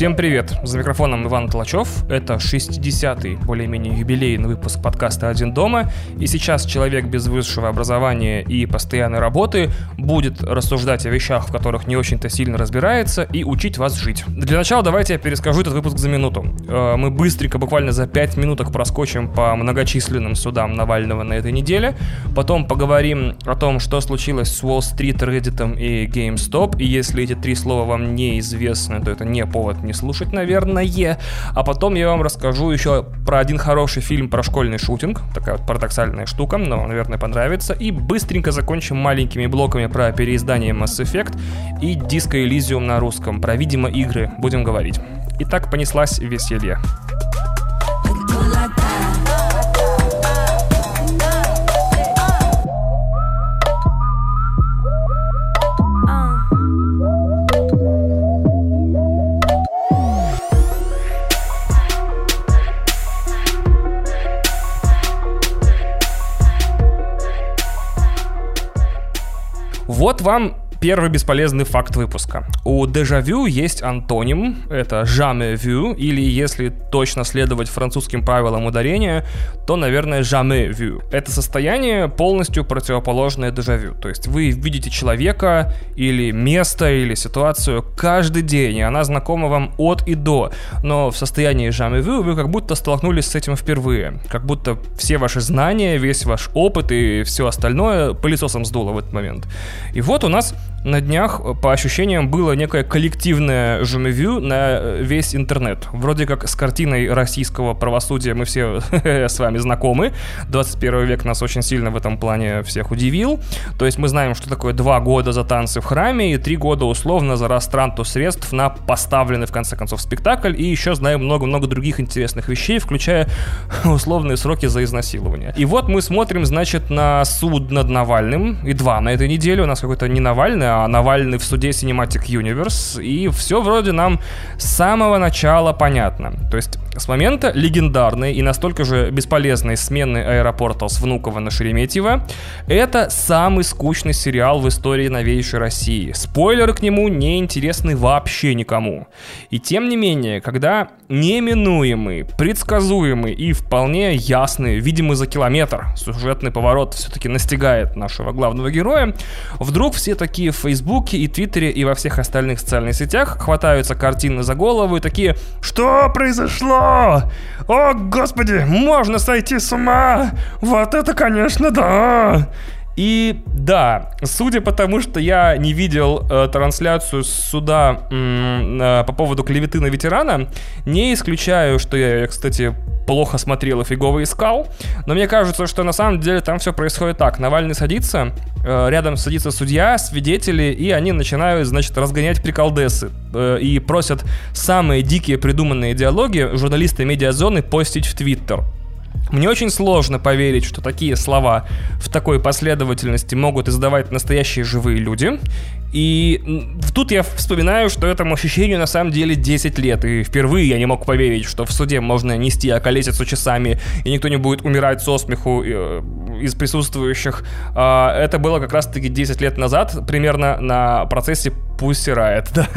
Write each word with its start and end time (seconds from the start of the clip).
Всем 0.00 0.16
привет! 0.16 0.54
За 0.62 0.78
микрофоном 0.78 1.26
Иван 1.26 1.50
Толачев. 1.50 2.08
Это 2.08 2.36
60-й, 2.36 3.36
более-менее 3.36 3.98
юбилейный 3.98 4.48
выпуск 4.48 4.80
подкаста 4.82 5.28
«Один 5.28 5.52
дома». 5.52 5.92
И 6.18 6.26
сейчас 6.26 6.64
человек 6.64 7.04
без 7.04 7.26
высшего 7.26 7.68
образования 7.68 8.40
и 8.40 8.64
постоянной 8.64 9.18
работы 9.18 9.70
будет 9.98 10.42
рассуждать 10.42 11.04
о 11.04 11.10
вещах, 11.10 11.48
в 11.48 11.52
которых 11.52 11.86
не 11.86 11.98
очень-то 11.98 12.30
сильно 12.30 12.56
разбирается, 12.56 13.24
и 13.24 13.44
учить 13.44 13.76
вас 13.76 13.94
жить. 13.94 14.24
Для 14.26 14.56
начала 14.56 14.82
давайте 14.82 15.12
я 15.12 15.18
перескажу 15.18 15.60
этот 15.60 15.74
выпуск 15.74 15.98
за 15.98 16.08
минуту. 16.08 16.46
Э, 16.66 16.96
мы 16.96 17.10
быстренько, 17.10 17.58
буквально 17.58 17.92
за 17.92 18.06
5 18.06 18.38
минуток 18.38 18.72
проскочим 18.72 19.30
по 19.30 19.54
многочисленным 19.54 20.34
судам 20.34 20.72
Навального 20.72 21.24
на 21.24 21.34
этой 21.34 21.52
неделе. 21.52 21.94
Потом 22.34 22.66
поговорим 22.66 23.36
о 23.44 23.54
том, 23.54 23.78
что 23.80 24.00
случилось 24.00 24.48
с 24.48 24.62
Wall 24.62 24.78
Street, 24.78 25.18
Reddit 25.18 25.78
и 25.78 26.06
GameStop. 26.06 26.78
И 26.78 26.86
если 26.86 27.22
эти 27.22 27.34
три 27.34 27.54
слова 27.54 27.84
вам 27.84 28.14
неизвестны, 28.14 29.02
то 29.02 29.10
это 29.10 29.26
не 29.26 29.44
повод 29.44 29.82
слушать, 29.92 30.32
наверное. 30.32 31.18
А 31.54 31.62
потом 31.62 31.94
я 31.94 32.08
вам 32.08 32.22
расскажу 32.22 32.70
еще 32.70 33.04
про 33.24 33.38
один 33.38 33.58
хороший 33.58 34.02
фильм 34.02 34.28
про 34.28 34.42
школьный 34.42 34.78
шутинг. 34.78 35.22
Такая 35.34 35.56
вот 35.56 35.66
парадоксальная 35.66 36.26
штука, 36.26 36.58
но, 36.58 36.86
наверное, 36.86 37.18
понравится. 37.18 37.72
И 37.72 37.90
быстренько 37.90 38.52
закончим 38.52 38.96
маленькими 38.96 39.46
блоками 39.46 39.86
про 39.86 40.12
переиздание 40.12 40.72
Mass 40.72 41.00
Effect 41.02 41.38
и 41.80 41.94
Disco 41.96 42.44
Elysium 42.44 42.80
на 42.80 43.00
русском. 43.00 43.40
Про, 43.40 43.56
видимо, 43.56 43.88
игры 43.88 44.30
будем 44.38 44.64
говорить. 44.64 45.00
Итак, 45.40 45.70
понеслась 45.70 46.18
веселье. 46.18 46.78
Вот 70.00 70.22
вам 70.22 70.54
Первый 70.80 71.10
бесполезный 71.10 71.64
факт 71.64 71.94
выпуска. 71.94 72.46
У 72.64 72.86
дежавю 72.86 73.44
есть 73.44 73.82
антоним, 73.82 74.62
это 74.70 75.02
jamais 75.02 75.52
vu, 75.56 75.94
или 75.94 76.22
если 76.22 76.70
точно 76.70 77.24
следовать 77.24 77.68
французским 77.68 78.24
правилам 78.24 78.64
ударения, 78.64 79.26
то, 79.66 79.76
наверное, 79.76 80.22
jamais 80.22 80.70
vu. 80.70 81.02
Это 81.12 81.30
состояние 81.30 82.08
полностью 82.08 82.64
противоположное 82.64 83.50
дежавю. 83.50 83.94
То 83.94 84.08
есть 84.08 84.26
вы 84.26 84.52
видите 84.52 84.88
человека 84.88 85.74
или 85.96 86.30
место, 86.30 86.90
или 86.90 87.14
ситуацию 87.14 87.84
каждый 87.94 88.40
день, 88.40 88.78
и 88.78 88.82
она 88.82 89.04
знакома 89.04 89.48
вам 89.48 89.74
от 89.76 90.08
и 90.08 90.14
до. 90.14 90.50
Но 90.82 91.10
в 91.10 91.16
состоянии 91.16 91.68
jamais 91.68 92.00
vu 92.00 92.22
вы 92.22 92.34
как 92.34 92.48
будто 92.48 92.74
столкнулись 92.74 93.26
с 93.26 93.34
этим 93.34 93.54
впервые. 93.54 94.18
Как 94.30 94.46
будто 94.46 94.78
все 94.96 95.18
ваши 95.18 95.42
знания, 95.42 95.98
весь 95.98 96.24
ваш 96.24 96.48
опыт 96.54 96.90
и 96.90 97.22
все 97.24 97.46
остальное 97.46 98.14
пылесосом 98.14 98.64
сдуло 98.64 98.92
в 98.92 98.98
этот 98.98 99.12
момент. 99.12 99.46
И 99.92 100.00
вот 100.00 100.24
у 100.24 100.28
нас 100.28 100.54
на 100.84 101.00
днях, 101.00 101.40
по 101.60 101.72
ощущениям, 101.72 102.30
было 102.30 102.52
некое 102.52 102.84
коллективное 102.84 103.84
жумевю 103.84 104.40
на 104.40 104.54
э, 104.54 105.02
весь 105.02 105.36
интернет. 105.36 105.86
Вроде 105.92 106.26
как 106.26 106.48
с 106.48 106.54
картиной 106.54 107.12
российского 107.12 107.74
правосудия 107.74 108.34
мы 108.34 108.44
все 108.44 108.80
с 109.04 109.38
вами 109.38 109.58
знакомы. 109.58 110.12
21 110.48 111.04
век 111.04 111.24
нас 111.24 111.42
очень 111.42 111.62
сильно 111.62 111.90
в 111.90 111.96
этом 111.96 112.16
плане 112.16 112.62
всех 112.62 112.90
удивил. 112.90 113.40
То 113.78 113.84
есть 113.84 113.98
мы 113.98 114.08
знаем, 114.08 114.34
что 114.34 114.48
такое 114.48 114.72
два 114.72 115.00
года 115.00 115.32
за 115.32 115.44
танцы 115.44 115.80
в 115.80 115.84
храме 115.84 116.34
и 116.34 116.38
три 116.38 116.56
года 116.56 116.86
условно 116.86 117.36
за 117.36 117.48
растранту 117.48 118.04
средств 118.04 118.52
на 118.52 118.70
поставленный, 118.70 119.46
в 119.46 119.52
конце 119.52 119.76
концов, 119.76 120.00
спектакль. 120.00 120.54
И 120.56 120.64
еще 120.64 120.94
знаем 120.94 121.24
много-много 121.24 121.66
других 121.66 122.00
интересных 122.00 122.48
вещей, 122.48 122.78
включая 122.78 123.28
условные 123.84 124.38
сроки 124.38 124.66
за 124.66 124.82
изнасилование. 124.84 125.52
И 125.56 125.64
вот 125.66 125.88
мы 125.88 126.00
смотрим, 126.00 126.46
значит, 126.46 126.88
на 126.88 127.24
суд 127.24 127.70
над 127.70 127.90
Навальным. 127.90 128.66
И 128.66 128.72
два 128.72 129.00
на 129.00 129.10
этой 129.10 129.28
неделе. 129.28 129.62
У 129.62 129.66
нас 129.66 129.80
какой-то 129.80 130.08
не 130.08 130.20
Навальный, 130.20 130.69
Навальный 130.88 131.38
в 131.38 131.44
суде 131.44 131.70
Cinematic 131.70 132.26
Universe, 132.26 133.02
и 133.02 133.28
все 133.28 133.60
вроде 133.60 133.92
нам 133.92 134.20
с 134.58 134.66
самого 134.66 135.18
начала 135.18 135.72
понятно. 135.72 136.32
То 136.50 136.56
есть 136.56 136.78
с 136.96 137.08
момента 137.08 137.52
легендарной 137.54 138.34
и 138.34 138.42
настолько 138.42 138.84
же 138.84 139.10
бесполезной 139.10 139.76
смены 139.76 140.18
аэропорта 140.18 140.88
с 140.88 141.00
Внуково 141.00 141.38
на 141.38 141.50
Шереметьево, 141.50 142.26
это 142.66 143.10
самый 143.10 143.64
скучный 143.64 144.12
сериал 144.12 144.60
в 144.60 144.68
истории 144.68 145.08
новейшей 145.08 145.60
России. 145.60 146.12
Спойлеры 146.12 146.74
к 146.74 146.82
нему 146.82 147.08
не 147.08 147.38
интересны 147.38 147.96
вообще 147.96 148.54
никому. 148.54 149.06
И 149.50 149.58
тем 149.58 149.88
не 149.88 149.96
менее, 149.96 150.40
когда 150.40 150.88
неминуемый, 151.08 152.24
предсказуемый 152.24 153.32
и 153.32 153.52
вполне 153.52 154.14
ясный, 154.14 154.78
видимый 154.78 155.16
за 155.16 155.26
километр, 155.26 155.86
сюжетный 155.96 156.50
поворот 156.50 156.94
все-таки 156.94 157.28
настигает 157.28 157.96
нашего 157.96 158.32
главного 158.32 158.70
героя, 158.70 159.14
вдруг 159.58 159.94
все 159.94 160.14
такие 160.14 160.50
Фейсбуке 160.62 161.16
и 161.16 161.28
Твиттере 161.28 161.70
и 161.70 161.84
во 161.84 161.94
всех 161.94 162.18
остальных 162.18 162.60
социальных 162.60 162.94
сетях 162.94 163.38
хватаются 163.40 163.94
картины 163.94 164.42
за 164.42 164.54
голову 164.54 164.96
и 164.96 165.00
такие 165.00 165.36
«Что 165.60 166.10
произошло? 166.12 167.22
О, 167.68 167.94
господи, 167.94 168.64
можно 168.66 169.18
сойти 169.18 169.58
с 169.58 169.72
ума! 169.72 170.32
Вот 170.60 170.94
это, 170.94 171.14
конечно, 171.14 171.70
да!» 171.70 172.48
И 173.00 173.40
да, 173.46 174.10
судя 174.24 174.60
по 174.60 174.72
тому, 174.72 175.00
что 175.00 175.20
я 175.20 175.56
не 175.56 175.72
видел 175.72 176.22
э, 176.30 176.50
трансляцию 176.52 177.24
суда 177.24 178.06
э, 178.10 179.04
по 179.06 179.12
поводу 179.14 179.42
клеветы 179.42 179.80
на 179.80 179.86
ветерана, 179.86 180.50
не 180.84 181.14
исключаю, 181.14 181.78
что 181.78 181.96
я, 181.96 182.26
кстати, 182.26 182.74
плохо 183.06 183.38
смотрел 183.38 183.80
и 183.80 183.84
фигово 183.84 184.22
искал, 184.22 184.68
но 185.06 185.14
мне 185.14 185.28
кажется, 185.28 185.66
что 185.66 185.82
на 185.82 185.92
самом 185.92 186.20
деле 186.20 186.42
там 186.42 186.58
все 186.58 186.74
происходит 186.74 187.16
так. 187.16 187.38
Навальный 187.38 187.74
садится, 187.74 188.34
э, 188.66 188.88
рядом 188.90 189.16
садится 189.16 189.50
судья, 189.50 189.96
свидетели, 189.96 190.64
и 190.64 190.90
они 190.90 191.12
начинают, 191.12 191.66
значит, 191.66 191.96
разгонять 191.96 192.42
приколдесы 192.42 193.10
э, 193.32 193.60
и 193.62 193.78
просят 193.78 194.26
самые 194.52 195.00
дикие 195.00 195.38
придуманные 195.38 195.94
диалоги 195.94 196.50
журналисты 196.52 197.06
медиазоны 197.06 197.62
постить 197.62 198.04
в 198.04 198.14
Твиттер. 198.14 198.62
Мне 199.30 199.48
очень 199.48 199.70
сложно 199.70 200.18
поверить, 200.18 200.64
что 200.64 200.80
такие 200.80 201.14
слова 201.16 201.66
в 202.00 202.08
такой 202.08 202.40
последовательности 202.40 203.34
могут 203.34 203.68
издавать 203.68 204.10
настоящие 204.10 204.64
живые 204.64 204.98
люди. 204.98 205.38
И 205.92 206.42
тут 206.94 207.10
я 207.10 207.22
вспоминаю, 207.22 207.90
что 207.90 208.06
этому 208.06 208.34
ощущению 208.34 208.78
на 208.78 208.86
самом 208.86 209.12
деле 209.12 209.34
10 209.34 209.78
лет. 209.78 210.04
И 210.04 210.22
впервые 210.22 210.68
я 210.68 210.78
не 210.78 210.86
мог 210.86 211.04
поверить, 211.06 211.44
что 211.46 211.64
в 211.64 211.72
суде 211.72 212.00
можно 212.00 212.36
нести 212.36 212.70
околесицу 212.70 213.24
часами, 213.24 213.80
и 214.04 214.10
никто 214.10 214.28
не 214.28 214.36
будет 214.36 214.62
умирать 214.62 215.02
со 215.02 215.18
смеху 215.18 215.62
э, 215.64 216.02
из 216.40 216.54
присутствующих. 216.54 217.44
А, 217.74 218.16
это 218.16 218.38
было 218.38 218.60
как 218.60 218.72
раз-таки 218.72 219.08
10 219.08 219.40
лет 219.40 219.58
назад, 219.58 220.06
примерно 220.06 220.60
на 220.60 221.06
процессе 221.06 221.52
Pussy 221.78 222.14
Riot, 222.14 222.48
да. 222.54 222.68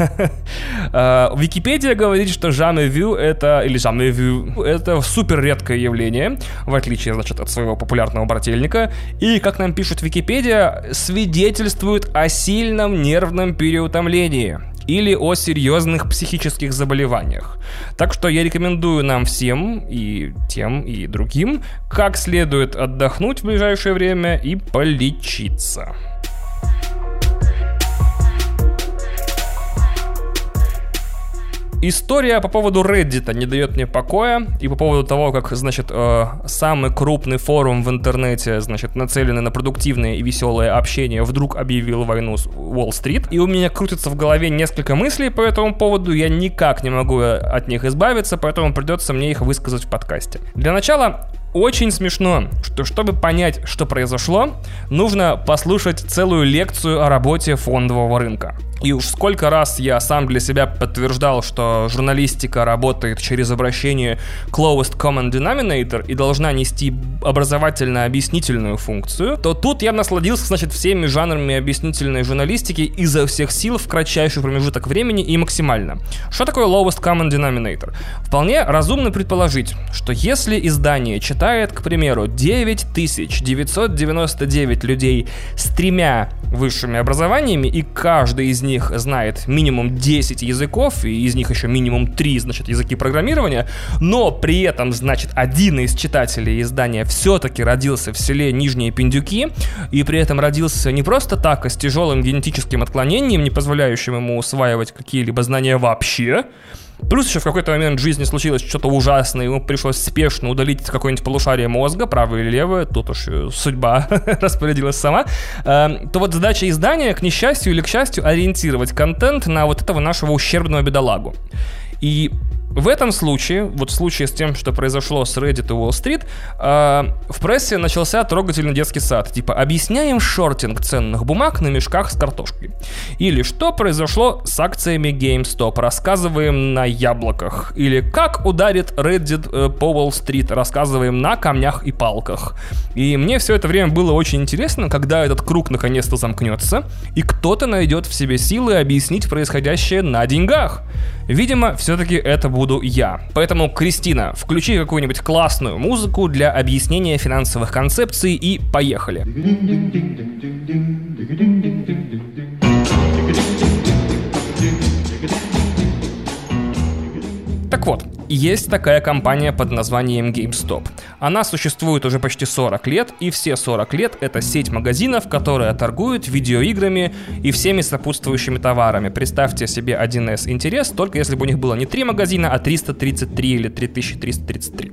А, 0.92 1.34
Википедия 1.36 1.94
говорит, 1.94 2.30
что 2.30 2.48
jamais 2.48 2.88
vu 2.88 3.14
это, 3.14 3.62
или 3.64 3.78
jamais 3.78 4.10
vu, 4.10 4.64
это 4.64 5.00
супер 5.00 5.40
редкое 5.40 5.78
явление, 5.78 6.38
в 6.66 6.74
отличие, 6.74 7.14
значит, 7.14 7.40
от 7.40 7.50
своего 7.50 7.76
популярного 7.76 8.24
брательника. 8.24 8.92
И, 9.20 9.38
как 9.38 9.58
нам 9.58 9.74
пишет 9.74 10.02
Википедия, 10.02 10.86
свидетельствует 10.92 12.10
о 12.14 12.28
сильном 12.28 13.03
нервном 13.04 13.54
переутомлении 13.54 14.58
или 14.86 15.14
о 15.14 15.34
серьезных 15.34 16.08
психических 16.08 16.72
заболеваниях. 16.72 17.58
Так 17.96 18.12
что 18.12 18.28
я 18.28 18.42
рекомендую 18.42 19.04
нам 19.04 19.24
всем, 19.24 19.86
и 19.90 20.32
тем, 20.48 20.82
и 20.82 21.06
другим, 21.06 21.62
как 21.90 22.16
следует 22.16 22.76
отдохнуть 22.76 23.40
в 23.40 23.44
ближайшее 23.44 23.94
время 23.94 24.36
и 24.36 24.56
полечиться. 24.56 25.94
История 31.86 32.40
по 32.40 32.48
поводу 32.48 32.82
Reddit 32.82 33.34
не 33.34 33.44
дает 33.44 33.76
мне 33.76 33.86
покоя. 33.86 34.46
И 34.58 34.68
по 34.68 34.74
поводу 34.74 35.06
того, 35.06 35.32
как, 35.32 35.50
значит, 35.50 35.88
э, 35.90 36.24
самый 36.46 36.90
крупный 36.90 37.36
форум 37.36 37.84
в 37.84 37.90
интернете, 37.90 38.62
значит, 38.62 38.96
нацеленный 38.96 39.42
на 39.42 39.50
продуктивное 39.50 40.14
и 40.14 40.22
веселое 40.22 40.74
общение, 40.74 41.22
вдруг 41.24 41.56
объявил 41.56 42.04
войну 42.04 42.38
с 42.38 42.46
Уолл-стрит. 42.46 43.26
И 43.30 43.38
у 43.38 43.46
меня 43.46 43.68
крутится 43.68 44.08
в 44.08 44.16
голове 44.16 44.48
несколько 44.48 44.94
мыслей 44.94 45.28
по 45.28 45.42
этому 45.42 45.74
поводу. 45.74 46.12
Я 46.12 46.30
никак 46.30 46.82
не 46.82 46.88
могу 46.88 47.20
от 47.20 47.68
них 47.68 47.84
избавиться, 47.84 48.38
поэтому 48.38 48.72
придется 48.72 49.12
мне 49.12 49.30
их 49.30 49.42
высказать 49.42 49.84
в 49.84 49.90
подкасте. 49.90 50.40
Для 50.54 50.72
начала 50.72 51.28
очень 51.54 51.90
смешно, 51.92 52.48
что 52.62 52.84
чтобы 52.84 53.12
понять, 53.12 53.60
что 53.64 53.86
произошло, 53.86 54.56
нужно 54.90 55.36
послушать 55.36 56.00
целую 56.00 56.44
лекцию 56.44 57.02
о 57.02 57.08
работе 57.08 57.54
фондового 57.54 58.18
рынка. 58.18 58.56
И 58.82 58.92
уж 58.92 59.06
сколько 59.06 59.48
раз 59.48 59.78
я 59.78 59.98
сам 60.00 60.26
для 60.26 60.40
себя 60.40 60.66
подтверждал, 60.66 61.42
что 61.42 61.88
журналистика 61.90 62.66
работает 62.66 63.18
через 63.18 63.50
обращение 63.50 64.18
Closed 64.48 64.98
Common 64.98 65.30
Denominator 65.30 66.04
и 66.06 66.14
должна 66.14 66.52
нести 66.52 66.92
образовательно-объяснительную 67.22 68.76
функцию, 68.76 69.38
то 69.38 69.54
тут 69.54 69.80
я 69.80 69.92
насладился, 69.92 70.46
значит, 70.46 70.72
всеми 70.72 71.06
жанрами 71.06 71.54
объяснительной 71.54 72.24
журналистики 72.24 72.82
изо 72.82 73.26
всех 73.26 73.52
сил 73.52 73.78
в 73.78 73.88
кратчайший 73.88 74.42
промежуток 74.42 74.86
времени 74.86 75.22
и 75.22 75.36
максимально. 75.38 75.98
Что 76.30 76.44
такое 76.44 76.66
Lowest 76.66 77.00
Common 77.00 77.30
Denominator? 77.30 77.94
Вполне 78.26 78.64
разумно 78.64 79.10
предположить, 79.12 79.74
что 79.92 80.12
если 80.12 80.58
издание 80.66 81.20
читает, 81.20 81.43
к 81.72 81.82
примеру, 81.82 82.26
9999 82.26 84.84
людей 84.84 85.28
с 85.56 85.64
тремя 85.74 86.30
высшими 86.44 86.98
образованиями, 86.98 87.68
и 87.68 87.82
каждый 87.82 88.46
из 88.46 88.62
них 88.62 88.90
знает 88.96 89.46
минимум 89.46 89.94
10 89.96 90.40
языков, 90.42 91.04
и 91.04 91.26
из 91.26 91.34
них 91.34 91.50
еще 91.50 91.68
минимум 91.68 92.06
3, 92.06 92.38
значит, 92.38 92.68
языки 92.68 92.94
программирования, 92.94 93.68
но 94.00 94.30
при 94.30 94.62
этом, 94.62 94.90
значит, 94.92 95.32
один 95.34 95.80
из 95.80 95.94
читателей 95.94 96.62
издания 96.62 97.04
все-таки 97.04 97.62
родился 97.62 98.14
в 98.14 98.18
селе 98.18 98.50
Нижние 98.50 98.90
Пиндюки, 98.90 99.48
и 99.90 100.02
при 100.02 100.18
этом 100.18 100.40
родился 100.40 100.90
не 100.92 101.02
просто 101.02 101.36
так, 101.36 101.66
а 101.66 101.68
с 101.68 101.76
тяжелым 101.76 102.22
генетическим 102.22 102.82
отклонением, 102.82 103.44
не 103.44 103.50
позволяющим 103.50 104.14
ему 104.16 104.38
усваивать 104.38 104.92
какие-либо 104.92 105.42
знания 105.42 105.76
вообще, 105.76 106.46
Плюс 107.08 107.28
еще 107.28 107.40
в 107.40 107.44
какой-то 107.44 107.72
момент 107.72 108.00
в 108.00 108.02
жизни 108.02 108.24
случилось 108.24 108.62
что-то 108.62 108.88
ужасное, 108.88 109.44
ему 109.44 109.60
пришлось 109.60 109.96
спешно 109.96 110.48
удалить 110.48 110.84
какое-нибудь 110.84 111.24
полушарие 111.24 111.68
мозга, 111.68 112.06
правое 112.06 112.42
или 112.42 112.50
левое, 112.50 112.86
тут 112.86 113.10
уж 113.10 113.28
э, 113.28 113.48
судьба 113.52 114.08
распорядилась 114.40 114.96
сама, 114.96 115.24
эм, 115.64 116.08
то 116.08 116.18
вот 116.18 116.34
задача 116.34 116.68
издания, 116.68 117.14
к 117.14 117.22
несчастью 117.22 117.72
или 117.72 117.80
к 117.80 117.86
счастью, 117.86 118.26
ориентировать 118.26 118.92
контент 118.92 119.46
на 119.46 119.66
вот 119.66 119.82
этого 119.82 120.00
нашего 120.00 120.32
ущербного 120.32 120.82
бедолагу. 120.82 121.34
И 122.00 122.30
в 122.74 122.88
этом 122.88 123.12
случае, 123.12 123.64
вот 123.64 123.90
в 123.90 123.94
случае 123.94 124.26
с 124.26 124.32
тем, 124.32 124.54
что 124.54 124.72
произошло 124.72 125.24
с 125.24 125.36
Reddit 125.36 125.66
и 125.66 125.68
Wall 125.68 125.90
Street, 125.90 126.24
э, 126.58 127.32
в 127.32 127.40
прессе 127.40 127.78
начался 127.78 128.24
трогательный 128.24 128.74
детский 128.74 129.00
сад. 129.00 129.32
Типа, 129.32 129.54
объясняем 129.54 130.18
шортинг 130.18 130.80
ценных 130.80 131.24
бумаг 131.24 131.60
на 131.60 131.68
мешках 131.68 132.10
с 132.10 132.18
картошкой. 132.18 132.72
Или 133.18 133.42
что 133.42 133.72
произошло 133.72 134.42
с 134.44 134.58
акциями 134.58 135.08
GameStop, 135.08 135.80
рассказываем 135.80 136.74
на 136.74 136.84
яблоках. 136.84 137.72
Или 137.76 138.00
как 138.00 138.44
ударит 138.44 138.92
Reddit 138.92 139.48
э, 139.52 139.70
по 139.70 139.92
Wall 139.92 140.10
Street, 140.10 140.52
рассказываем 140.52 141.20
на 141.20 141.36
камнях 141.36 141.84
и 141.84 141.92
палках. 141.92 142.56
И 142.96 143.16
мне 143.16 143.38
все 143.38 143.54
это 143.54 143.68
время 143.68 143.92
было 143.92 144.12
очень 144.12 144.42
интересно, 144.42 144.88
когда 144.88 145.24
этот 145.24 145.42
круг 145.42 145.70
наконец-то 145.70 146.16
замкнется, 146.16 146.88
и 147.14 147.22
кто-то 147.22 147.66
найдет 147.66 148.06
в 148.06 148.14
себе 148.14 148.36
силы 148.36 148.76
объяснить 148.76 149.28
происходящее 149.28 150.02
на 150.02 150.26
деньгах. 150.26 150.82
Видимо, 151.26 151.74
все-таки 151.76 152.16
это 152.16 152.48
буду 152.64 152.80
я. 152.82 153.20
Поэтому, 153.34 153.68
Кристина, 153.68 154.32
включи 154.34 154.78
какую-нибудь 154.78 155.20
классную 155.20 155.78
музыку 155.78 156.28
для 156.28 156.50
объяснения 156.50 157.18
финансовых 157.18 157.70
концепций 157.70 158.34
и 158.34 158.58
поехали. 158.72 159.22
Так 167.74 167.86
вот, 167.86 168.04
есть 168.28 168.70
такая 168.70 169.00
компания 169.00 169.52
под 169.52 169.72
названием 169.72 170.30
GameStop. 170.30 170.86
Она 171.18 171.42
существует 171.42 172.06
уже 172.06 172.20
почти 172.20 172.46
40 172.46 172.86
лет, 172.86 173.12
и 173.18 173.30
все 173.30 173.56
40 173.56 173.94
лет 173.94 174.16
это 174.20 174.40
сеть 174.40 174.70
магазинов, 174.70 175.28
которая 175.28 175.74
торгует 175.74 176.28
видеоиграми 176.28 177.12
и 177.42 177.50
всеми 177.50 177.80
сопутствующими 177.80 178.58
товарами. 178.58 179.08
Представьте 179.08 179.66
себе 179.66 179.98
1С 180.00 180.48
интерес, 180.48 180.90
только 180.90 181.18
если 181.18 181.34
бы 181.34 181.42
у 181.42 181.46
них 181.46 181.58
было 181.58 181.74
не 181.74 181.84
3 181.84 182.04
магазина, 182.04 182.52
а 182.52 182.60
333 182.60 183.50
или 183.50 183.68
3333. 183.68 184.92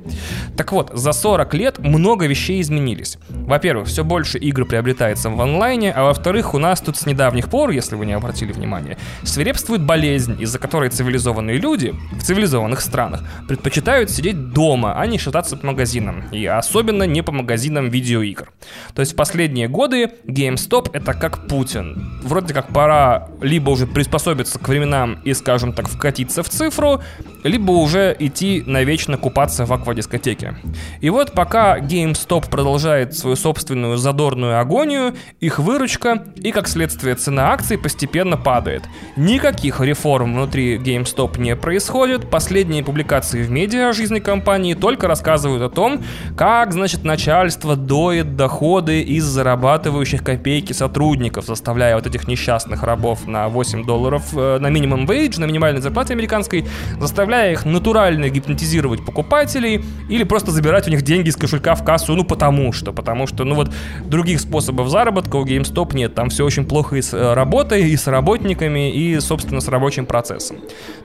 Так 0.57 0.71
вот, 0.71 0.89
за 0.93 1.11
40 1.11 1.53
лет 1.53 1.79
много 1.79 2.25
вещей 2.25 2.61
изменились. 2.61 3.17
Во-первых, 3.29 3.87
все 3.89 4.03
больше 4.03 4.39
игр 4.39 4.65
приобретается 4.65 5.29
в 5.29 5.39
онлайне, 5.39 5.91
а 5.91 6.05
во-вторых, 6.05 6.55
у 6.55 6.57
нас 6.57 6.81
тут 6.81 6.97
с 6.97 7.05
недавних 7.05 7.47
пор, 7.47 7.69
если 7.69 7.95
вы 7.95 8.07
не 8.07 8.13
обратили 8.13 8.51
внимания, 8.51 8.97
свирепствует 9.23 9.83
болезнь, 9.83 10.41
из-за 10.41 10.57
которой 10.57 10.89
цивилизованные 10.89 11.57
люди 11.57 11.93
в 12.11 12.23
цивилизованных 12.71 12.81
странах 12.81 13.23
предпочитают 13.47 14.09
сидеть 14.09 14.53
дома, 14.53 14.94
а 15.00 15.06
не 15.07 15.18
шататься 15.18 15.57
по 15.57 15.68
магазинам. 15.68 16.23
И 16.31 16.45
особенно 16.45 17.03
не 17.03 17.21
по 17.21 17.31
магазинам 17.31 17.89
видеоигр. 17.89 18.50
То 18.94 19.01
есть 19.01 19.13
в 19.13 19.15
последние 19.15 19.68
годы 19.68 20.12
GameStop 20.25 20.89
это 20.94 21.13
как 21.13 21.47
Путин. 21.47 22.19
Вроде 22.23 22.53
как 22.53 22.68
пора 22.68 23.27
либо 23.41 23.71
уже 23.71 23.88
приспособиться 23.88 24.59
к 24.59 24.68
временам 24.68 25.19
и, 25.25 25.33
скажем 25.33 25.73
так, 25.73 25.88
вкатиться 25.88 26.44
в 26.44 26.50
цифру, 26.50 27.01
либо 27.44 27.71
уже 27.71 28.15
идти 28.19 28.63
навечно 28.65 29.17
купаться 29.17 29.65
в 29.65 29.74
аквадискотеке. 29.74 30.56
И 31.01 31.09
вот 31.09 31.33
пока 31.33 31.79
GameStop 31.79 32.50
продолжает 32.50 33.13
свою 33.13 33.35
собственную 33.35 33.97
задорную 33.97 34.59
агонию, 34.59 35.13
их 35.39 35.59
выручка 35.59 36.24
и, 36.35 36.51
как 36.51 36.67
следствие, 36.67 37.15
цена 37.15 37.51
акций 37.51 37.77
постепенно 37.77 38.38
падает. 38.38 38.83
Никаких 39.17 39.81
реформ 39.81 40.33
внутри 40.33 40.77
GameStop 40.77 41.39
не 41.39 41.56
происходит, 41.56 42.29
последние 42.29 42.60
публикации 42.83 43.43
в 43.43 43.51
медиа 43.51 43.89
о 43.89 43.93
жизни 43.93 44.19
компании 44.19 44.73
только 44.73 45.07
рассказывают 45.07 45.63
о 45.63 45.69
том, 45.69 46.03
как, 46.37 46.73
значит, 46.73 47.03
начальство 47.03 47.75
доит 47.75 48.35
доходы 48.35 49.01
из 49.01 49.23
зарабатывающих 49.23 50.23
копейки 50.23 50.73
сотрудников, 50.73 51.45
заставляя 51.45 51.95
вот 51.95 52.07
этих 52.07 52.27
несчастных 52.27 52.83
рабов 52.83 53.27
на 53.27 53.49
8 53.49 53.85
долларов 53.85 54.23
э, 54.33 54.59
на 54.59 54.67
минимум 54.67 55.05
wage, 55.05 55.39
на 55.39 55.45
минимальной 55.45 55.81
зарплате 55.81 56.13
американской, 56.13 56.65
заставляя 56.99 57.51
их 57.51 57.65
натурально 57.65 58.29
гипнотизировать 58.29 59.05
покупателей 59.05 59.83
или 60.09 60.23
просто 60.23 60.51
забирать 60.51 60.87
у 60.87 60.91
них 60.91 61.01
деньги 61.01 61.29
из 61.29 61.35
кошелька 61.35 61.75
в 61.75 61.83
кассу, 61.83 62.15
ну 62.15 62.23
потому 62.23 62.71
что, 62.71 62.93
потому 62.93 63.27
что, 63.27 63.43
ну 63.43 63.55
вот 63.55 63.71
других 64.05 64.39
способов 64.39 64.89
заработка 64.89 65.35
у 65.37 65.45
GameStop 65.45 65.95
нет, 65.95 66.13
там 66.15 66.29
все 66.29 66.45
очень 66.45 66.65
плохо 66.65 66.95
и 66.95 67.01
с 67.01 67.13
э, 67.13 67.33
работой, 67.33 67.89
и 67.89 67.97
с 67.97 68.07
работниками, 68.07 68.91
и, 68.91 69.19
собственно, 69.19 69.61
с 69.61 69.67
рабочим 69.67 70.05
процессом. 70.05 70.57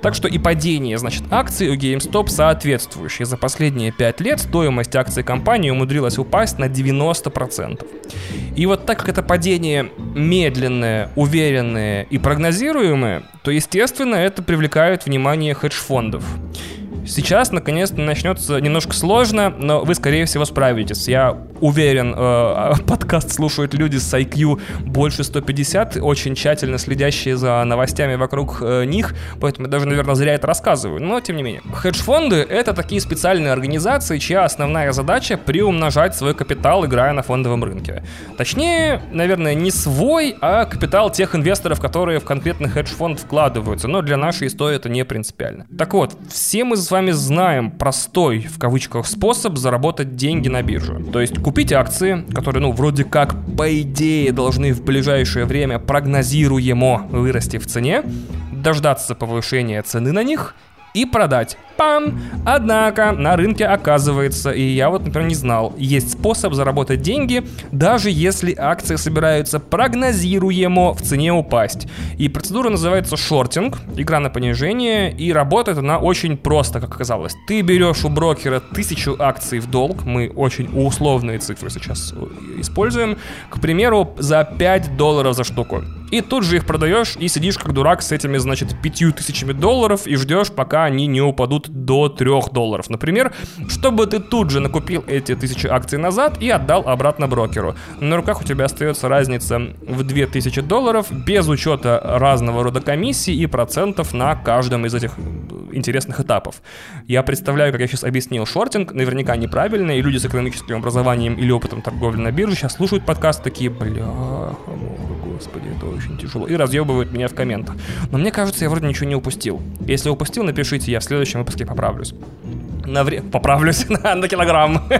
Так 0.03 0.15
что 0.15 0.29
и 0.29 0.39
падение, 0.39 0.99
значит, 0.99 1.25
акций 1.31 1.46
у 1.71 1.75
GameStop 1.75 2.29
соответствующее. 2.29 3.27
За 3.27 3.37
последние 3.37 3.93
5 3.93 4.21
лет 4.21 4.41
стоимость 4.41 4.95
акций 4.97 5.23
компании 5.23 5.71
умудрилась 5.71 6.19
упасть 6.19 6.59
на 6.59 6.67
90%. 6.67 7.87
И 8.57 8.67
вот 8.67 8.87
так 8.87 8.99
как 8.99 9.09
это 9.09 9.23
падение 9.23 9.91
медленное, 9.99 11.11
уверенное 11.15 12.03
и 12.03 12.19
прогнозируемое, 12.19 13.23
то, 13.43 13.51
естественно, 13.51 14.17
это 14.17 14.43
привлекает 14.43 15.07
внимание 15.07 15.55
хедж-фондов. 15.55 16.25
Сейчас, 17.07 17.53
наконец-то, 17.53 18.01
начнется 18.01 18.59
немножко 18.59 18.93
сложно, 18.93 19.51
но 19.51 19.85
вы, 19.85 19.95
скорее 19.95 20.25
всего, 20.27 20.45
справитесь. 20.45 21.07
Я 21.07 21.39
уверен, 21.61 22.15
э, 22.17 22.73
подкаст 22.87 23.33
слушают 23.33 23.75
люди 23.75 23.97
с 23.97 24.13
IQ 24.13 24.61
больше 24.81 25.25
150, 25.25 25.99
очень 25.99 26.35
тщательно 26.35 26.79
следящие 26.79 27.37
за 27.37 27.63
новостями 27.65 28.17
вокруг 28.17 28.59
э, 28.61 28.85
них, 28.85 29.15
поэтому 29.41 29.67
я 29.67 29.71
даже, 29.71 29.87
наверное, 29.87 30.15
зря 30.15 30.35
это 30.35 30.47
рассказываю, 30.47 31.03
но 31.03 31.21
тем 31.21 31.37
не 31.37 31.43
менее. 31.43 31.63
Хедж-фонды— 31.73 32.37
это 32.49 32.75
такие 32.75 33.01
специальные 33.01 33.53
организации, 33.53 34.19
чья 34.19 34.45
основная 34.45 34.93
задача— 34.93 35.37
приумножать 35.47 36.17
свой 36.17 36.35
капитал, 36.35 36.85
играя 36.85 37.13
на 37.13 37.23
фондовом 37.23 37.63
рынке. 37.63 38.03
Точнее, 38.37 39.03
наверное, 39.13 39.55
не 39.55 39.71
свой, 39.71 40.37
а 40.41 40.65
капитал 40.65 41.11
тех 41.11 41.35
инвесторов, 41.35 41.81
которые 41.81 42.19
в 42.19 42.25
конкретный 42.25 42.69
хедж-фонд 42.69 43.21
вкладываются, 43.21 43.89
но 43.89 44.03
для 44.03 44.17
нашей 44.17 44.49
истории 44.49 44.77
это 44.77 44.89
не 44.89 45.05
принципиально. 45.05 45.67
Так 45.79 45.95
вот, 45.95 46.17
все 46.29 46.65
мы 46.65 46.77
с 46.77 46.91
вами 46.97 47.11
знаем 47.11 47.71
простой, 47.71 48.39
в 48.41 48.59
кавычках, 48.59 49.07
способ 49.07 49.59
заработать 49.59 50.17
деньги 50.17 50.49
на 50.49 50.63
бирже. 50.63 51.05
То 51.13 51.21
есть 51.21 51.39
купить 51.43 51.71
акции, 51.71 52.25
которые, 52.35 52.63
ну, 52.63 52.73
вроде 52.73 53.05
как, 53.05 53.35
по 53.55 53.83
идее, 53.83 54.33
должны 54.33 54.73
в 54.73 54.83
ближайшее 54.83 55.45
время 55.45 55.79
прогнозируемо 55.79 57.07
вырасти 57.11 57.59
в 57.59 57.67
цене, 57.67 58.03
дождаться 58.51 59.15
повышения 59.15 59.83
цены 59.83 60.13
на 60.13 60.23
них 60.23 60.55
и 60.95 61.05
продать 61.05 61.59
Пам! 61.77 62.19
Однако 62.45 63.13
на 63.13 63.37
рынке 63.37 63.67
оказывается, 63.67 64.51
и 64.51 64.63
я 64.63 64.89
вот, 64.89 65.05
например, 65.05 65.29
не 65.29 65.35
знал, 65.35 65.75
есть 65.77 66.13
способ 66.13 66.55
заработать 66.55 67.03
деньги, 67.03 67.47
даже 67.73 68.11
если 68.11 68.55
акции 68.57 68.97
собираются 68.97 69.61
прогнозируемо 69.61 70.95
в 70.95 71.03
цене 71.03 71.33
упасть. 71.33 71.87
И 72.19 72.29
процедура 72.29 72.71
называется 72.71 73.17
шортинг, 73.17 73.79
игра 73.97 74.21
на 74.21 74.31
понижение, 74.31 75.13
и 75.13 75.33
работает 75.33 75.79
она 75.79 75.99
очень 75.99 76.37
просто, 76.37 76.81
как 76.81 76.95
оказалось. 76.95 77.35
Ты 77.47 77.61
берешь 77.61 78.05
у 78.05 78.09
брокера 78.09 78.61
тысячу 78.61 79.17
акций 79.19 79.59
в 79.59 79.71
долг, 79.71 80.05
мы 80.05 80.33
очень 80.35 80.71
условные 80.73 81.39
цифры 81.39 81.69
сейчас 81.69 82.15
используем, 82.59 83.19
к 83.51 83.61
примеру, 83.61 84.15
за 84.19 84.45
5 84.45 84.97
долларов 84.97 85.35
за 85.35 85.45
штуку. 85.45 85.83
И 86.11 86.21
тут 86.21 86.45
же 86.45 86.57
их 86.57 86.67
продаешь 86.67 87.17
и 87.19 87.27
сидишь 87.27 87.59
как 87.59 87.73
дурак 87.73 88.01
с 88.01 88.13
этими, 88.13 88.39
значит, 88.39 88.81
пятью 88.81 89.13
тысячами 89.13 89.53
долларов 89.53 90.07
и 90.07 90.15
ждешь, 90.15 90.53
пока 90.53 90.85
они 90.85 91.09
не 91.09 91.21
упадут 91.21 91.66
до 91.69 92.09
3 92.09 92.27
долларов. 92.53 92.91
Например, 92.91 93.33
чтобы 93.69 94.07
ты 94.07 94.21
тут 94.21 94.51
же 94.51 94.61
накупил 94.61 95.05
эти 95.07 95.35
тысячи 95.35 95.67
акций 95.67 95.99
назад 95.99 96.43
и 96.43 96.51
отдал 96.51 96.89
обратно 96.89 97.29
брокеру. 97.29 97.75
На 98.01 98.17
руках 98.17 98.41
у 98.41 98.45
тебя 98.45 98.65
остается 98.67 99.09
разница 99.09 99.59
в 99.87 100.03
2000 100.03 100.63
долларов 100.63 101.07
без 101.11 101.49
учета 101.49 102.01
разного 102.05 102.63
рода 102.63 102.81
комиссий 102.81 103.35
и 103.35 103.47
процентов 103.47 104.13
на 104.13 104.35
каждом 104.35 104.87
из 104.87 104.95
этих 104.95 105.13
интересных 105.73 106.21
этапов. 106.21 106.63
Я 107.07 107.23
представляю, 107.23 107.73
как 107.73 107.81
я 107.81 107.87
сейчас 107.87 108.05
объяснил 108.05 108.47
шортинг, 108.47 108.93
наверняка 108.93 109.37
неправильно, 109.37 109.93
и 109.93 110.03
люди 110.03 110.19
с 110.19 110.25
экономическим 110.25 110.77
образованием 110.77 111.35
или 111.35 111.51
опытом 111.51 111.83
торговли 111.83 112.21
на 112.21 112.33
бирже 112.33 112.57
сейчас 112.57 112.75
слушают 112.75 113.05
подкаст 113.05 113.43
такие, 113.43 113.71
бля, 113.71 114.07
господи, 115.37 115.69
это 115.77 115.87
очень 115.87 116.17
тяжело, 116.19 116.47
и 116.47 116.55
разъебывают 116.57 117.13
меня 117.13 117.29
в 117.29 117.35
комментах. 117.35 117.77
Но 118.11 118.19
мне 118.19 118.31
кажется, 118.31 118.65
я 118.65 118.71
вроде 118.71 118.87
ничего 118.87 119.09
не 119.09 119.15
упустил. 119.15 119.61
Если 119.81 120.09
упустил, 120.09 120.45
напишите, 120.45 120.91
я 120.91 121.01
в 121.01 121.05
следующем 121.05 121.41
выпуске 121.41 121.56
поправлюсь 121.65 122.15
на 122.87 123.05
время... 123.05 123.23
Поправлюсь 123.31 123.87
на, 123.89 124.15
на 124.15 124.29
килограмм. 124.29 124.83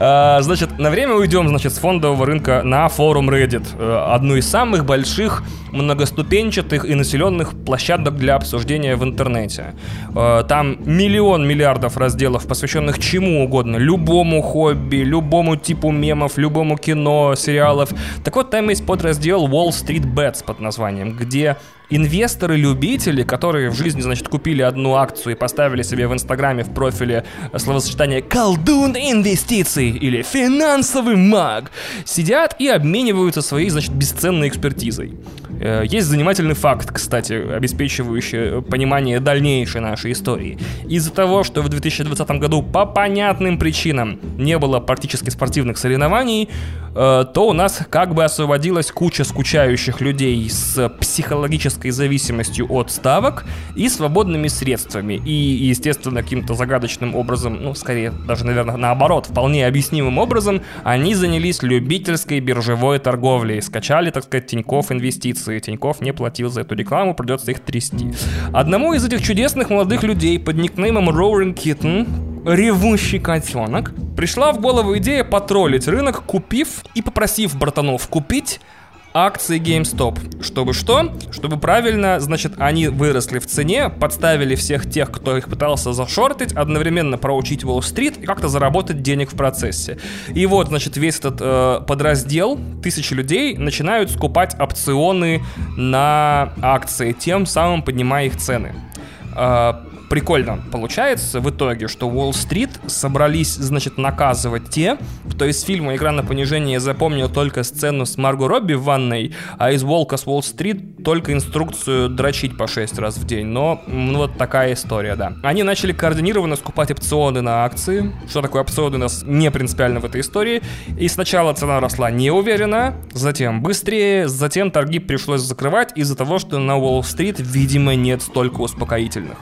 А, 0.00 0.40
значит, 0.42 0.78
на 0.78 0.90
время 0.90 1.14
уйдем, 1.14 1.48
значит, 1.48 1.72
с 1.72 1.78
фондового 1.78 2.26
рынка 2.26 2.62
на 2.64 2.88
форум 2.88 3.30
Reddit. 3.30 3.66
Э, 3.78 4.14
одну 4.14 4.36
из 4.36 4.48
самых 4.48 4.84
больших, 4.84 5.42
многоступенчатых 5.72 6.84
и 6.84 6.94
населенных 6.94 7.52
площадок 7.64 8.16
для 8.16 8.34
обсуждения 8.34 8.96
в 8.96 9.04
интернете. 9.04 9.74
Э, 10.14 10.44
там 10.48 10.78
миллион 10.84 11.46
миллиардов 11.46 11.96
разделов, 11.96 12.46
посвященных 12.46 12.98
чему 12.98 13.44
угодно. 13.44 13.76
Любому 13.76 14.42
хобби, 14.42 14.96
любому 14.96 15.56
типу 15.56 15.90
мемов, 15.90 16.38
любому 16.38 16.76
кино, 16.76 17.34
сериалов. 17.34 17.90
Так 18.24 18.36
вот, 18.36 18.50
там 18.50 18.68
есть 18.68 18.86
подраздел 18.86 19.48
Wall 19.48 19.68
Street 19.68 20.04
Bets 20.14 20.44
под 20.44 20.60
названием, 20.60 21.12
где 21.12 21.56
инвесторы-любители, 21.90 23.22
которые 23.22 23.70
в 23.70 23.74
жизни, 23.74 24.00
значит, 24.00 24.28
купили 24.28 24.62
одну 24.62 24.94
акцию 24.94 25.34
и 25.34 25.38
поставили 25.38 25.82
себе 25.82 26.06
в 26.08 26.12
Инстаграме 26.12 26.64
в 26.64 26.72
профиле 26.72 27.24
словосочетание 27.56 28.22
«колдун 28.22 28.96
инвестиций» 28.96 29.90
или 29.90 30.22
«финансовый 30.22 31.16
маг», 31.16 31.70
сидят 32.04 32.56
и 32.58 32.68
обмениваются 32.68 33.42
своей, 33.42 33.70
значит, 33.70 33.92
бесценной 33.92 34.48
экспертизой. 34.48 35.14
Э, 35.60 35.82
есть 35.84 36.06
занимательный 36.06 36.54
факт, 36.54 36.90
кстати, 36.92 37.32
обеспечивающий 37.32 38.62
понимание 38.62 39.20
дальнейшей 39.20 39.80
нашей 39.80 40.12
истории. 40.12 40.58
Из-за 40.88 41.12
того, 41.12 41.42
что 41.42 41.62
в 41.62 41.68
2020 41.68 42.30
году 42.38 42.62
по 42.62 42.86
понятным 42.86 43.58
причинам 43.58 44.18
не 44.36 44.58
было 44.58 44.80
практически 44.80 45.30
спортивных 45.30 45.78
соревнований, 45.78 46.48
э, 46.94 47.24
то 47.34 47.48
у 47.48 47.52
нас 47.52 47.80
как 47.90 48.14
бы 48.14 48.24
освободилась 48.24 48.90
куча 48.92 49.24
скучающих 49.24 50.00
людей 50.00 50.48
с 50.48 50.88
психологической 51.00 51.90
зависимостью 51.90 52.66
от 52.70 52.90
ставок 52.90 53.44
и 53.74 53.88
свободными 53.88 54.48
средствами. 54.48 55.14
И, 55.24 55.32
естественно, 55.32 56.22
каким-то 56.22 56.54
загадочным 56.54 57.14
образом, 57.14 57.62
ну, 57.62 57.74
скорее, 57.74 58.12
даже, 58.26 58.44
наверное, 58.46 58.76
наоборот, 58.76 59.26
вполне 59.26 59.66
объяснимым 59.66 60.18
образом, 60.18 60.62
они 60.84 61.14
занялись 61.14 61.62
любительской 61.62 62.40
биржевой 62.40 62.98
торговлей, 62.98 63.60
скачали, 63.62 64.10
так 64.10 64.24
сказать, 64.24 64.46
Тинькофф 64.46 64.92
инвестиции. 64.92 65.47
Тинькофф 65.60 66.00
не 66.00 66.12
платил 66.12 66.50
за 66.50 66.60
эту 66.60 66.74
рекламу, 66.74 67.14
придется 67.14 67.50
их 67.50 67.60
трясти. 67.60 68.12
Одному 68.52 68.94
из 68.94 69.04
этих 69.04 69.22
чудесных 69.22 69.70
молодых 69.70 70.02
людей 70.02 70.38
под 70.38 70.56
никнеймом 70.56 71.10
Roaring 71.10 71.54
Kitten 71.54 72.06
ревущий 72.44 73.18
котенок, 73.18 73.92
пришла 74.16 74.52
в 74.52 74.60
голову 74.60 74.96
идея 74.98 75.24
потроллить 75.24 75.86
рынок, 75.86 76.22
купив 76.24 76.84
и 76.94 77.02
попросив 77.02 77.56
братанов 77.56 78.08
купить 78.08 78.60
акции 79.14 79.60
GameStop. 79.60 80.42
Чтобы 80.42 80.74
что? 80.74 81.12
Чтобы 81.30 81.58
правильно, 81.58 82.20
значит, 82.20 82.54
они 82.58 82.88
выросли 82.88 83.38
в 83.38 83.46
цене, 83.46 83.88
подставили 83.88 84.54
всех 84.54 84.88
тех, 84.90 85.10
кто 85.10 85.36
их 85.36 85.48
пытался 85.48 85.92
зашортить, 85.92 86.52
одновременно 86.52 87.18
проучить 87.18 87.64
Уолл-стрит 87.64 88.18
и 88.18 88.26
как-то 88.26 88.48
заработать 88.48 89.02
денег 89.02 89.32
в 89.32 89.36
процессе. 89.36 89.98
И 90.34 90.46
вот, 90.46 90.68
значит, 90.68 90.96
весь 90.96 91.18
этот 91.18 91.38
э, 91.40 91.80
подраздел, 91.86 92.58
тысячи 92.82 93.14
людей 93.14 93.56
начинают 93.56 94.10
скупать 94.10 94.58
опционы 94.58 95.42
на 95.76 96.52
акции, 96.62 97.12
тем 97.12 97.46
самым 97.46 97.82
поднимая 97.82 98.26
их 98.26 98.36
цены. 98.36 98.74
Э, 99.34 99.74
прикольно 100.08 100.58
получается 100.70 101.40
в 101.40 101.50
итоге, 101.50 101.88
что 101.88 102.08
Уолл-стрит 102.08 102.70
собрались, 102.86 103.54
значит, 103.54 103.98
наказывать 103.98 104.70
те, 104.70 104.98
кто 105.30 105.44
из 105.44 105.62
фильма 105.62 105.94
«Игра 105.94 106.12
на 106.12 106.24
понижение» 106.24 106.80
запомнил 106.80 107.28
только 107.28 107.62
сцену 107.62 108.06
с 108.06 108.16
Марго 108.16 108.48
Робби 108.48 108.74
в 108.74 108.84
ванной, 108.84 109.34
а 109.58 109.72
из 109.72 109.82
«Волка 109.82 110.16
с 110.16 110.26
Уолл-стрит» 110.26 111.04
только 111.04 111.32
инструкцию 111.32 112.08
дрочить 112.08 112.56
по 112.56 112.66
6 112.66 112.98
раз 112.98 113.16
в 113.16 113.26
день. 113.26 113.46
Но 113.46 113.82
ну, 113.86 114.18
вот 114.18 114.36
такая 114.38 114.74
история, 114.74 115.16
да. 115.16 115.34
Они 115.42 115.62
начали 115.62 115.92
координированно 115.92 116.56
скупать 116.56 116.90
опционы 116.90 117.40
на 117.40 117.64
акции. 117.64 118.12
Что 118.28 118.42
такое 118.42 118.62
опционы 118.62 118.96
у 118.96 118.98
нас 118.98 119.22
не 119.24 119.50
принципиально 119.50 120.00
в 120.00 120.04
этой 120.04 120.20
истории. 120.20 120.62
И 120.98 121.08
сначала 121.08 121.52
цена 121.54 121.80
росла 121.80 122.10
неуверенно, 122.10 122.94
затем 123.12 123.62
быстрее, 123.62 124.28
затем 124.28 124.70
торги 124.70 124.98
пришлось 124.98 125.42
закрывать 125.42 125.92
из-за 125.96 126.16
того, 126.16 126.38
что 126.38 126.58
на 126.58 126.76
Уолл-стрит, 126.76 127.36
видимо, 127.38 127.94
нет 127.94 128.22
столько 128.22 128.60
успокоительных. 128.60 129.38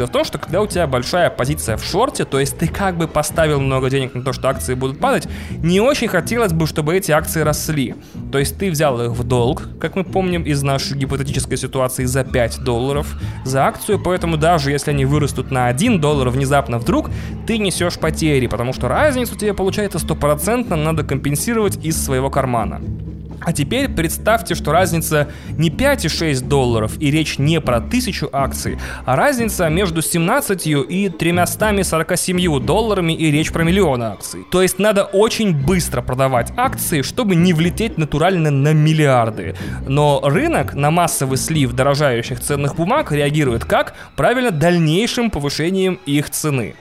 Дело 0.00 0.08
в 0.08 0.12
том, 0.12 0.24
что 0.24 0.38
когда 0.38 0.62
у 0.62 0.66
тебя 0.66 0.86
большая 0.86 1.28
позиция 1.28 1.76
в 1.76 1.84
шорте, 1.84 2.24
то 2.24 2.40
есть 2.40 2.56
ты 2.56 2.68
как 2.68 2.96
бы 2.96 3.06
поставил 3.06 3.60
много 3.60 3.90
денег 3.90 4.14
на 4.14 4.22
то, 4.22 4.32
что 4.32 4.48
акции 4.48 4.72
будут 4.72 4.98
падать, 4.98 5.28
не 5.62 5.78
очень 5.78 6.08
хотелось 6.08 6.54
бы, 6.54 6.66
чтобы 6.66 6.96
эти 6.96 7.12
акции 7.12 7.42
росли. 7.42 7.94
То 8.32 8.38
есть 8.38 8.56
ты 8.56 8.70
взял 8.70 8.98
их 9.02 9.10
в 9.10 9.24
долг, 9.24 9.68
как 9.78 9.96
мы 9.96 10.04
помним 10.04 10.44
из 10.44 10.62
нашей 10.62 10.96
гипотетической 10.96 11.58
ситуации, 11.58 12.06
за 12.06 12.24
5 12.24 12.64
долларов 12.64 13.14
за 13.44 13.66
акцию, 13.66 14.00
поэтому 14.02 14.38
даже 14.38 14.70
если 14.70 14.90
они 14.90 15.04
вырастут 15.04 15.50
на 15.50 15.66
1 15.66 16.00
доллар 16.00 16.30
внезапно 16.30 16.78
вдруг, 16.78 17.10
ты 17.46 17.58
несешь 17.58 17.98
потери, 17.98 18.46
потому 18.46 18.72
что 18.72 18.88
разницу 18.88 19.36
тебе 19.36 19.52
получается 19.52 19.98
стопроцентно 19.98 20.76
надо 20.76 21.04
компенсировать 21.04 21.76
из 21.84 22.02
своего 22.02 22.30
кармана. 22.30 22.80
А 23.40 23.52
теперь 23.52 23.88
представьте, 23.88 24.54
что 24.54 24.72
разница 24.72 25.28
не 25.56 25.70
5,6 25.70 26.46
долларов, 26.46 26.92
и 27.00 27.10
речь 27.10 27.38
не 27.38 27.60
про 27.60 27.80
тысячу 27.80 28.28
акций, 28.32 28.78
а 29.06 29.16
разница 29.16 29.68
между 29.68 30.02
17 30.02 30.66
и 30.66 31.08
347 31.08 32.60
долларами, 32.60 33.12
и 33.12 33.30
речь 33.30 33.50
про 33.50 33.64
миллион 33.64 34.02
акций. 34.02 34.44
То 34.50 34.60
есть 34.60 34.78
надо 34.78 35.04
очень 35.04 35.54
быстро 35.54 36.02
продавать 36.02 36.52
акции, 36.56 37.02
чтобы 37.02 37.34
не 37.34 37.54
влететь 37.54 37.96
натурально 37.96 38.50
на 38.50 38.74
миллиарды. 38.74 39.56
Но 39.86 40.20
рынок 40.22 40.74
на 40.74 40.90
массовый 40.90 41.38
слив 41.38 41.72
дорожающих 41.72 42.40
ценных 42.40 42.76
бумаг 42.76 43.10
реагирует 43.12 43.64
как? 43.64 43.94
Правильно, 44.16 44.50
дальнейшим 44.50 45.30
повышением 45.30 45.98
их 46.04 46.30
цены. 46.30 46.74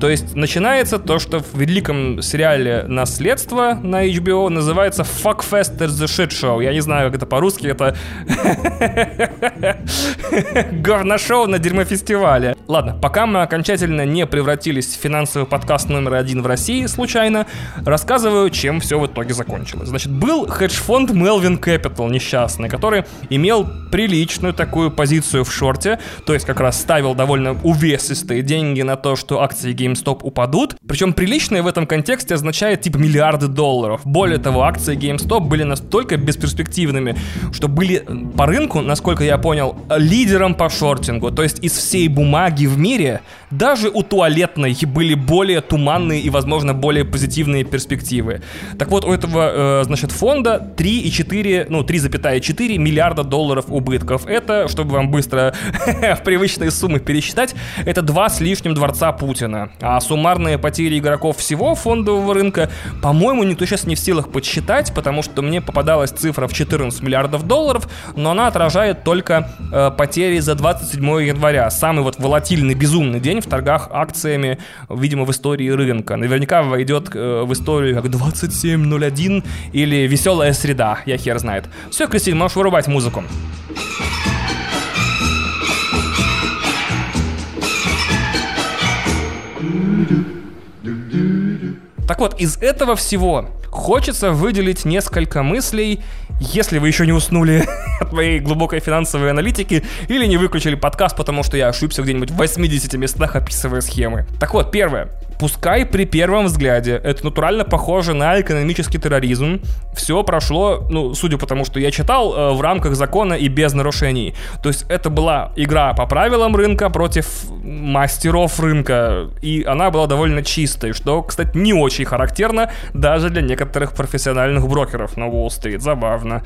То 0.00 0.08
есть 0.08 0.34
начинается 0.34 0.98
то, 0.98 1.18
что 1.18 1.40
в 1.40 1.58
великом 1.58 2.22
сериале 2.22 2.84
«Наследство» 2.86 3.74
на 3.74 4.06
HBO 4.06 4.48
называется 4.48 5.02
«Fuck 5.02 5.44
Fest 5.48 5.78
the 5.78 6.04
Shit 6.04 6.28
Show». 6.28 6.62
Я 6.62 6.72
не 6.72 6.80
знаю, 6.80 7.08
как 7.08 7.16
это 7.16 7.26
по-русски, 7.26 7.68
это 7.68 7.96
говношоу 10.72 11.46
на 11.46 11.58
дерьмофестивале. 11.58 12.56
Ладно, 12.66 12.98
пока 13.00 13.26
мы 13.26 13.42
окончательно 13.42 14.04
не 14.04 14.26
превратились 14.26 14.96
в 14.96 15.00
финансовый 15.00 15.46
подкаст 15.46 15.88
номер 15.88 16.14
один 16.14 16.42
в 16.42 16.46
России 16.46 16.86
случайно, 16.86 17.46
рассказываю, 17.84 18.50
чем 18.50 18.80
все 18.80 18.98
в 18.98 19.06
итоге 19.06 19.34
закончилось. 19.34 19.88
Значит, 19.88 20.12
был 20.12 20.46
хедж-фонд 20.46 21.10
Melvin 21.10 21.60
Capital 21.60 22.10
несчастный, 22.10 22.68
который 22.68 23.04
имел 23.30 23.68
приличную 23.90 24.54
такую 24.54 24.90
позицию 24.90 25.44
в 25.44 25.52
шорте, 25.52 25.98
то 26.26 26.34
есть 26.34 26.46
как 26.46 26.60
раз 26.60 26.80
ставил 26.80 27.14
довольно 27.14 27.52
увесистые 27.62 28.42
деньги 28.42 28.82
на 28.82 28.96
то, 28.96 29.16
что 29.16 29.42
акции 29.42 29.67
акции 29.68 29.74
GameStop 29.74 30.20
упадут. 30.22 30.76
Причем 30.86 31.12
приличные 31.12 31.62
в 31.62 31.66
этом 31.66 31.86
контексте 31.86 32.34
означает 32.34 32.80
типа 32.82 32.98
миллиарды 32.98 33.48
долларов. 33.48 34.00
Более 34.04 34.38
того, 34.38 34.62
акции 34.62 34.96
GameStop 34.96 35.40
были 35.40 35.64
настолько 35.64 36.16
бесперспективными, 36.16 37.16
что 37.52 37.68
были 37.68 38.04
по 38.36 38.46
рынку, 38.46 38.80
насколько 38.80 39.24
я 39.24 39.38
понял, 39.38 39.76
лидером 39.96 40.54
по 40.54 40.68
шортингу. 40.68 41.30
То 41.30 41.42
есть 41.42 41.64
из 41.64 41.72
всей 41.72 42.08
бумаги 42.08 42.66
в 42.66 42.78
мире 42.78 43.20
даже 43.50 43.88
у 43.88 44.02
туалетной 44.02 44.76
были 44.86 45.14
более 45.14 45.60
туманные 45.60 46.20
и, 46.20 46.30
возможно, 46.30 46.74
более 46.74 47.04
позитивные 47.04 47.64
перспективы. 47.64 48.42
Так 48.78 48.88
вот, 48.88 49.04
у 49.04 49.12
этого, 49.12 49.80
э, 49.80 49.84
значит, 49.84 50.12
фонда 50.12 50.72
3,4, 50.76 51.66
ну, 51.68 51.82
3,4 51.82 52.78
миллиарда 52.78 53.24
долларов 53.24 53.66
убытков. 53.68 54.26
Это, 54.26 54.68
чтобы 54.68 54.92
вам 54.92 55.10
быстро 55.10 55.54
в 55.86 56.22
привычные 56.24 56.70
суммы 56.70 57.00
пересчитать, 57.00 57.54
это 57.84 58.02
два 58.02 58.28
с 58.28 58.40
лишним 58.40 58.74
дворца 58.74 59.12
Путина. 59.12 59.70
А 59.80 60.00
суммарные 60.00 60.58
потери 60.58 60.98
игроков 60.98 61.38
всего 61.38 61.74
фондового 61.74 62.34
рынка, 62.34 62.70
по-моему, 63.02 63.44
никто 63.44 63.64
сейчас 63.64 63.86
не 63.86 63.94
в 63.94 63.98
силах 63.98 64.30
подсчитать, 64.30 64.92
потому 64.94 65.22
что 65.22 65.42
мне 65.42 65.60
попадалась 65.60 66.10
цифра 66.10 66.46
в 66.46 66.52
14 66.52 67.02
миллиардов 67.02 67.46
долларов, 67.46 67.88
но 68.14 68.32
она 68.32 68.46
отражает 68.46 69.04
только 69.04 69.50
э, 69.72 69.90
потери 69.96 70.38
за 70.38 70.54
27 70.54 71.02
января. 71.22 71.70
Самый 71.70 72.02
вот 72.02 72.18
волатильный, 72.18 72.74
безумный 72.74 73.20
день 73.20 73.37
в 73.40 73.46
торгах 73.46 73.88
акциями, 73.90 74.58
видимо, 74.88 75.24
в 75.24 75.30
истории 75.30 75.68
рынка. 75.68 76.16
Наверняка 76.16 76.62
войдет 76.62 77.10
э, 77.14 77.42
в 77.44 77.52
историю 77.52 77.94
как 77.94 78.06
27.01 78.06 79.44
или 79.72 80.06
веселая 80.06 80.52
среда, 80.52 80.98
я 81.06 81.16
хер 81.16 81.38
знает. 81.38 81.66
Все, 81.90 82.06
Кристин, 82.06 82.38
можешь 82.38 82.56
вырубать 82.56 82.86
музыку. 82.88 83.22
Так 92.08 92.20
вот, 92.20 92.40
из 92.40 92.56
этого 92.56 92.96
всего 92.96 93.50
хочется 93.66 94.32
выделить 94.32 94.86
несколько 94.86 95.42
мыслей, 95.42 96.00
если 96.40 96.78
вы 96.78 96.88
еще 96.88 97.04
не 97.04 97.12
уснули 97.12 97.68
от 98.00 98.14
моей 98.14 98.40
глубокой 98.40 98.80
финансовой 98.80 99.30
аналитики 99.30 99.84
или 100.08 100.24
не 100.24 100.38
выключили 100.38 100.74
подкаст, 100.74 101.14
потому 101.14 101.42
что 101.42 101.58
я 101.58 101.68
ошибся 101.68 102.02
где-нибудь 102.02 102.30
в 102.30 102.36
80 102.36 102.94
местах, 102.94 103.36
описывая 103.36 103.82
схемы. 103.82 104.26
Так 104.40 104.54
вот, 104.54 104.70
первое. 104.70 105.10
Пускай 105.38 105.86
при 105.86 106.04
первом 106.04 106.46
взгляде 106.46 107.00
это 107.04 107.24
натурально 107.24 107.64
похоже 107.64 108.14
на 108.14 108.40
экономический 108.40 108.98
терроризм. 108.98 109.60
Все 109.94 110.22
прошло, 110.24 110.86
ну, 110.90 111.14
судя 111.14 111.38
по 111.38 111.46
тому, 111.46 111.64
что 111.64 111.78
я 111.78 111.90
читал, 111.90 112.34
э, 112.34 112.54
в 112.54 112.60
рамках 112.60 112.96
закона 112.96 113.34
и 113.34 113.48
без 113.48 113.72
нарушений. 113.72 114.34
То 114.62 114.68
есть 114.68 114.84
это 114.88 115.10
была 115.10 115.52
игра 115.56 115.94
по 115.94 116.06
правилам 116.06 116.56
рынка 116.56 116.90
против 116.90 117.26
мастеров 117.62 118.58
рынка. 118.58 119.30
И 119.40 119.62
она 119.62 119.90
была 119.90 120.06
довольно 120.06 120.42
чистой, 120.42 120.92
что, 120.92 121.22
кстати, 121.22 121.56
не 121.56 121.72
очень 121.72 122.04
характерно 122.04 122.70
даже 122.92 123.30
для 123.30 123.42
некоторых 123.42 123.92
профессиональных 123.92 124.66
брокеров 124.66 125.16
на 125.16 125.26
Уолл-стрит. 125.26 125.82
Забавно. 125.82 126.42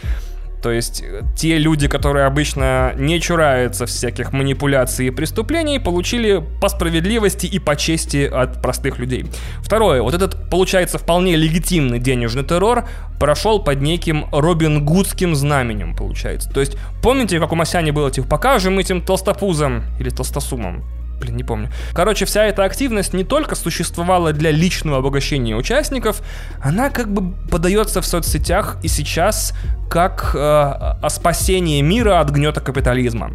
То 0.63 0.71
есть 0.71 1.03
э, 1.03 1.23
те 1.37 1.59
люди, 1.59 1.89
которые 1.89 2.27
обычно 2.27 2.93
не 2.97 3.21
чураются 3.21 3.87
всяких 3.87 4.33
манипуляций 4.33 5.09
и 5.09 5.11
преступлений, 5.11 5.79
получили 5.79 6.43
по 6.61 6.69
справедливости 6.69 7.47
и 7.47 7.59
по 7.59 7.75
чести 7.75 8.25
от 8.25 8.63
простых 8.63 8.99
людей. 8.99 9.27
Второе, 9.61 10.03
вот 10.03 10.15
этот, 10.15 10.49
получается, 10.49 10.99
вполне 10.99 11.37
легитимный 11.37 11.99
денежный 11.99 12.45
террор 12.45 12.85
прошел 13.19 13.63
под 13.63 13.81
неким 13.83 14.27
Робин 14.33 14.85
Гудским 14.85 15.35
знаменем, 15.35 15.97
получается. 15.97 16.51
То 16.51 16.61
есть, 16.61 16.77
помните, 17.03 17.39
как 17.41 17.53
у 17.53 17.57
Масяни 17.57 17.91
было, 17.91 18.11
типа, 18.11 18.29
покажем 18.29 18.79
этим 18.79 19.03
толстопузам 19.03 19.85
или 19.99 20.11
толстосумам? 20.11 20.85
Блин, 21.23 21.37
не 21.37 21.45
помню. 21.45 21.71
Короче, 21.95 22.25
вся 22.25 22.45
эта 22.45 22.65
активность 22.65 23.15
не 23.15 23.25
только 23.25 23.55
существовала 23.55 24.33
для 24.33 24.51
личного 24.51 24.99
обогащения 24.99 25.55
участников, 25.57 26.21
она 26.61 26.91
как 26.91 27.13
бы 27.13 27.33
подается 27.49 28.01
в 28.01 28.07
соцсетях 28.07 28.77
и 28.83 28.89
сейчас 28.89 29.55
как 29.89 30.35
э, 30.35 30.39
о 30.39 31.09
спасении 31.11 31.81
мира 31.81 32.21
от 32.21 32.31
гнета 32.31 32.61
капитализма 32.61 33.31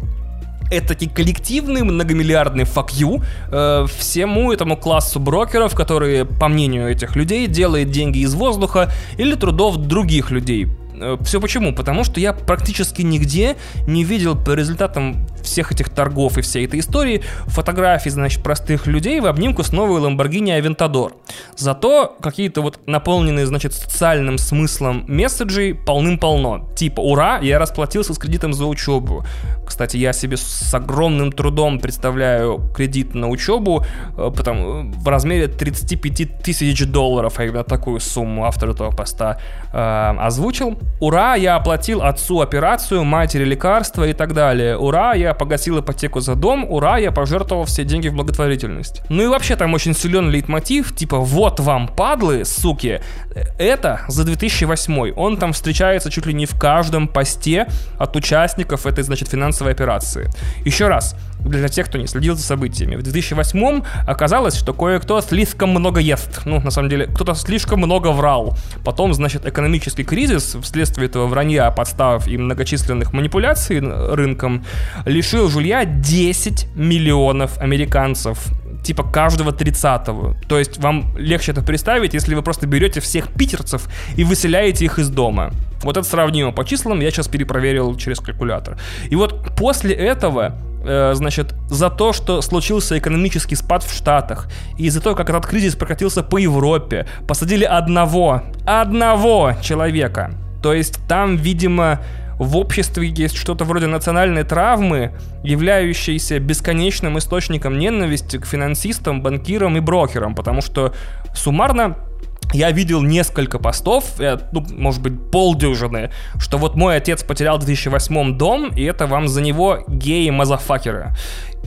это 0.70 0.94
коллективный 0.94 1.82
многомиллиардный 1.82 2.64
fuck 2.64 2.88
you 2.90 3.24
э, 3.50 3.86
всему 3.98 4.52
этому 4.52 4.76
классу 4.76 5.18
брокеров, 5.18 5.74
которые, 5.74 6.26
по 6.26 6.48
мнению 6.48 6.90
этих 6.90 7.16
людей, 7.16 7.46
делают 7.46 7.90
деньги 7.90 8.18
из 8.18 8.34
воздуха 8.34 8.92
или 9.16 9.34
трудов 9.34 9.78
других 9.78 10.30
людей. 10.30 10.68
Э, 11.00 11.16
Все 11.22 11.40
почему? 11.40 11.74
Потому 11.74 12.04
что 12.04 12.20
я 12.20 12.32
практически 12.32 13.02
нигде 13.02 13.56
не 13.86 14.04
видел 14.04 14.36
по 14.36 14.52
результатам 14.52 15.26
всех 15.48 15.72
этих 15.72 15.88
торгов 15.88 16.38
и 16.38 16.42
всей 16.42 16.66
этой 16.66 16.80
истории 16.80 17.22
фотографий, 17.46 18.10
значит, 18.10 18.42
простых 18.42 18.86
людей 18.86 19.20
в 19.20 19.26
обнимку 19.26 19.62
с 19.62 19.72
новой 19.72 20.00
Lamborghini 20.00 20.58
Aventador. 20.60 21.12
Зато 21.56 22.16
какие-то 22.20 22.62
вот 22.62 22.80
наполненные, 22.86 23.46
значит, 23.46 23.74
социальным 23.74 24.38
смыслом 24.38 25.04
месседжи 25.08 25.74
полным-полно. 25.74 26.68
Типа, 26.76 27.00
ура, 27.00 27.38
я 27.38 27.58
расплатился 27.58 28.14
с 28.14 28.18
кредитом 28.18 28.52
за 28.52 28.66
учебу. 28.66 29.24
Кстати, 29.66 29.96
я 29.96 30.12
себе 30.12 30.36
с 30.36 30.74
огромным 30.74 31.30
трудом 31.30 31.78
представляю 31.78 32.60
кредит 32.74 33.14
на 33.14 33.28
учебу 33.28 33.84
э, 34.16 34.30
потому, 34.34 34.90
в 34.90 35.08
размере 35.08 35.46
35 35.46 36.42
тысяч 36.42 36.86
долларов, 36.86 37.34
а 37.38 37.44
именно 37.44 37.64
такую 37.64 38.00
сумму 38.00 38.46
автор 38.46 38.70
этого 38.70 38.90
поста 38.90 39.38
э, 39.72 39.78
озвучил. 40.20 40.78
Ура, 41.00 41.34
я 41.34 41.56
оплатил 41.56 42.02
отцу 42.02 42.40
операцию, 42.40 43.04
матери 43.04 43.44
лекарства 43.44 44.04
и 44.04 44.14
так 44.14 44.32
далее. 44.32 44.76
Ура, 44.78 45.14
я 45.14 45.34
погасил 45.38 45.80
ипотеку 45.80 46.20
за 46.20 46.34
дом. 46.34 46.66
Ура, 46.68 46.98
я 46.98 47.12
пожертвовал 47.12 47.64
все 47.64 47.84
деньги 47.84 48.08
в 48.08 48.14
благотворительность. 48.14 49.02
Ну 49.08 49.22
и 49.22 49.26
вообще 49.26 49.56
там 49.56 49.74
очень 49.74 49.94
силен 49.94 50.30
лейтмотив, 50.30 50.94
типа 50.94 51.18
вот 51.18 51.60
вам 51.60 51.88
падлы, 51.88 52.44
суки. 52.44 53.00
Это 53.58 54.00
за 54.08 54.24
2008. 54.24 55.12
Он 55.16 55.36
там 55.36 55.52
встречается 55.52 56.10
чуть 56.10 56.26
ли 56.26 56.34
не 56.34 56.46
в 56.46 56.58
каждом 56.58 57.08
посте 57.08 57.66
от 57.98 58.16
участников 58.16 58.86
этой, 58.86 59.04
значит, 59.04 59.28
финансовой 59.28 59.72
операции. 59.72 60.30
Еще 60.64 60.88
раз, 60.88 61.14
для 61.48 61.68
тех, 61.68 61.86
кто 61.86 61.98
не 61.98 62.06
следил 62.06 62.36
за 62.36 62.42
событиями. 62.42 62.96
В 62.96 63.02
2008 63.02 63.82
оказалось, 64.06 64.56
что 64.56 64.72
кое-кто 64.72 65.20
слишком 65.20 65.70
много 65.70 66.00
ест. 66.00 66.42
Ну, 66.44 66.60
на 66.60 66.70
самом 66.70 66.88
деле, 66.88 67.06
кто-то 67.06 67.34
слишком 67.34 67.80
много 67.80 68.08
врал. 68.08 68.56
Потом, 68.84 69.14
значит, 69.14 69.46
экономический 69.46 70.04
кризис 70.04 70.56
вследствие 70.62 71.08
этого 71.08 71.26
вранья, 71.26 71.70
подстав 71.70 72.28
и 72.28 72.36
многочисленных 72.36 73.12
манипуляций 73.12 73.80
рынком 73.80 74.64
лишил 75.04 75.48
жулья 75.48 75.84
10 75.84 76.68
миллионов 76.74 77.58
американцев 77.58 78.38
типа 78.82 79.02
каждого 79.02 79.50
30-го. 79.50 80.36
То 80.48 80.58
есть 80.58 80.78
вам 80.78 81.16
легче 81.18 81.52
это 81.52 81.62
представить, 81.62 82.14
если 82.14 82.34
вы 82.34 82.42
просто 82.42 82.66
берете 82.66 83.00
всех 83.00 83.28
питерцев 83.32 83.88
и 84.16 84.24
выселяете 84.24 84.84
их 84.84 84.98
из 84.98 85.08
дома. 85.10 85.52
Вот 85.82 85.96
это 85.96 86.06
сравнимо 86.08 86.52
по 86.52 86.64
числам, 86.64 87.00
я 87.00 87.10
сейчас 87.10 87.28
перепроверил 87.28 87.96
через 87.96 88.18
калькулятор. 88.20 88.78
И 89.10 89.16
вот 89.16 89.56
после 89.56 89.94
этого 89.94 90.58
значит, 90.82 91.54
за 91.68 91.90
то, 91.90 92.12
что 92.12 92.40
случился 92.40 92.98
экономический 92.98 93.56
спад 93.56 93.82
в 93.82 93.92
Штатах, 93.94 94.48
и 94.76 94.88
за 94.90 95.00
то, 95.00 95.14
как 95.14 95.28
этот 95.30 95.46
кризис 95.46 95.74
прокатился 95.74 96.22
по 96.22 96.38
Европе, 96.38 97.06
посадили 97.26 97.64
одного, 97.64 98.42
одного 98.66 99.54
человека. 99.62 100.32
То 100.62 100.72
есть 100.72 100.98
там, 101.08 101.36
видимо, 101.36 102.00
в 102.38 102.56
обществе 102.56 103.08
есть 103.08 103.36
что-то 103.36 103.64
вроде 103.64 103.86
национальной 103.86 104.44
травмы, 104.44 105.12
являющейся 105.42 106.38
бесконечным 106.38 107.18
источником 107.18 107.78
ненависти 107.78 108.38
к 108.38 108.46
финансистам, 108.46 109.22
банкирам 109.22 109.76
и 109.76 109.80
брокерам, 109.80 110.34
потому 110.34 110.62
что 110.62 110.94
суммарно 111.34 111.96
я 112.52 112.70
видел 112.70 113.02
несколько 113.02 113.58
постов, 113.58 114.14
ну, 114.18 114.64
может 114.70 115.02
быть, 115.02 115.30
полдюжины, 115.30 116.10
что 116.38 116.58
вот 116.58 116.76
мой 116.76 116.96
отец 116.96 117.22
потерял 117.22 117.58
в 117.58 117.64
2008 117.64 118.36
дом, 118.38 118.70
и 118.74 118.82
это 118.84 119.06
вам 119.06 119.28
за 119.28 119.42
него 119.42 119.84
геи-мазафакеры. 119.86 121.14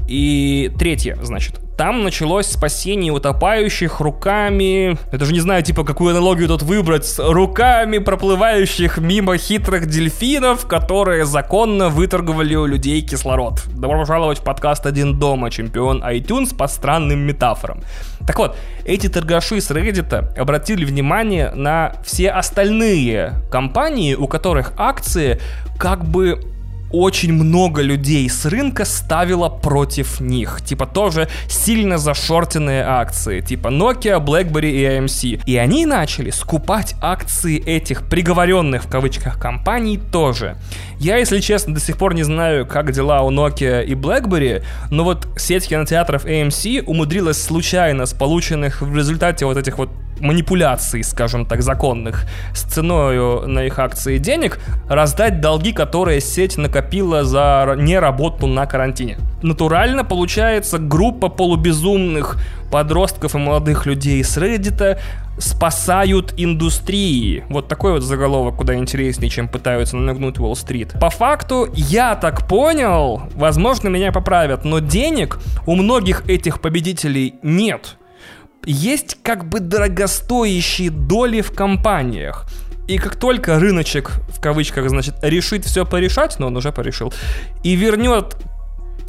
И 0.07 0.71
третье, 0.77 1.17
значит, 1.21 1.59
там 1.81 2.03
началось 2.03 2.45
спасение 2.45 3.11
утопающих 3.11 4.01
руками... 4.01 4.99
Я 5.11 5.17
даже 5.17 5.33
не 5.33 5.39
знаю, 5.39 5.63
типа, 5.63 5.83
какую 5.83 6.11
аналогию 6.11 6.47
тут 6.47 6.61
выбрать. 6.61 7.07
С 7.07 7.17
руками 7.17 7.97
проплывающих 7.97 8.99
мимо 8.99 9.35
хитрых 9.39 9.87
дельфинов, 9.87 10.67
которые 10.67 11.25
законно 11.25 11.89
выторговали 11.89 12.53
у 12.53 12.67
людей 12.67 13.01
кислород. 13.01 13.63
Добро 13.73 13.97
пожаловать 13.97 14.37
в 14.37 14.43
подкаст 14.43 14.85
«Один 14.85 15.17
дома», 15.17 15.49
чемпион 15.49 16.03
iTunes 16.03 16.55
по 16.55 16.67
странным 16.67 17.21
метафорам. 17.21 17.81
Так 18.27 18.37
вот, 18.37 18.55
эти 18.85 19.09
торгаши 19.09 19.59
с 19.59 19.71
Reddit 19.71 20.37
обратили 20.37 20.85
внимание 20.85 21.49
на 21.55 21.95
все 22.05 22.29
остальные 22.29 23.41
компании, 23.49 24.13
у 24.13 24.27
которых 24.27 24.73
акции 24.77 25.41
как 25.79 26.05
бы 26.05 26.39
очень 26.91 27.33
много 27.33 27.81
людей 27.81 28.29
с 28.29 28.45
рынка 28.45 28.85
ставило 28.85 29.49
против 29.49 30.19
них. 30.19 30.61
Типа 30.63 30.85
тоже 30.85 31.27
сильно 31.47 31.97
зашортенные 31.97 32.83
акции. 32.83 33.41
Типа 33.41 33.67
Nokia, 33.67 34.23
BlackBerry 34.23 34.71
и 34.71 34.83
AMC. 34.83 35.43
И 35.45 35.57
они 35.57 35.85
начали 35.85 36.29
скупать 36.29 36.95
акции 37.01 37.61
этих 37.63 38.07
приговоренных 38.07 38.83
в 38.83 38.89
кавычках 38.89 39.39
компаний 39.39 39.99
тоже. 40.11 40.57
Я, 40.99 41.17
если 41.17 41.39
честно, 41.39 41.73
до 41.73 41.79
сих 41.79 41.97
пор 41.97 42.13
не 42.13 42.23
знаю, 42.23 42.65
как 42.65 42.91
дела 42.91 43.21
у 43.21 43.31
Nokia 43.31 43.83
и 43.83 43.93
BlackBerry, 43.93 44.63
но 44.89 45.03
вот 45.03 45.27
сеть 45.37 45.67
кинотеатров 45.67 46.25
AMC 46.25 46.83
умудрилась 46.83 47.41
случайно 47.41 48.05
с 48.05 48.13
полученных 48.13 48.81
в 48.81 48.95
результате 48.95 49.45
вот 49.45 49.57
этих 49.57 49.77
вот 49.77 49.89
манипуляций, 50.21 51.03
скажем 51.03 51.45
так, 51.45 51.61
законных 51.61 52.25
с 52.53 52.61
ценой 52.61 53.47
на 53.47 53.63
их 53.65 53.79
акции 53.79 54.17
денег, 54.17 54.59
раздать 54.87 55.41
долги, 55.41 55.73
которые 55.73 56.21
сеть 56.21 56.57
накопила 56.57 56.80
за 57.23 57.75
неработу 57.77 58.47
на 58.47 58.65
карантине. 58.65 59.17
Натурально 59.41 60.03
получается 60.03 60.77
группа 60.77 61.29
полубезумных 61.29 62.37
подростков 62.71 63.35
и 63.35 63.37
молодых 63.37 63.85
людей 63.85 64.23
с 64.23 64.37
Reddit 64.37 64.99
спасают 65.37 66.33
индустрии. 66.37 67.43
Вот 67.49 67.67
такой 67.67 67.93
вот 67.93 68.03
заголовок 68.03 68.57
куда 68.57 68.75
интереснее, 68.75 69.29
чем 69.29 69.47
пытаются 69.47 69.97
нагнуть 69.97 70.39
Уолл-стрит. 70.39 70.93
По 70.99 71.09
факту, 71.09 71.67
я 71.73 72.15
так 72.15 72.47
понял, 72.47 73.23
возможно, 73.35 73.89
меня 73.89 74.11
поправят, 74.11 74.63
но 74.63 74.79
денег 74.79 75.39
у 75.65 75.75
многих 75.75 76.27
этих 76.29 76.61
победителей 76.61 77.35
нет 77.43 77.97
есть 78.65 79.17
как 79.23 79.47
бы 79.49 79.59
дорогостоящие 79.59 80.91
доли 80.91 81.41
в 81.41 81.51
компаниях. 81.51 82.45
И 82.91 82.97
как 82.97 83.15
только 83.15 83.57
рыночек, 83.57 84.11
в 84.27 84.41
кавычках, 84.41 84.89
значит, 84.89 85.15
решит 85.21 85.63
все 85.63 85.85
порешать, 85.85 86.39
но 86.39 86.47
он 86.47 86.57
уже 86.57 86.73
порешил, 86.73 87.13
и 87.63 87.73
вернет 87.75 88.35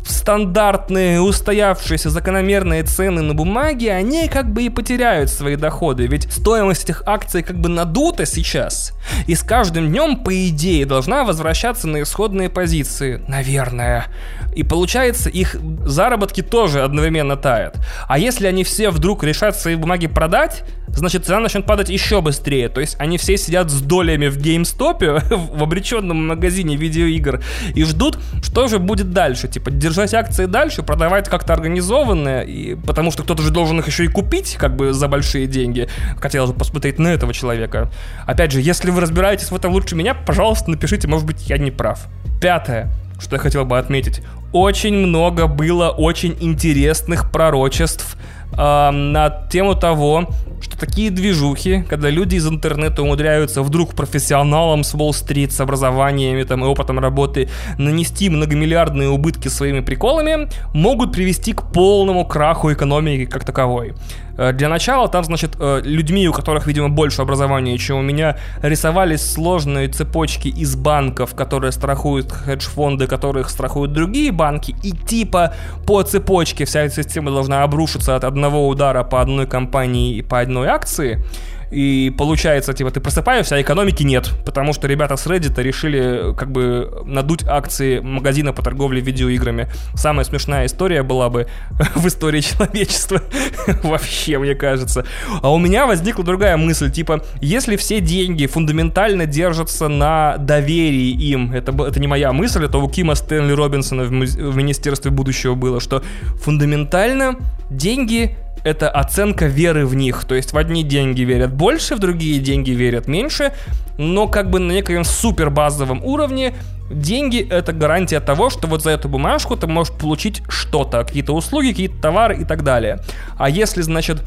стандартные, 0.05 1.21
устоявшиеся, 1.21 2.11
закономерные 2.11 2.83
цены 2.83 3.23
на 3.23 3.35
бумаге, 3.35 3.93
они 3.93 4.29
как 4.29 4.53
бы 4.53 4.65
и 4.65 4.69
потеряют 4.69 5.31
свои 5.31 5.57
доходы. 5.57 6.07
Ведь 6.07 6.31
стоимость 6.33 6.85
этих 6.85 7.03
акций 7.07 7.43
как 7.43 7.59
бы 7.59 7.69
надута 7.69 8.27
сейчас. 8.27 8.93
И 9.27 9.35
с 9.35 9.43
каждым 9.43 9.89
днем, 9.89 10.23
по 10.23 10.49
идее, 10.49 10.87
должна 10.87 11.25
возвращаться 11.25 11.89
на 11.89 12.03
исходные 12.03 12.49
позиции. 12.49 13.23
Наверное. 13.29 14.07
И 14.55 14.65
получается, 14.65 15.31
их 15.31 15.57
заработки 15.87 16.43
тоже 16.43 16.83
одновременно 16.83 17.37
тают. 17.37 17.77
А 18.07 18.19
если 18.19 18.47
они 18.47 18.65
все 18.65 18.91
вдруг 18.91 19.25
решат 19.25 19.59
свои 19.59 19.77
бумаги 19.77 20.07
продать, 20.07 20.65
значит 20.89 21.25
цена 21.25 21.41
начнет 21.41 21.65
падать 21.65 21.89
еще 21.89 22.21
быстрее. 22.21 22.69
То 22.69 22.81
есть 22.81 22.97
они 22.99 23.17
все 23.17 23.37
сидят 23.39 23.71
с 23.71 23.81
долями 23.81 24.29
в 24.29 24.37
GameStop, 24.37 25.35
в 25.57 25.63
обреченном 25.63 26.29
магазине 26.29 26.77
видеоигр, 26.77 27.43
и 27.75 27.85
ждут, 27.85 28.19
что 28.43 28.69
же 28.69 28.79
будет 28.79 29.11
дальше. 29.11 29.49
Типа, 29.49 29.71
держать 29.93 30.15
акции 30.15 30.47
дальше, 30.47 30.83
продавать 30.83 31.29
как-то 31.29 31.53
организованно, 31.53 32.41
и, 32.41 32.75
потому 32.75 33.11
что 33.11 33.23
кто-то 33.23 33.43
же 33.43 33.51
должен 33.51 33.79
их 33.79 33.87
еще 33.87 34.05
и 34.05 34.09
купить, 34.09 34.57
как 34.59 34.75
бы 34.75 34.93
за 34.93 35.07
большие 35.07 35.47
деньги. 35.47 35.89
Хотелось 36.21 36.51
бы 36.51 36.59
посмотреть 36.59 36.99
на 36.99 37.09
этого 37.09 37.35
человека. 37.35 37.91
Опять 38.27 38.53
же, 38.53 38.61
если 38.61 38.91
вы 38.91 39.01
разбираетесь 39.01 39.51
в 39.51 39.55
этом 39.55 39.73
лучше 39.73 39.95
меня, 39.95 40.15
пожалуйста, 40.15 40.71
напишите, 40.71 41.09
может 41.09 41.27
быть, 41.27 41.49
я 41.49 41.59
не 41.59 41.71
прав. 41.71 42.07
Пятое 42.41 42.91
что 43.21 43.37
я 43.37 43.41
хотел 43.41 43.65
бы 43.65 43.79
отметить. 43.79 44.21
Очень 44.53 44.97
много 44.97 45.47
было 45.47 45.91
очень 45.91 46.37
интересных 46.41 47.31
пророчеств 47.31 48.17
э, 48.57 48.91
на 48.91 49.31
тему 49.51 49.75
того, 49.75 50.29
что 50.61 50.79
такие 50.79 51.11
движухи, 51.11 51.85
когда 51.89 52.11
люди 52.11 52.37
из 52.37 52.47
интернета 52.47 53.03
умудряются 53.03 53.63
вдруг 53.63 53.95
профессионалам 53.95 54.85
с 54.85 54.95
Уолл-стрит, 54.95 55.53
с 55.53 55.61
образованиями 55.61 56.45
там, 56.45 56.65
и 56.65 56.69
опытом 56.69 56.99
работы 56.99 57.49
нанести 57.79 58.29
многомиллиардные 58.29 59.09
убытки 59.09 59.49
своими 59.49 59.81
приколами, 59.81 60.49
могут 60.73 61.13
привести 61.13 61.53
к 61.53 61.73
полному 61.73 62.25
краху 62.25 62.73
экономики 62.73 63.27
как 63.27 63.45
таковой. 63.45 63.95
Э, 64.37 64.53
для 64.53 64.69
начала 64.69 65.09
там, 65.09 65.25
значит, 65.25 65.57
э, 65.59 65.81
людьми, 65.85 66.29
у 66.29 66.33
которых, 66.33 66.67
видимо, 66.67 66.89
больше 66.89 67.23
образования, 67.23 67.79
чем 67.79 67.99
у 67.99 68.03
меня, 68.03 68.37
рисовались 68.63 69.33
сложные 69.33 69.89
цепочки 69.89 70.49
из 70.49 70.77
банков, 70.77 71.35
которые 71.35 71.73
страхуют 71.73 72.33
хедж-фонды, 72.33 73.07
которых 73.07 73.51
страхуют 73.51 73.93
другие 73.93 74.33
банки, 74.33 74.75
и 74.83 74.93
типа 74.93 75.55
по 75.87 76.03
цепочке 76.03 76.65
вся 76.65 76.81
эта 76.81 76.95
система 76.95 77.31
должна 77.31 77.63
обрушиться 77.63 78.17
от 78.17 78.25
одного 78.25 78.69
удара 78.69 79.05
по 79.05 79.21
одной 79.21 79.47
компании 79.47 80.17
и 80.17 80.23
по 80.23 80.41
одной 80.41 80.69
акции. 80.69 81.25
И 81.73 82.13
получается, 82.17 82.75
типа, 82.75 82.91
ты 82.91 83.01
просыпаешься, 83.01 83.57
а 83.57 83.61
экономики 83.61 84.03
нет, 84.03 84.31
потому 84.45 84.75
что 84.75 84.87
ребята 84.87 85.17
с 85.17 85.27
Reddit 85.27 85.61
решили 85.63 86.35
как 86.37 86.53
бы 86.53 87.03
надуть 87.07 87.45
акции 87.45 88.01
магазина 88.01 88.53
по 88.53 88.63
торговле 88.63 89.01
видеоиграми. 89.01 89.69
Самая 89.95 90.25
смешная 90.25 90.67
история 90.67 91.03
была 91.03 91.31
бы 91.31 91.47
в 91.95 92.07
истории 92.07 92.41
человечества. 92.41 93.23
Вообще, 93.83 94.39
мне 94.39 94.55
кажется. 94.55 95.07
А 95.41 95.51
у 95.51 95.59
меня 95.59 95.87
возникла 95.87 96.25
другая 96.25 96.57
мысль, 96.59 96.91
типа, 96.91 97.25
если 97.41 97.77
все 97.77 98.01
деньги 98.01 98.47
фундаментально 98.47 99.25
держатся 99.25 99.89
на 99.89 100.37
доверии 100.37 101.11
им, 101.11 101.53
это, 101.53 101.73
это 101.85 101.99
не 102.01 102.07
моя 102.07 102.33
мысль, 102.33 102.65
это 102.65 102.79
у 102.79 102.89
Кима 102.89 103.15
Стэнли 103.15 103.53
Робинсона 103.53 104.05
в, 104.05 104.11
в 104.11 104.57
Министерстве 104.57 105.11
будущего 105.11 105.55
было, 105.55 105.81
что 105.81 106.03
фундаментально 106.43 107.37
деньги 107.71 108.37
это 108.65 108.91
оценка 108.91 109.47
веры 109.47 109.87
в 109.87 109.95
них. 109.95 110.25
То 110.25 110.35
есть 110.35 110.53
в 110.53 110.59
одни 110.59 110.83
деньги 110.83 111.23
верят 111.23 111.53
больше, 111.53 111.97
в 111.97 111.99
другие 111.99 112.41
деньги 112.41 112.71
верят 112.71 113.09
меньше, 113.09 113.53
но 113.99 114.29
как 114.29 114.51
бы 114.51 114.59
на 114.59 114.73
некоем 114.73 115.05
супер 115.05 115.51
базовом 115.51 116.05
уровне 116.05 116.55
деньги 116.91 117.47
это 117.49 117.73
гарантия 117.73 118.21
того, 118.21 118.51
что 118.51 118.67
вот 118.69 118.83
за 118.83 118.91
эту 118.91 119.09
бумажку 119.09 119.57
ты 119.57 119.67
можешь 119.67 119.95
получить 119.95 120.43
что-то, 120.49 121.05
какие-то 121.05 121.35
услуги, 121.35 121.69
какие-то 121.69 122.01
товары 122.01 122.39
и 122.39 122.45
так 122.45 122.63
далее. 122.63 123.01
А 123.39 123.49
если, 123.49 123.83
значит, 123.83 124.19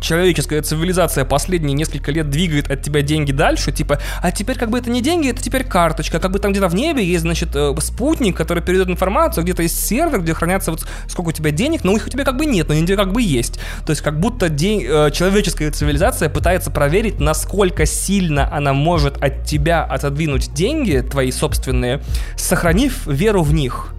человеческая 0.00 0.62
цивилизация 0.62 1.24
последние 1.24 1.74
несколько 1.74 2.10
лет 2.10 2.30
двигает 2.30 2.70
от 2.70 2.82
тебя 2.82 3.02
деньги 3.02 3.32
дальше, 3.32 3.72
типа, 3.72 4.00
а 4.22 4.32
теперь 4.32 4.58
как 4.58 4.70
бы 4.70 4.78
это 4.78 4.90
не 4.90 5.02
деньги, 5.02 5.30
это 5.30 5.42
теперь 5.42 5.64
карточка, 5.64 6.18
как 6.18 6.32
бы 6.32 6.38
там 6.38 6.52
где-то 6.52 6.68
в 6.68 6.74
небе 6.74 7.04
есть, 7.04 7.22
значит, 7.22 7.50
э, 7.54 7.74
спутник, 7.80 8.36
который 8.36 8.62
передает 8.62 8.88
информацию, 8.88 9.44
где-то 9.44 9.62
есть 9.62 9.84
сервер, 9.84 10.20
где 10.20 10.34
хранятся 10.34 10.70
вот 10.70 10.86
сколько 11.06 11.28
у 11.28 11.32
тебя 11.32 11.50
денег, 11.50 11.84
но 11.84 11.92
их 11.92 12.06
у 12.06 12.10
тебя 12.10 12.24
как 12.24 12.36
бы 12.36 12.46
нет, 12.46 12.68
но 12.68 12.74
они 12.74 12.82
у 12.82 12.86
тебя 12.86 12.96
как 12.96 13.12
бы 13.12 13.22
есть. 13.22 13.60
То 13.84 13.90
есть 13.90 14.02
как 14.02 14.18
будто 14.18 14.48
день, 14.48 14.84
э, 14.86 15.10
человеческая 15.12 15.70
цивилизация 15.70 16.28
пытается 16.28 16.70
проверить, 16.70 17.20
насколько 17.20 17.86
сильно 17.86 18.52
она 18.54 18.72
может 18.72 19.22
от 19.22 19.44
тебя 19.44 19.84
отодвинуть 19.84 20.52
деньги, 20.52 21.04
твои 21.08 21.30
собственные, 21.30 22.02
сохранив 22.36 23.06
веру 23.06 23.42
в 23.42 23.52
них. 23.52 23.92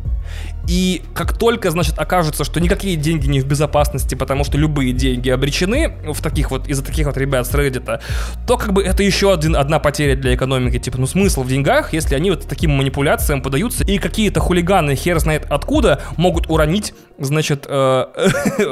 И 0.67 1.01
как 1.13 1.37
только, 1.37 1.71
значит, 1.71 1.97
окажется, 1.97 2.43
что 2.43 2.59
никакие 2.59 2.95
деньги 2.95 3.27
не 3.27 3.41
в 3.41 3.45
безопасности, 3.45 4.15
потому 4.15 4.43
что 4.43 4.57
любые 4.57 4.93
деньги 4.93 5.29
обречены 5.29 5.95
в 6.13 6.21
таких 6.21 6.51
вот, 6.51 6.67
из-за 6.67 6.83
таких 6.83 7.07
вот 7.07 7.17
ребят 7.17 7.47
с 7.47 7.53
Reddit, 7.53 8.01
то 8.47 8.57
как 8.57 8.73
бы 8.73 8.83
это 8.83 9.03
еще 9.03 9.33
один, 9.33 9.55
одна 9.55 9.79
потеря 9.79 10.15
для 10.15 10.35
экономики. 10.35 10.79
Типа, 10.79 10.97
ну 10.97 11.07
смысл 11.07 11.43
в 11.43 11.49
деньгах, 11.49 11.93
если 11.93 12.15
они 12.15 12.29
вот 12.29 12.47
таким 12.47 12.71
манипуляциям 12.71 13.41
подаются, 13.41 13.83
и 13.83 13.97
какие-то 13.97 14.39
хулиганы, 14.39 14.95
хер 14.95 15.19
знает 15.19 15.45
откуда, 15.49 16.01
могут 16.17 16.49
уронить, 16.49 16.93
значит, 17.17 17.65
э, 17.67 18.05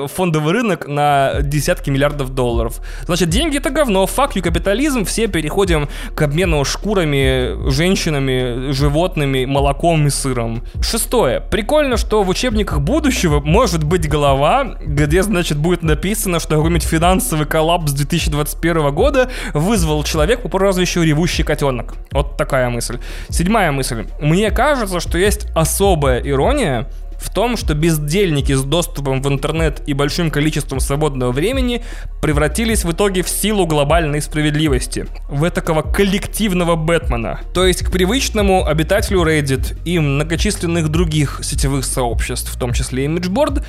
фондовый 0.15 0.53
рынок 0.53 0.87
на 0.87 1.41
десятки 1.41 1.89
миллиардов 1.89 2.33
долларов. 2.33 2.81
Значит, 3.05 3.29
деньги 3.29 3.57
это 3.57 3.69
говно, 3.69 4.05
фак 4.05 4.35
you 4.35 4.41
капитализм, 4.41 5.05
все 5.05 5.27
переходим 5.27 5.89
к 6.15 6.21
обмену 6.21 6.63
шкурами, 6.65 7.69
женщинами, 7.69 8.71
животными, 8.71 9.45
молоком 9.45 10.07
и 10.07 10.09
сыром. 10.09 10.63
Шестое. 10.81 11.41
Прикольно 11.41 11.78
прикольно, 11.79 11.95
что 11.95 12.23
в 12.23 12.29
учебниках 12.29 12.81
будущего 12.81 13.39
может 13.39 13.85
быть 13.85 14.05
голова, 14.09 14.75
где, 14.81 15.23
значит, 15.23 15.57
будет 15.57 15.81
написано, 15.81 16.41
что 16.41 16.57
какой-нибудь 16.57 16.83
финансовый 16.83 17.47
коллапс 17.47 17.93
2021 17.93 18.93
года 18.93 19.29
вызвал 19.53 20.03
человек 20.03 20.41
по 20.41 20.49
прозвищу 20.49 21.03
«Ревущий 21.03 21.45
котенок». 21.45 21.93
Вот 22.11 22.35
такая 22.35 22.69
мысль. 22.69 22.99
Седьмая 23.29 23.71
мысль. 23.71 24.07
Мне 24.19 24.51
кажется, 24.51 24.99
что 24.99 25.17
есть 25.17 25.47
особая 25.55 26.19
ирония 26.19 26.89
в 27.19 27.31
том, 27.33 27.57
что 27.57 27.73
бездельники 27.73 28.53
с 28.53 28.63
доступом 28.63 29.21
в 29.21 29.27
интернет 29.27 29.81
и 29.85 29.93
большим 29.93 30.31
количеством 30.31 30.79
свободного 30.79 31.31
времени 31.31 31.83
превратились 32.21 32.83
в 32.83 32.91
итоге 32.91 33.23
в 33.23 33.29
силу 33.29 33.65
глобальной 33.65 34.21
справедливости, 34.21 35.05
в 35.29 35.49
такого 35.51 35.81
коллективного 35.81 36.75
Бэтмена. 36.75 37.41
То 37.53 37.65
есть 37.65 37.83
к 37.83 37.91
привычному 37.91 38.65
обитателю 38.65 39.23
Reddit 39.23 39.77
и 39.85 39.99
многочисленных 39.99 40.89
других 40.89 41.41
сетевых 41.43 41.85
сообществ, 41.85 42.53
в 42.53 42.57
том 42.57 42.73
числе 42.73 43.05
Imageboard, 43.05 43.63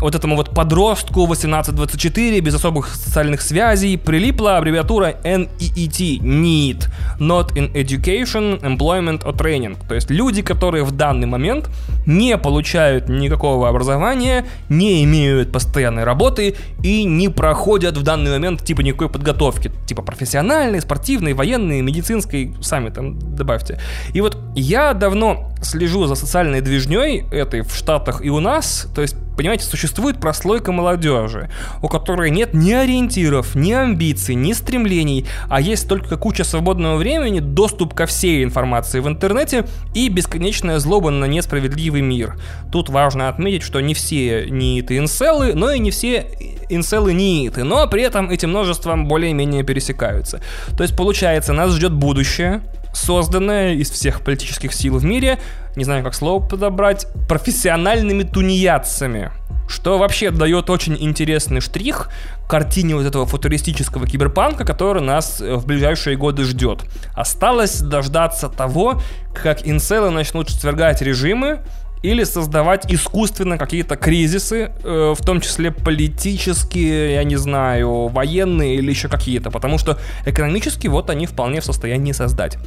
вот 0.00 0.14
этому 0.14 0.36
вот 0.36 0.50
подростку 0.50 1.24
1824 1.24 2.40
без 2.40 2.54
особых 2.54 2.88
социальных 2.94 3.40
связей 3.40 3.96
прилипла 3.96 4.58
аббревиатура 4.58 5.14
NEET, 5.24 6.20
NEET, 6.20 6.88
Not 7.18 7.54
in 7.54 7.72
Education, 7.72 8.60
Employment 8.60 9.24
or 9.24 9.36
Training. 9.36 9.76
То 9.88 9.94
есть 9.94 10.10
люди, 10.10 10.42
которые 10.42 10.84
в 10.84 10.92
данный 10.92 11.26
момент 11.26 11.70
не 12.06 12.36
получают 12.36 13.08
никакого 13.08 13.68
образования, 13.68 14.46
не 14.68 15.04
имеют 15.04 15.52
постоянной 15.52 16.04
работы 16.04 16.56
и 16.82 17.04
не 17.04 17.28
проходят 17.28 17.96
в 17.96 18.02
данный 18.02 18.30
момент 18.30 18.64
типа 18.64 18.80
никакой 18.80 19.08
подготовки, 19.08 19.70
типа 19.86 20.02
профессиональной, 20.02 20.80
спортивной, 20.80 21.32
военной, 21.34 21.80
медицинской, 21.80 22.54
сами 22.60 22.90
там 22.90 23.18
добавьте. 23.36 23.80
И 24.12 24.20
вот 24.20 24.36
я 24.54 24.92
давно 24.92 25.50
слежу 25.62 26.06
за 26.06 26.14
социальной 26.14 26.60
движней 26.60 27.24
этой 27.32 27.62
в 27.62 27.74
Штатах 27.74 28.24
и 28.24 28.30
у 28.30 28.40
нас, 28.40 28.86
то 28.94 29.02
есть 29.02 29.16
понимаете, 29.36 29.64
существует 29.64 30.20
прослойка 30.20 30.72
молодежи, 30.72 31.50
у 31.82 31.88
которой 31.88 32.30
нет 32.30 32.54
ни 32.54 32.72
ориентиров, 32.72 33.54
ни 33.54 33.72
амбиций, 33.72 34.34
ни 34.34 34.52
стремлений, 34.52 35.26
а 35.48 35.60
есть 35.60 35.88
только 35.88 36.16
куча 36.16 36.44
свободного 36.44 36.96
времени, 36.96 37.40
доступ 37.40 37.94
ко 37.94 38.06
всей 38.06 38.44
информации 38.44 39.00
в 39.00 39.08
интернете 39.08 39.66
и 39.94 40.08
бесконечная 40.08 40.78
злоба 40.78 41.10
на 41.10 41.26
несправедливый 41.26 42.02
мир. 42.02 42.36
Тут 42.72 42.88
важно 42.88 43.28
отметить, 43.28 43.62
что 43.62 43.80
не 43.80 43.94
все 43.94 44.46
нииты 44.48 44.96
инселы, 44.98 45.54
но 45.54 45.70
и 45.70 45.78
не 45.78 45.90
все 45.90 46.26
инселы 46.68 47.12
нииты, 47.12 47.64
но 47.64 47.86
при 47.86 48.02
этом 48.02 48.30
эти 48.30 48.46
множества 48.46 48.96
более-менее 48.96 49.62
пересекаются. 49.62 50.40
То 50.76 50.82
есть 50.82 50.96
получается, 50.96 51.52
нас 51.52 51.72
ждет 51.72 51.92
будущее, 51.92 52.62
созданное 52.94 53.74
из 53.74 53.90
всех 53.90 54.22
политических 54.22 54.72
сил 54.72 54.96
в 54.98 55.04
мире, 55.04 55.38
не 55.76 55.84
знаю, 55.84 56.02
как 56.04 56.14
слово 56.14 56.46
подобрать, 56.46 57.06
профессиональными 57.28 58.22
тунеядцами. 58.22 59.32
Что 59.68 59.98
вообще 59.98 60.30
дает 60.30 60.68
очень 60.70 60.96
интересный 60.98 61.60
штрих 61.60 62.10
картине 62.48 62.94
вот 62.96 63.06
этого 63.06 63.26
футуристического 63.26 64.06
киберпанка, 64.06 64.64
который 64.64 65.02
нас 65.02 65.40
э, 65.40 65.54
в 65.54 65.66
ближайшие 65.66 66.16
годы 66.16 66.44
ждет. 66.44 66.84
Осталось 67.14 67.80
дождаться 67.80 68.48
того, 68.48 69.00
как 69.34 69.66
инселы 69.66 70.10
начнут 70.10 70.50
свергать 70.50 71.00
режимы, 71.00 71.60
или 72.04 72.22
создавать 72.24 72.92
искусственно 72.92 73.56
какие-то 73.56 73.96
кризисы, 73.96 74.70
э, 74.84 75.14
в 75.18 75.24
том 75.24 75.40
числе 75.40 75.70
политические, 75.70 77.14
я 77.14 77.24
не 77.24 77.36
знаю, 77.36 78.08
военные 78.08 78.76
или 78.76 78.90
еще 78.90 79.08
какие-то, 79.08 79.50
потому 79.50 79.78
что 79.78 79.98
экономически 80.26 80.86
вот 80.86 81.08
они 81.08 81.24
вполне 81.24 81.62
в 81.62 81.64
состоянии 81.64 82.12
создать. 82.12 82.58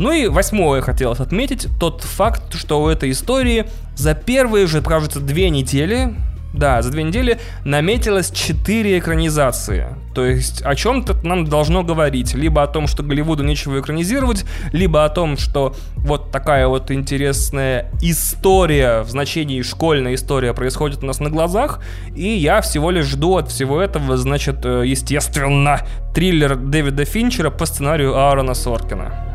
Ну 0.00 0.10
и 0.10 0.26
восьмое 0.26 0.80
хотелось 0.80 1.20
отметить, 1.20 1.68
тот 1.78 2.02
факт, 2.02 2.54
что 2.56 2.82
у 2.82 2.88
этой 2.88 3.12
истории 3.12 3.66
за 3.94 4.14
первые 4.14 4.66
же, 4.66 4.82
кажется, 4.82 5.20
две 5.20 5.50
недели 5.50 6.12
да, 6.52 6.82
за 6.82 6.90
две 6.90 7.04
недели 7.04 7.38
наметилось 7.64 8.30
четыре 8.30 8.98
экранизации. 8.98 9.86
То 10.14 10.24
есть 10.24 10.62
о 10.62 10.74
чем-то 10.74 11.16
нам 11.24 11.44
должно 11.44 11.84
говорить. 11.84 12.34
Либо 12.34 12.62
о 12.62 12.66
том, 12.66 12.86
что 12.86 13.02
Голливуду 13.02 13.44
нечего 13.44 13.80
экранизировать, 13.80 14.44
либо 14.72 15.04
о 15.04 15.08
том, 15.08 15.36
что 15.36 15.74
вот 15.96 16.30
такая 16.30 16.66
вот 16.66 16.90
интересная 16.90 17.90
история, 18.02 19.02
в 19.02 19.10
значении 19.10 19.62
школьная 19.62 20.14
история 20.14 20.52
происходит 20.52 21.02
у 21.02 21.06
нас 21.06 21.20
на 21.20 21.30
глазах. 21.30 21.80
И 22.14 22.28
я 22.28 22.60
всего 22.60 22.90
лишь 22.90 23.06
жду 23.06 23.36
от 23.36 23.50
всего 23.50 23.80
этого, 23.80 24.16
значит, 24.16 24.64
э, 24.64 24.82
естественно, 24.86 25.80
триллер 26.14 26.56
Дэвида 26.56 27.04
Финчера 27.04 27.50
по 27.50 27.66
сценарию 27.66 28.16
Аарона 28.16 28.54
Соркина. 28.54 29.29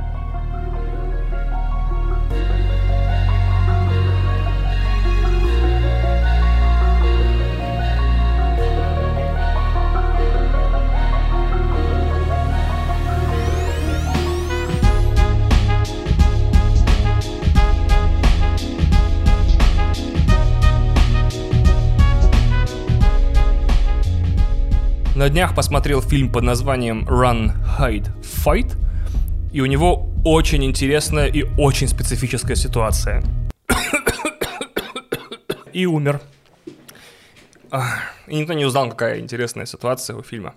На 25.25 25.29
днях 25.31 25.55
посмотрел 25.55 26.03
фильм 26.03 26.31
под 26.31 26.43
названием 26.43 27.03
Run, 27.09 27.53
Hide, 27.79 28.11
Fight, 28.21 28.75
и 29.51 29.59
у 29.59 29.65
него 29.65 30.07
очень 30.23 30.63
интересная 30.63 31.25
и 31.25 31.41
очень 31.57 31.87
специфическая 31.87 32.55
ситуация. 32.55 33.23
и 35.73 35.87
умер. 35.87 36.21
И 38.27 38.35
никто 38.35 38.53
не 38.53 38.65
узнал, 38.65 38.91
какая 38.91 39.19
интересная 39.19 39.65
ситуация 39.65 40.15
у 40.15 40.21
фильма. 40.21 40.53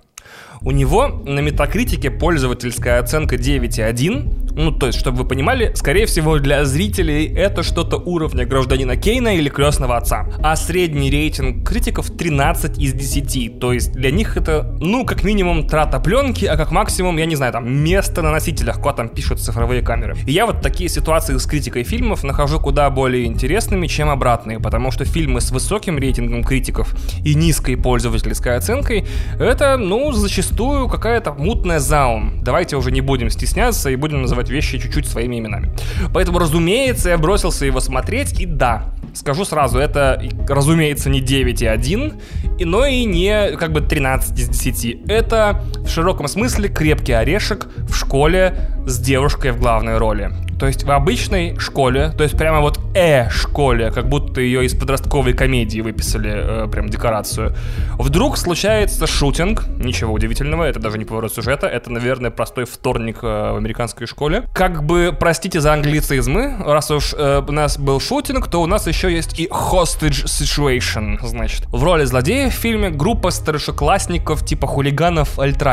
У 0.60 0.70
него 0.70 1.06
на 1.06 1.40
метакритике 1.40 2.10
пользовательская 2.10 3.00
оценка 3.00 3.36
9,1. 3.36 4.47
Ну, 4.58 4.72
то 4.72 4.86
есть, 4.86 4.98
чтобы 4.98 5.18
вы 5.18 5.24
понимали, 5.24 5.70
скорее 5.76 6.06
всего, 6.06 6.36
для 6.40 6.64
зрителей 6.64 7.32
это 7.32 7.62
что-то 7.62 7.96
уровня 7.96 8.44
гражданина 8.44 8.96
Кейна 8.96 9.36
или 9.36 9.48
крестного 9.48 9.96
отца. 9.96 10.26
А 10.42 10.56
средний 10.56 11.12
рейтинг 11.12 11.64
критиков 11.64 12.10
13 12.10 12.76
из 12.76 12.92
10. 12.92 13.60
То 13.60 13.72
есть, 13.72 13.92
для 13.92 14.10
них 14.10 14.36
это, 14.36 14.76
ну, 14.80 15.06
как 15.06 15.22
минимум, 15.22 15.68
трата 15.68 16.00
пленки, 16.00 16.44
а 16.44 16.56
как 16.56 16.72
максимум, 16.72 17.18
я 17.18 17.26
не 17.26 17.36
знаю, 17.36 17.52
там, 17.52 17.70
место 17.72 18.20
на 18.20 18.32
носителях, 18.32 18.80
куда 18.80 18.94
там 18.94 19.08
пишут 19.08 19.38
цифровые 19.38 19.80
камеры. 19.82 20.16
И 20.26 20.32
я 20.32 20.44
вот 20.44 20.60
такие 20.60 20.90
ситуации 20.90 21.36
с 21.36 21.46
критикой 21.46 21.84
фильмов 21.84 22.24
нахожу 22.24 22.58
куда 22.58 22.90
более 22.90 23.26
интересными, 23.26 23.86
чем 23.86 24.10
обратные, 24.10 24.58
потому 24.58 24.90
что 24.90 25.04
фильмы 25.04 25.40
с 25.40 25.52
высоким 25.52 25.98
рейтингом 25.98 26.42
критиков 26.42 26.96
и 27.24 27.36
низкой 27.36 27.76
пользовательской 27.76 28.56
оценкой, 28.56 29.06
это, 29.38 29.76
ну, 29.76 30.10
зачастую 30.10 30.88
какая-то 30.88 31.32
мутная 31.34 31.78
заум. 31.78 32.42
Давайте 32.42 32.76
уже 32.76 32.90
не 32.90 33.02
будем 33.02 33.30
стесняться 33.30 33.88
и 33.90 33.94
будем 33.94 34.22
называть 34.22 34.47
вещи 34.48 34.78
чуть-чуть 34.78 35.06
своими 35.06 35.38
именами. 35.38 35.70
Поэтому, 36.12 36.38
разумеется, 36.38 37.10
я 37.10 37.18
бросился 37.18 37.66
его 37.66 37.80
смотреть, 37.80 38.40
и 38.40 38.46
да, 38.46 38.94
скажу 39.14 39.44
сразу, 39.44 39.78
это, 39.78 40.22
разумеется, 40.48 41.10
не 41.10 41.20
9,1, 41.20 42.64
но 42.64 42.86
и 42.86 43.04
не 43.04 43.56
как 43.56 43.72
бы 43.72 43.80
13 43.80 44.38
из 44.38 44.48
10. 44.48 45.08
Это 45.08 45.62
в 45.88 45.92
широком 45.92 46.28
смысле 46.28 46.68
крепкий 46.68 47.12
орешек 47.12 47.66
в 47.88 47.94
школе 47.94 48.54
с 48.86 48.98
девушкой 48.98 49.52
в 49.52 49.60
главной 49.60 49.98
роли. 49.98 50.30
То 50.58 50.66
есть 50.66 50.82
в 50.82 50.90
обычной 50.90 51.56
школе, 51.58 52.10
то 52.16 52.24
есть 52.24 52.36
прямо 52.36 52.60
вот 52.60 52.80
э-школе, 52.94 53.92
как 53.92 54.08
будто 54.08 54.40
ее 54.40 54.64
из 54.64 54.74
подростковой 54.74 55.32
комедии 55.32 55.80
выписали, 55.80 56.32
э, 56.34 56.68
прям 56.68 56.88
декорацию, 56.88 57.54
вдруг 57.96 58.36
случается 58.36 59.06
шутинг, 59.06 59.64
ничего 59.78 60.12
удивительного, 60.12 60.64
это 60.64 60.80
даже 60.80 60.98
не 60.98 61.04
поворот 61.04 61.32
сюжета, 61.32 61.68
это, 61.68 61.90
наверное, 61.90 62.30
простой 62.30 62.64
вторник 62.64 63.18
э, 63.22 63.52
в 63.52 63.56
американской 63.56 64.08
школе. 64.08 64.44
Как 64.52 64.82
бы, 64.82 65.16
простите 65.18 65.60
за 65.60 65.74
англицизмы, 65.74 66.56
раз 66.66 66.90
уж 66.90 67.14
э, 67.16 67.42
у 67.46 67.52
нас 67.52 67.78
был 67.78 68.00
шутинг, 68.00 68.48
то 68.48 68.60
у 68.60 68.66
нас 68.66 68.88
еще 68.88 69.12
есть 69.12 69.38
и 69.38 69.46
hostage 69.46 70.24
situation, 70.24 71.24
значит. 71.24 71.66
В 71.66 71.84
роли 71.84 72.04
злодея 72.04 72.50
в 72.50 72.54
фильме 72.54 72.90
группа 72.90 73.30
старшеклассников 73.30 74.44
типа 74.44 74.66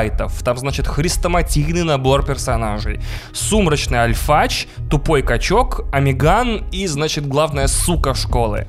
хулиганов-альтрайтов. 0.05 0.43
Там, 0.43 0.57
значит, 0.57 0.87
хрестоматийный 0.87 1.83
набор 1.83 2.25
персонажей. 2.25 2.99
Сумрачный 3.33 3.99
альфач, 3.99 4.67
тупой 4.89 5.21
качок, 5.21 5.85
амиган 5.91 6.65
и, 6.71 6.87
значит, 6.87 7.27
главная 7.27 7.67
сука 7.67 8.13
школы. 8.13 8.67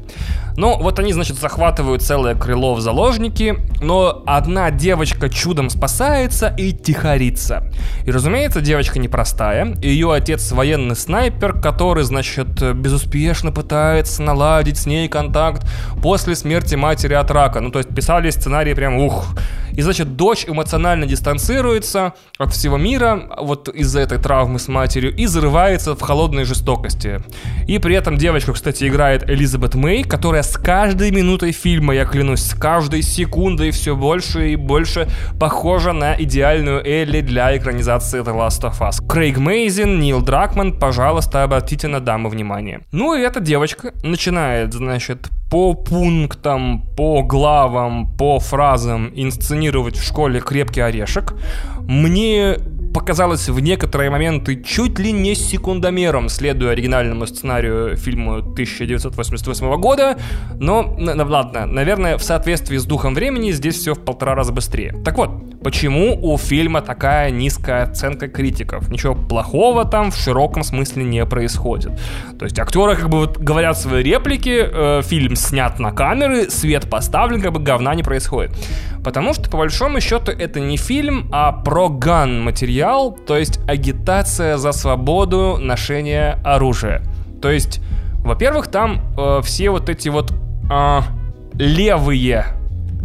Ну, 0.57 0.79
вот 0.79 0.99
они, 0.99 1.13
значит, 1.13 1.39
захватывают 1.39 2.03
целое 2.03 2.35
крыло 2.35 2.75
в 2.75 2.81
заложники, 2.81 3.59
но 3.83 4.23
одна 4.27 4.71
девочка 4.71 5.29
чудом 5.29 5.69
спасается 5.69 6.55
и 6.57 6.73
тихорится. 6.73 7.71
И, 8.05 8.11
разумеется, 8.11 8.61
девочка 8.61 8.99
непростая. 8.99 9.77
Ее 9.83 10.13
отец 10.13 10.51
военный 10.53 10.97
снайпер, 10.97 11.61
который, 11.61 12.05
значит, 12.05 12.75
безуспешно 12.75 13.53
пытается 13.53 14.23
наладить 14.23 14.79
с 14.79 14.87
ней 14.87 15.09
контакт 15.09 15.67
после 16.03 16.35
смерти 16.35 16.75
матери 16.75 17.15
от 17.15 17.31
рака. 17.31 17.61
Ну, 17.61 17.71
то 17.71 17.79
есть 17.79 17.95
писали 17.95 18.31
сценарии 18.31 18.75
прям 18.75 18.97
ух. 18.97 19.27
И, 19.73 19.83
значит, 19.83 20.17
дочь 20.17 20.47
эмоционально 20.49 21.05
дистанцируется 21.05 22.15
от 22.39 22.53
всего 22.55 22.79
мира, 22.79 23.29
вот 23.39 23.69
из-за 23.69 24.01
этой 24.01 24.17
травмы 24.19 24.59
с 24.59 24.69
матерью, 24.69 25.15
и 25.15 25.27
зарывается 25.27 25.95
в 25.95 26.01
холодной 26.01 26.45
жестокости. 26.45 27.21
И 27.67 27.79
при 27.79 27.95
этом 27.95 28.17
девочка, 28.17 28.55
кстати, 28.55 28.89
играет 28.89 29.29
Элизабет 29.29 29.75
Мэй, 29.75 30.03
которая 30.03 30.43
с 30.47 30.57
каждой 30.57 31.11
минутой 31.11 31.53
фильма, 31.53 31.95
я 31.95 32.05
клянусь, 32.05 32.43
с 32.43 32.55
каждой 32.55 33.03
секундой 33.03 33.71
все 33.71 33.97
больше 33.97 34.51
и 34.53 34.57
больше 34.57 35.09
похожа 35.39 35.93
на 35.93 36.15
идеальную 36.15 36.87
Элли 36.87 37.21
для 37.21 37.57
экранизации 37.57 38.23
The 38.23 38.35
Last 38.35 38.63
of 38.63 38.81
Us. 38.81 39.07
Крейг 39.07 39.39
Мейзин, 39.39 40.01
Нил 40.01 40.23
Дракман, 40.23 40.79
пожалуйста, 40.79 41.43
обратите 41.43 41.89
на 41.89 42.01
дамы 42.01 42.31
внимание. 42.31 42.81
Ну 42.93 43.15
и 43.15 43.21
эта 43.21 43.41
девочка 43.41 43.93
начинает, 44.03 44.73
значит, 44.73 45.29
по 45.51 45.75
пунктам, 45.75 46.87
по 46.97 47.23
главам, 47.23 48.17
по 48.17 48.39
фразам 48.41 49.11
инсценировать 49.15 49.97
в 49.97 50.07
школе 50.07 50.41
крепкий 50.41 50.81
орешек. 50.81 51.35
Мне 51.81 52.59
показалось 52.97 53.51
в 53.51 53.61
некоторые 53.61 54.09
моменты 54.09 54.63
чуть 54.63 54.99
ли 54.99 55.13
не 55.13 55.35
секундомером, 55.35 56.31
следуя 56.31 56.73
оригинальному 56.73 57.27
сценарию 57.27 57.95
фильма 57.99 58.39
1988 58.39 59.77
года, 59.77 60.17
но, 60.59 60.97
ладно, 60.99 61.67
наверное, 61.67 62.17
в 62.17 62.23
соответствии 62.23 62.79
с 62.79 62.87
духом 62.87 63.15
времени 63.15 63.51
здесь 63.51 63.77
все 63.77 63.93
в 63.93 64.03
полтора 64.03 64.35
раза 64.35 64.53
быстрее. 64.53 64.95
Так 65.05 65.19
вот, 65.19 65.61
почему 65.63 66.19
у 66.23 66.39
фильма 66.39 66.81
такая 66.81 67.31
низкая 67.31 67.83
оценка 67.83 68.29
критиков? 68.29 68.89
Ничего 68.89 69.15
плохого 69.15 69.85
там 69.85 70.11
в 70.11 70.17
широком 70.17 70.63
смысле 70.63 71.05
не 71.05 71.27
происходит. 71.27 71.93
То 72.39 72.47
есть 72.47 72.59
актеры 72.59 72.97
как 72.97 73.11
бы 73.11 73.19
вот 73.19 73.37
говорят 73.37 73.79
свои 73.79 74.03
реплики, 74.03 74.71
э, 74.73 75.03
фильм 75.03 75.37
снят 75.37 75.79
на 75.79 75.93
камеры, 75.93 76.49
свет 76.49 76.89
поставлен, 76.89 77.43
как 77.43 77.53
бы 77.53 77.61
говна 77.61 77.95
не 77.95 78.03
происходит. 78.03 78.53
Потому 79.07 79.35
что, 79.35 79.49
по 79.49 79.59
большому 79.59 80.01
счету, 80.01 80.33
это 80.33 80.59
не 80.59 80.77
фильм, 80.77 81.29
а 81.31 81.53
проган 81.53 82.43
материал, 82.43 82.86
то 83.27 83.37
есть 83.37 83.59
агитация 83.67 84.57
за 84.57 84.73
свободу 84.73 85.59
ношения 85.61 86.39
оружия. 86.45 87.03
То 87.43 87.51
есть, 87.51 87.81
во-первых, 88.25 88.69
там 88.69 89.01
э, 89.19 89.41
все 89.43 89.71
вот 89.71 89.89
эти 89.89 90.09
вот 90.09 90.33
э, 90.71 91.01
левые 91.55 92.56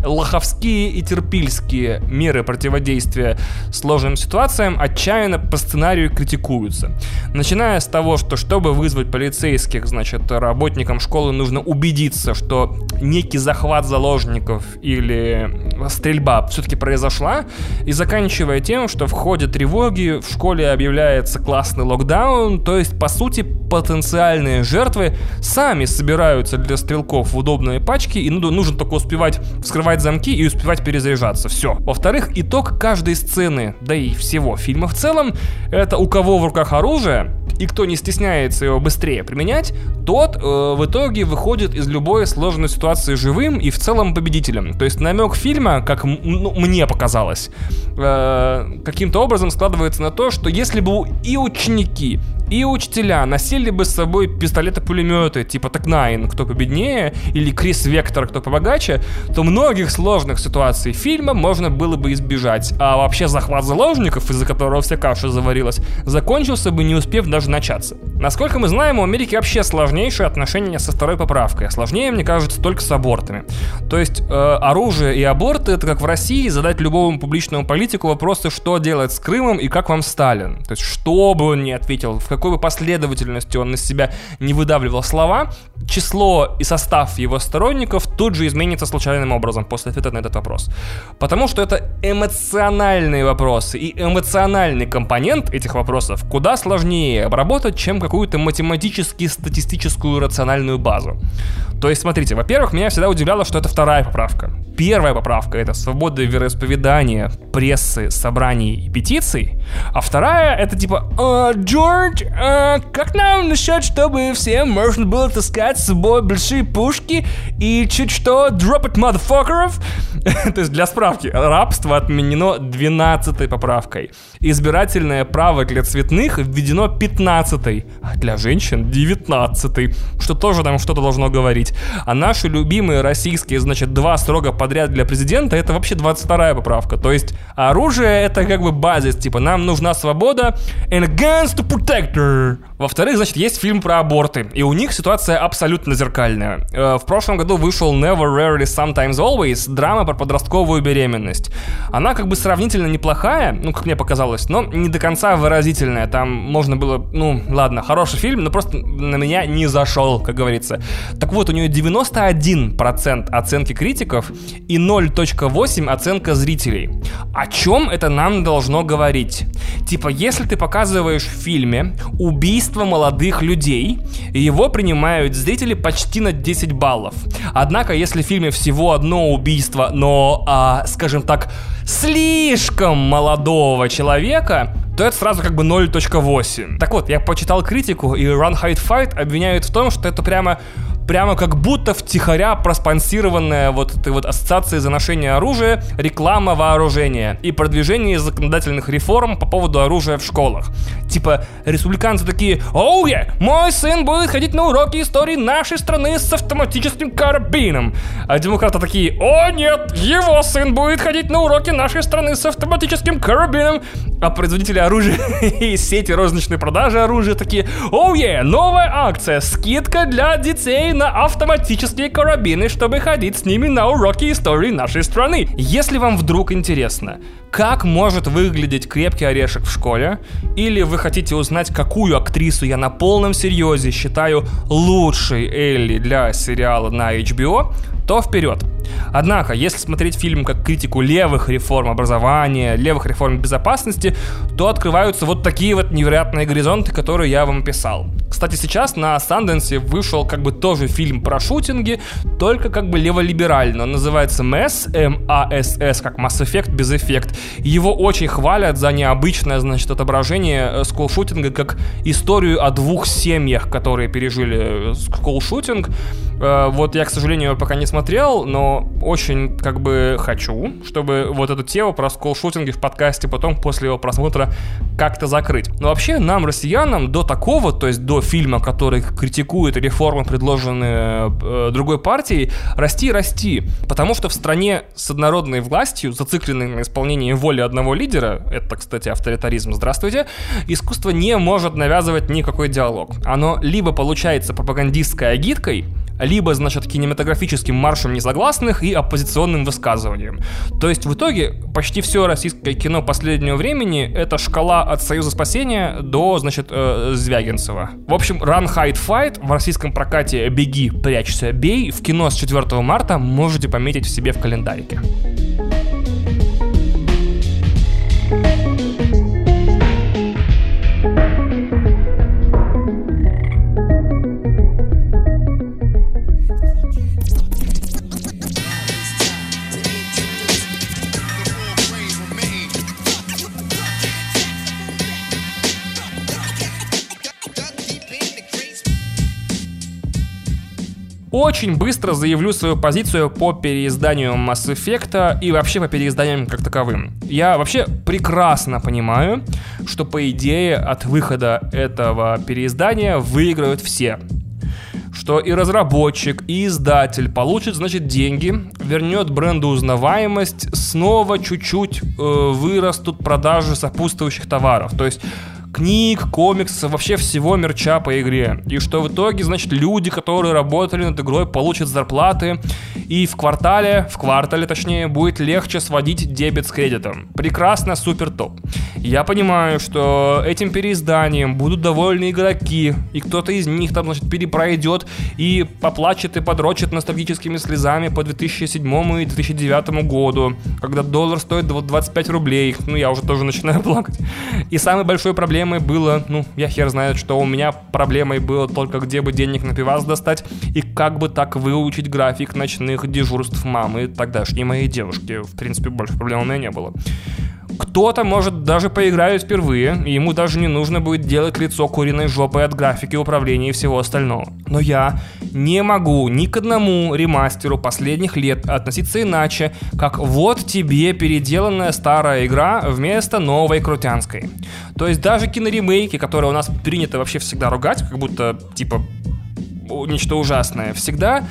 лоховские 0.03 0.89
и 0.89 1.01
терпильские 1.01 2.01
меры 2.07 2.43
противодействия 2.43 3.37
сложным 3.71 4.15
ситуациям 4.15 4.77
отчаянно 4.79 5.39
по 5.39 5.57
сценарию 5.57 6.13
критикуются. 6.13 6.91
Начиная 7.33 7.79
с 7.79 7.85
того, 7.85 8.17
что 8.17 8.35
чтобы 8.35 8.73
вызвать 8.73 9.11
полицейских, 9.11 9.87
значит, 9.87 10.31
работникам 10.31 10.99
школы 10.99 11.31
нужно 11.31 11.59
убедиться, 11.59 12.33
что 12.33 12.75
некий 13.01 13.37
захват 13.37 13.85
заложников 13.85 14.63
или 14.81 15.71
стрельба 15.89 16.45
все-таки 16.47 16.75
произошла, 16.75 17.45
и 17.85 17.91
заканчивая 17.91 18.59
тем, 18.59 18.87
что 18.87 19.07
в 19.07 19.11
ходе 19.11 19.47
тревоги 19.47 20.19
в 20.21 20.31
школе 20.31 20.69
объявляется 20.69 21.39
классный 21.39 21.83
локдаун, 21.83 22.63
то 22.63 22.77
есть, 22.77 22.97
по 22.99 23.07
сути, 23.07 23.41
потенциальные 23.41 24.63
жертвы 24.63 25.15
сами 25.41 25.85
собираются 25.85 26.57
для 26.57 26.77
стрелков 26.77 27.31
в 27.33 27.37
удобные 27.37 27.79
пачки, 27.79 28.17
и 28.17 28.29
нужно 28.29 28.77
только 28.77 28.95
успевать 28.95 29.39
вскрывать 29.61 29.90
открывать 29.91 30.01
замки 30.01 30.33
и 30.33 30.45
успевать 30.45 30.83
перезаряжаться. 30.83 31.49
Все. 31.49 31.75
Во-вторых, 31.79 32.29
итог 32.35 32.79
каждой 32.79 33.15
сцены, 33.15 33.75
да 33.81 33.95
и 33.95 34.13
всего 34.13 34.55
фильма 34.57 34.87
в 34.87 34.93
целом, 34.93 35.33
это 35.71 35.97
у 35.97 36.07
кого 36.07 36.39
в 36.39 36.45
руках 36.45 36.73
оружие 36.73 37.35
и 37.59 37.67
кто 37.67 37.85
не 37.85 37.95
стесняется 37.95 38.65
его 38.65 38.79
быстрее 38.79 39.23
применять, 39.23 39.73
тот 40.05 40.35
э, 40.35 40.39
в 40.39 40.83
итоге 40.85 41.25
выходит 41.25 41.75
из 41.75 41.87
любой 41.87 42.25
сложной 42.25 42.69
ситуации 42.69 43.15
живым 43.15 43.59
и 43.59 43.69
в 43.69 43.77
целом 43.77 44.15
победителем. 44.15 44.73
То 44.73 44.85
есть 44.85 44.99
намек 44.99 45.35
фильма, 45.35 45.81
как 45.81 46.03
ну, 46.03 46.53
мне 46.55 46.87
показалось, 46.87 47.51
э, 47.97 48.79
каким-то 48.83 49.19
образом 49.21 49.51
складывается 49.51 50.01
на 50.01 50.09
то, 50.09 50.31
что 50.31 50.49
если 50.49 50.79
бы 50.79 51.07
и 51.23 51.37
ученики, 51.37 52.19
и 52.51 52.65
учителя 52.65 53.25
носили 53.25 53.69
бы 53.69 53.85
с 53.85 53.95
собой 53.95 54.27
пистолеты-пулеметы, 54.27 55.45
типа 55.45 55.69
Так-9, 55.69 56.29
кто 56.29 56.45
победнее, 56.45 57.13
или 57.33 57.51
Крис 57.51 57.85
Вектор, 57.85 58.27
кто 58.27 58.41
побогаче, 58.41 59.01
то 59.33 59.43
многих 59.43 59.89
сложных 59.89 60.37
ситуаций 60.37 60.91
фильма 60.91 61.33
можно 61.33 61.69
было 61.69 61.95
бы 61.95 62.11
избежать. 62.11 62.73
А 62.77 62.97
вообще 62.97 63.29
захват 63.29 63.63
заложников, 63.63 64.29
из-за 64.29 64.45
которого 64.45 64.81
вся 64.81 64.97
каша 64.97 65.29
заварилась, 65.29 65.79
закончился 66.03 66.71
бы 66.71 66.83
не 66.83 66.93
успев 66.93 67.25
даже 67.27 67.49
начаться. 67.49 67.95
Насколько 68.15 68.59
мы 68.59 68.67
знаем, 68.67 68.99
у 68.99 69.03
Америки 69.03 69.35
вообще 69.35 69.63
сложнейшие 69.63 70.27
отношения 70.27 70.77
со 70.77 70.91
второй 70.91 71.17
поправкой. 71.17 71.71
Сложнее, 71.71 72.11
мне 72.11 72.25
кажется, 72.25 72.61
только 72.61 72.81
с 72.81 72.91
абортами. 72.91 73.45
То 73.89 73.97
есть 73.97 74.21
э, 74.21 74.33
оружие 74.33 75.15
и 75.15 75.23
аборты, 75.23 75.71
это 75.71 75.87
как 75.87 76.01
в 76.01 76.05
России 76.05 76.49
задать 76.49 76.81
любому 76.81 77.17
публичному 77.17 77.65
политику 77.65 78.09
вопросы, 78.09 78.49
что 78.49 78.77
делать 78.77 79.13
с 79.13 79.19
Крымом 79.19 79.57
и 79.57 79.69
как 79.69 79.87
вам 79.87 80.01
Сталин. 80.01 80.61
То 80.63 80.71
есть 80.71 80.83
что 80.83 81.33
бы 81.33 81.45
он 81.45 81.63
ни 81.63 81.71
ответил, 81.71 82.19
в 82.19 82.27
какой 82.41 82.51
бы 82.51 82.57
последовательности 82.57 83.57
он 83.57 83.75
из 83.75 83.85
себя 83.85 84.09
не 84.39 84.53
выдавливал 84.53 85.03
слова, 85.03 85.51
число 85.87 86.55
и 86.59 86.63
состав 86.63 87.19
его 87.19 87.37
сторонников 87.37 88.07
тут 88.17 88.33
же 88.33 88.47
изменится 88.47 88.87
случайным 88.87 89.31
образом 89.31 89.63
после 89.63 89.91
ответа 89.91 90.11
на 90.11 90.17
этот 90.19 90.35
вопрос. 90.35 90.71
Потому 91.19 91.47
что 91.47 91.61
это 91.61 91.91
эмоциональные 92.01 93.25
вопросы, 93.25 93.77
и 93.77 93.93
эмоциональный 94.01 94.87
компонент 94.87 95.53
этих 95.53 95.75
вопросов 95.75 96.25
куда 96.31 96.57
сложнее 96.57 97.25
обработать, 97.25 97.75
чем 97.77 97.99
какую-то 97.99 98.39
математически 98.39 99.27
статистическую 99.27 100.19
рациональную 100.19 100.79
базу. 100.79 101.19
То 101.79 101.89
есть, 101.89 102.01
смотрите, 102.01 102.35
во-первых, 102.35 102.73
меня 102.73 102.89
всегда 102.89 103.09
удивляло, 103.09 103.45
что 103.45 103.59
это 103.59 103.69
вторая 103.69 104.03
поправка. 104.03 104.51
Первая 104.77 105.13
поправка— 105.13 105.57
это 105.59 105.73
свобода 105.73 106.23
вероисповедания, 106.23 107.31
прессы, 107.51 108.09
собраний 108.09 108.73
и 108.73 108.89
петиций. 108.89 109.61
А 109.93 110.01
вторая— 110.01 110.55
это 110.57 110.77
типа 110.77 111.11
«А, 111.19 111.51
«Джордж, 111.53 112.23
а 112.37 112.79
как 112.79 113.15
нам 113.15 113.49
насчет, 113.49 113.83
чтобы 113.83 114.33
всем 114.33 114.69
можно 114.69 115.05
было 115.05 115.29
таскать 115.29 115.77
с 115.77 115.85
собой 115.85 116.21
большие 116.21 116.63
пушки 116.63 117.25
и 117.59 117.87
чуть 117.89 118.11
что 118.11 118.49
drop 118.49 118.85
it, 118.85 118.95
motherfuckers?» 118.95 119.73
То 120.53 120.61
есть, 120.61 120.71
для 120.71 120.85
справки, 120.85 121.27
рабство 121.27 121.97
отменено 121.97 122.57
12 122.59 123.49
поправкой. 123.49 124.11
Избирательное 124.39 125.25
право 125.25 125.65
для 125.65 125.83
цветных 125.83 126.37
введено 126.37 126.87
15 126.87 127.85
а 128.01 128.15
для 128.15 128.37
женщин 128.37 128.89
19 128.89 129.95
что 130.19 130.35
тоже 130.35 130.63
нам 130.63 130.79
что-то 130.79 131.01
должно 131.01 131.29
говорить. 131.29 131.73
А 132.05 132.13
наши 132.13 132.47
любимые 132.47 133.01
российские, 133.01 133.59
значит, 133.59 133.93
два 133.93 134.17
срока 134.17 134.51
подряд 134.51 134.91
для 134.93 135.05
президента, 135.05 135.55
это 135.55 135.73
вообще 135.73 135.95
22 135.95 136.55
поправка. 136.55 136.97
То 136.97 137.11
есть 137.11 137.33
оружие 137.55 138.23
это 138.23 138.45
как 138.45 138.61
бы 138.61 138.71
базис, 138.71 139.15
типа 139.15 139.39
нам 139.39 139.65
нужна 139.65 139.93
свобода 139.93 140.57
and 140.89 141.05
against 141.05 141.57
the 141.57 141.67
after 142.21 142.70
Во-вторых, 142.81 143.17
значит, 143.17 143.37
есть 143.37 143.61
фильм 143.61 143.79
про 143.79 143.99
аборты, 143.99 144.49
и 144.55 144.63
у 144.63 144.73
них 144.73 144.91
ситуация 144.91 145.37
абсолютно 145.37 145.93
зеркальная. 145.93 146.67
Э, 146.73 146.97
в 146.97 147.05
прошлом 147.05 147.37
году 147.37 147.55
вышел 147.55 147.93
Never, 147.93 148.25
Rarely, 148.25 148.63
Sometimes, 148.63 149.19
Always, 149.19 149.71
драма 149.71 150.03
про 150.03 150.15
подростковую 150.15 150.81
беременность. 150.81 151.51
Она 151.91 152.15
как 152.15 152.27
бы 152.27 152.35
сравнительно 152.35 152.87
неплохая, 152.87 153.51
ну, 153.53 153.71
как 153.71 153.85
мне 153.85 153.95
показалось, 153.95 154.49
но 154.49 154.63
не 154.63 154.89
до 154.89 154.97
конца 154.97 155.35
выразительная. 155.35 156.07
Там 156.07 156.31
можно 156.31 156.75
было, 156.75 156.97
ну, 157.13 157.43
ладно, 157.49 157.83
хороший 157.83 158.17
фильм, 158.17 158.43
но 158.43 158.49
просто 158.49 158.79
на 158.79 159.17
меня 159.17 159.45
не 159.45 159.67
зашел, 159.67 160.19
как 160.19 160.33
говорится. 160.33 160.81
Так 161.19 161.33
вот, 161.33 161.49
у 161.49 161.53
нее 161.53 161.67
91% 161.67 163.29
оценки 163.29 163.73
критиков 163.73 164.31
и 164.67 164.77
0.8 164.77 165.87
оценка 165.87 166.33
зрителей. 166.33 166.89
О 167.31 167.45
чем 167.45 167.91
это 167.91 168.09
нам 168.09 168.43
должно 168.43 168.83
говорить? 168.83 169.45
Типа, 169.87 170.07
если 170.07 170.45
ты 170.45 170.57
показываешь 170.57 171.25
в 171.25 171.43
фильме 171.43 171.95
убийство 172.17 172.70
молодых 172.75 173.41
людей, 173.41 173.99
его 174.33 174.69
принимают 174.69 175.35
зрители 175.35 175.73
почти 175.73 176.19
на 176.19 176.31
10 176.31 176.71
баллов. 176.73 177.13
Однако, 177.53 177.93
если 177.93 178.21
в 178.21 178.25
фильме 178.25 178.51
всего 178.51 178.93
одно 178.93 179.31
убийство, 179.31 179.89
но, 179.93 180.43
а, 180.47 180.85
скажем 180.87 181.21
так, 181.23 181.51
слишком 181.85 182.97
молодого 182.97 183.89
человека, 183.89 184.75
то 184.97 185.05
это 185.05 185.15
сразу 185.15 185.41
как 185.41 185.55
бы 185.55 185.63
0.8. 185.63 186.77
Так 186.77 186.93
вот, 186.93 187.09
я 187.09 187.19
почитал 187.19 187.63
критику, 187.63 188.15
и 188.15 188.25
Run 188.25 188.53
Hide 188.61 188.79
Fight 188.87 189.19
обвиняют 189.19 189.65
в 189.65 189.71
том, 189.71 189.89
что 189.89 190.07
это 190.07 190.21
прямо 190.21 190.59
прямо 191.07 191.35
как 191.35 191.57
будто 191.57 191.93
втихаря 191.93 192.55
проспонсированная 192.55 193.71
вот 193.71 193.95
этой 193.95 194.11
вот 194.11 194.25
ассоциацией 194.25 194.79
за 194.79 194.89
ношение 194.89 195.33
оружия 195.33 195.83
реклама 195.97 196.55
вооружения 196.55 197.39
и 197.41 197.51
продвижение 197.51 198.19
законодательных 198.19 198.89
реформ 198.89 199.37
по 199.37 199.45
поводу 199.45 199.81
оружия 199.81 200.17
в 200.17 200.23
школах. 200.23 200.71
Типа, 201.09 201.45
республиканцы 201.65 202.25
такие, 202.25 202.61
оу, 202.73 203.05
yeah, 203.05 203.31
мой 203.39 203.71
сын 203.71 204.05
будет 204.05 204.29
ходить 204.29 204.53
на 204.53 204.67
уроки 204.67 205.01
истории 205.01 205.35
нашей 205.35 205.77
страны 205.77 206.17
с 206.17 206.31
автоматическим 206.31 207.11
карабином. 207.11 207.93
А 208.27 208.39
демократы 208.39 208.79
такие, 208.79 209.17
о 209.19 209.51
нет, 209.51 209.91
его 209.95 210.41
сын 210.41 210.73
будет 210.73 211.01
ходить 211.01 211.29
на 211.29 211.41
уроки 211.41 211.71
нашей 211.71 212.03
страны 212.03 212.35
с 212.35 212.45
автоматическим 212.45 213.19
карабином. 213.19 213.81
А 214.21 214.29
производители 214.29 214.79
оружия 214.79 215.17
и 215.41 215.75
сети 215.77 216.11
розничной 216.11 216.57
продажи 216.57 217.01
оружия 217.01 217.35
такие, 217.35 217.67
оу, 217.91 218.13
yeah, 218.13 218.43
новая 218.43 218.89
акция, 218.93 219.41
скидка 219.41 220.05
для 220.05 220.37
детей 220.37 220.90
на 220.91 221.23
автоматические 221.23 222.09
карабины, 222.09 222.69
чтобы 222.69 222.99
ходить 222.99 223.37
с 223.37 223.45
ними 223.45 223.67
на 223.67 223.87
уроки 223.87 224.31
истории 224.31 224.71
нашей 224.71 225.03
страны. 225.03 225.49
Если 225.57 225.97
вам 225.97 226.17
вдруг 226.17 226.51
интересно, 226.51 227.19
как 227.51 227.83
может 227.83 228.27
выглядеть 228.27 228.87
крепкий 228.87 229.25
орешек 229.25 229.63
в 229.63 229.71
школе, 229.71 230.19
или 230.55 230.81
вы 230.81 230.97
хотите 230.97 231.35
узнать, 231.35 231.73
какую 231.73 232.17
актрису 232.17 232.65
я 232.65 232.77
на 232.77 232.89
полном 232.89 233.33
серьезе 233.33 233.91
считаю 233.91 234.45
лучшей 234.67 235.47
Элли 235.47 235.97
для 235.97 236.31
сериала 236.33 236.89
на 236.89 237.13
HBO, 237.15 237.73
то 238.07 238.21
вперед. 238.21 238.63
Однако, 239.13 239.53
если 239.53 239.77
смотреть 239.77 240.15
фильм 240.15 240.43
как 240.43 240.63
критику 240.63 241.01
левых 241.01 241.49
реформ 241.49 241.89
образования, 241.89 242.75
левых 242.75 243.05
реформ 243.05 243.39
безопасности, 243.39 244.15
то 244.57 244.67
открываются 244.67 245.25
вот 245.25 245.43
такие 245.43 245.75
вот 245.75 245.91
невероятные 245.91 246.45
горизонты, 246.45 246.91
которые 246.91 247.31
я 247.31 247.45
вам 247.45 247.63
писал. 247.63 248.07
Кстати, 248.29 248.55
сейчас 248.55 248.95
на 248.95 249.19
Санденсе 249.19 249.79
вышел 249.79 250.25
как 250.25 250.41
бы 250.41 250.51
тоже 250.51 250.87
фильм 250.87 251.21
про 251.21 251.39
шутинги, 251.39 251.99
только 252.39 252.69
как 252.69 252.89
бы 252.89 252.97
леволиберально. 252.97 253.83
Он 253.83 253.91
называется 253.91 254.43
МЭС, 254.43 254.87
М-А-С-С, 254.93 256.01
как 256.01 256.17
Mass 256.17 256.41
Effect 256.41 256.71
без 256.71 256.91
эффект. 256.91 257.37
Его 257.59 257.93
очень 257.93 258.27
хвалят 258.27 258.77
за 258.77 258.91
необычное, 258.91 259.59
значит, 259.59 259.91
отображение 259.91 260.83
скулшутинга 260.85 261.51
как 261.51 261.77
историю 262.05 262.65
о 262.65 262.71
двух 262.71 263.05
семьях, 263.05 263.69
которые 263.69 264.07
пережили 264.07 264.93
скулшутинг. 264.93 265.89
Э, 266.41 266.69
вот 266.71 266.95
я, 266.95 267.05
к 267.05 267.09
сожалению, 267.09 267.57
пока 267.57 267.75
не 267.75 267.85
смотрел, 267.85 268.00
но 268.45 268.89
очень 269.01 269.57
как 269.57 269.79
бы 269.81 270.17
хочу, 270.19 270.73
чтобы 270.85 271.29
вот 271.31 271.49
эту 271.49 271.63
тему 271.63 271.93
про 271.93 272.09
скулшутинги 272.09 272.71
в 272.71 272.79
подкасте 272.79 273.27
потом 273.27 273.55
после 273.55 273.87
его 273.87 273.97
просмотра 273.97 274.51
как-то 274.97 275.27
закрыть. 275.27 275.69
Но 275.79 275.89
вообще 275.89 276.19
нам, 276.19 276.45
россиянам, 276.45 277.11
до 277.11 277.23
такого, 277.23 277.73
то 277.73 277.87
есть 277.87 278.05
до 278.05 278.21
фильма, 278.21 278.59
который 278.59 279.01
критикует 279.01 279.77
реформы, 279.77 280.23
предложенные 280.23 281.31
э, 281.41 281.69
другой 281.71 281.99
партией, 281.99 282.51
расти 282.75 283.07
и 283.07 283.11
расти. 283.11 283.63
Потому 283.87 284.13
что 284.13 284.29
в 284.29 284.33
стране 284.33 284.83
с 284.95 285.09
однородной 285.11 285.61
властью, 285.61 286.13
зацикленной 286.13 286.67
на 286.67 286.81
исполнении 286.81 287.33
воли 287.33 287.61
одного 287.61 287.93
лидера, 287.93 288.41
это, 288.51 288.75
кстати, 288.75 289.09
авторитаризм, 289.09 289.73
здравствуйте, 289.73 290.27
искусство 290.67 291.09
не 291.09 291.37
может 291.37 291.75
навязывать 291.75 292.29
никакой 292.29 292.69
диалог. 292.69 293.11
Оно 293.25 293.57
либо 293.61 293.91
получается 293.91 294.53
пропагандистской 294.53 295.31
агиткой, 295.31 295.85
либо, 296.21 296.53
значит, 296.53 296.87
кинематографическим 296.87 297.75
маршем 297.75 298.13
несогласных 298.13 298.83
и 298.83 298.93
оппозиционным 298.93 299.65
высказыванием. 299.65 300.39
То 300.79 300.89
есть 300.89 301.05
в 301.05 301.13
итоге 301.13 301.53
почти 301.73 302.01
все 302.01 302.27
российское 302.27 302.73
кино 302.73 303.01
последнего 303.01 303.55
времени 303.55 304.11
это 304.13 304.37
шкала 304.37 304.83
от 304.83 305.01
Союза 305.01 305.31
спасения 305.31 305.99
до, 306.01 306.39
значит, 306.39 306.67
э, 306.69 307.13
Звягинцева. 307.15 307.91
В 308.07 308.13
общем, 308.13 308.37
Run, 308.37 308.67
Hide, 308.73 308.97
Fight 309.07 309.45
в 309.45 309.51
российском 309.51 309.93
прокате 309.93 310.47
«Беги, 310.49 310.89
прячься, 310.89 311.51
бей» 311.51 311.91
в 311.91 312.01
кино 312.01 312.29
с 312.29 312.35
4 312.35 312.81
марта 312.81 313.17
можете 313.17 313.69
пометить 313.69 314.05
в 314.05 314.09
себе 314.09 314.31
в 314.31 314.39
календарике. 314.39 314.99
Очень 341.31 341.77
быстро 341.77 342.13
заявлю 342.13 342.51
свою 342.51 342.75
позицию 342.75 343.29
по 343.29 343.53
переизданию 343.53 344.33
Mass 344.33 344.69
Effect 344.69 345.39
и 345.41 345.53
вообще 345.53 345.79
по 345.79 345.87
переизданиям 345.87 346.45
как 346.45 346.61
таковым. 346.61 347.13
Я 347.23 347.57
вообще 347.57 347.85
прекрасно 348.05 348.81
понимаю, 348.81 349.41
что 349.87 350.03
по 350.03 350.29
идее 350.29 350.75
от 350.75 351.05
выхода 351.05 351.69
этого 351.71 352.37
переиздания 352.45 353.17
выиграют 353.17 353.79
все 353.79 354.19
что 355.13 355.39
и 355.39 355.51
разработчик, 355.51 356.41
и 356.47 356.65
издатель 356.65 357.29
получит, 357.29 357.75
значит, 357.75 358.07
деньги, 358.07 358.65
вернет 358.79 359.29
бренду 359.29 359.67
узнаваемость, 359.67 360.75
снова 360.75 361.37
чуть-чуть 361.37 362.01
э, 362.01 362.07
вырастут 362.17 363.19
продажи 363.19 363.75
сопутствующих 363.75 364.47
товаров. 364.47 364.93
То 364.97 365.05
есть 365.05 365.21
книг, 365.73 366.29
комиксов, 366.31 366.91
вообще 366.91 367.15
всего 367.15 367.55
мерча 367.55 367.99
по 367.99 368.19
игре. 368.21 368.63
И 368.67 368.79
что 368.79 369.01
в 369.01 369.07
итоге, 369.11 369.43
значит, 369.43 369.71
люди, 369.71 370.09
которые 370.09 370.53
работали 370.53 371.05
над 371.05 371.19
игрой, 371.19 371.47
получат 371.47 371.87
зарплаты, 371.87 372.59
и 373.07 373.25
в 373.25 373.35
квартале, 373.35 374.07
в 374.09 374.17
квартале 374.17 374.65
точнее, 374.65 375.07
будет 375.07 375.39
легче 375.39 375.79
сводить 375.79 376.33
дебет 376.33 376.67
с 376.67 376.71
кредитом. 376.71 377.29
Прекрасно, 377.35 377.95
супер 377.95 378.29
топ. 378.29 378.59
Я 378.97 379.23
понимаю, 379.23 379.79
что 379.79 380.43
этим 380.45 380.71
переизданием 380.71 381.57
будут 381.57 381.81
довольны 381.81 382.31
игроки, 382.31 382.93
и 383.13 383.19
кто-то 383.19 383.51
из 383.51 383.67
них 383.67 383.93
там, 383.93 384.05
значит, 384.05 384.29
перепройдет 384.29 385.07
и 385.37 385.65
поплачет 385.81 386.37
и 386.37 386.41
подрочит 386.41 386.91
ностальгическими 386.91 387.57
слезами 387.57 388.09
по 388.09 388.23
2007 388.23 389.21
и 389.21 389.25
2009 389.25 389.89
году, 390.05 390.55
когда 390.79 391.03
доллар 391.03 391.39
стоит 391.39 391.67
25 391.67 392.29
рублей. 392.29 392.75
Ну, 392.85 392.95
я 392.95 393.09
уже 393.09 393.21
тоже 393.21 393.43
начинаю 393.43 393.79
плакать. 393.83 394.17
И 394.69 394.77
самой 394.77 395.03
большой 395.03 395.33
проблемой 395.33 395.60
проблемой 395.61 395.79
было, 395.79 396.23
ну, 396.27 396.43
я 396.55 396.67
хер 396.67 396.89
знает, 396.89 397.17
что 397.17 397.39
у 397.39 397.45
меня 397.45 397.71
проблемой 397.71 398.39
было 398.39 398.67
только 398.67 398.99
где 398.99 399.21
бы 399.21 399.31
денег 399.31 399.63
на 399.63 399.75
пивас 399.75 400.03
достать 400.05 400.43
и 400.73 400.81
как 400.81 401.19
бы 401.19 401.29
так 401.29 401.55
выучить 401.55 402.09
график 402.09 402.55
ночных 402.55 403.07
дежурств 403.07 403.63
мамы 403.63 404.07
тогдашней 404.07 404.63
моей 404.63 404.87
девушки. 404.87 405.43
В 405.43 405.55
принципе, 405.55 405.91
больше 405.91 406.17
проблем 406.17 406.41
у 406.41 406.45
меня 406.45 406.57
не 406.57 406.71
было. 406.71 406.93
Кто-то, 407.79 408.23
может, 408.23 408.63
даже 408.63 408.89
поиграет 408.89 409.43
впервые, 409.43 410.01
и 410.05 410.13
ему 410.13 410.33
даже 410.33 410.59
не 410.59 410.67
нужно 410.67 411.01
будет 411.01 411.21
делать 411.21 411.57
лицо 411.57 411.87
куриной 411.87 412.27
жопой 412.27 412.65
от 412.65 412.73
графики 412.73 413.15
управления 413.15 413.69
и 413.69 413.71
всего 413.71 413.99
остального. 413.99 414.47
Но 414.67 414.79
я 414.79 415.19
не 415.51 415.81
могу 415.83 416.27
ни 416.29 416.45
к 416.45 416.57
одному 416.57 417.13
ремастеру 417.15 417.77
последних 417.77 418.37
лет 418.37 418.69
относиться 418.69 419.21
иначе, 419.21 419.73
как 419.97 420.17
вот 420.19 420.65
тебе 420.65 421.13
переделанная 421.13 421.91
старая 421.91 422.45
игра 422.45 422.81
вместо 422.81 423.39
новой 423.39 423.81
крутянской. 423.81 424.49
То 424.97 425.07
есть 425.07 425.21
даже 425.21 425.47
киноремейки, 425.47 426.17
которые 426.17 426.51
у 426.51 426.53
нас 426.53 426.69
принято 426.83 427.17
вообще 427.17 427.39
всегда 427.39 427.69
ругать, 427.69 428.07
как 428.07 428.17
будто, 428.17 428.57
типа, 428.75 429.01
нечто 430.07 430.35
ужасное, 430.35 430.93
всегда 430.93 431.43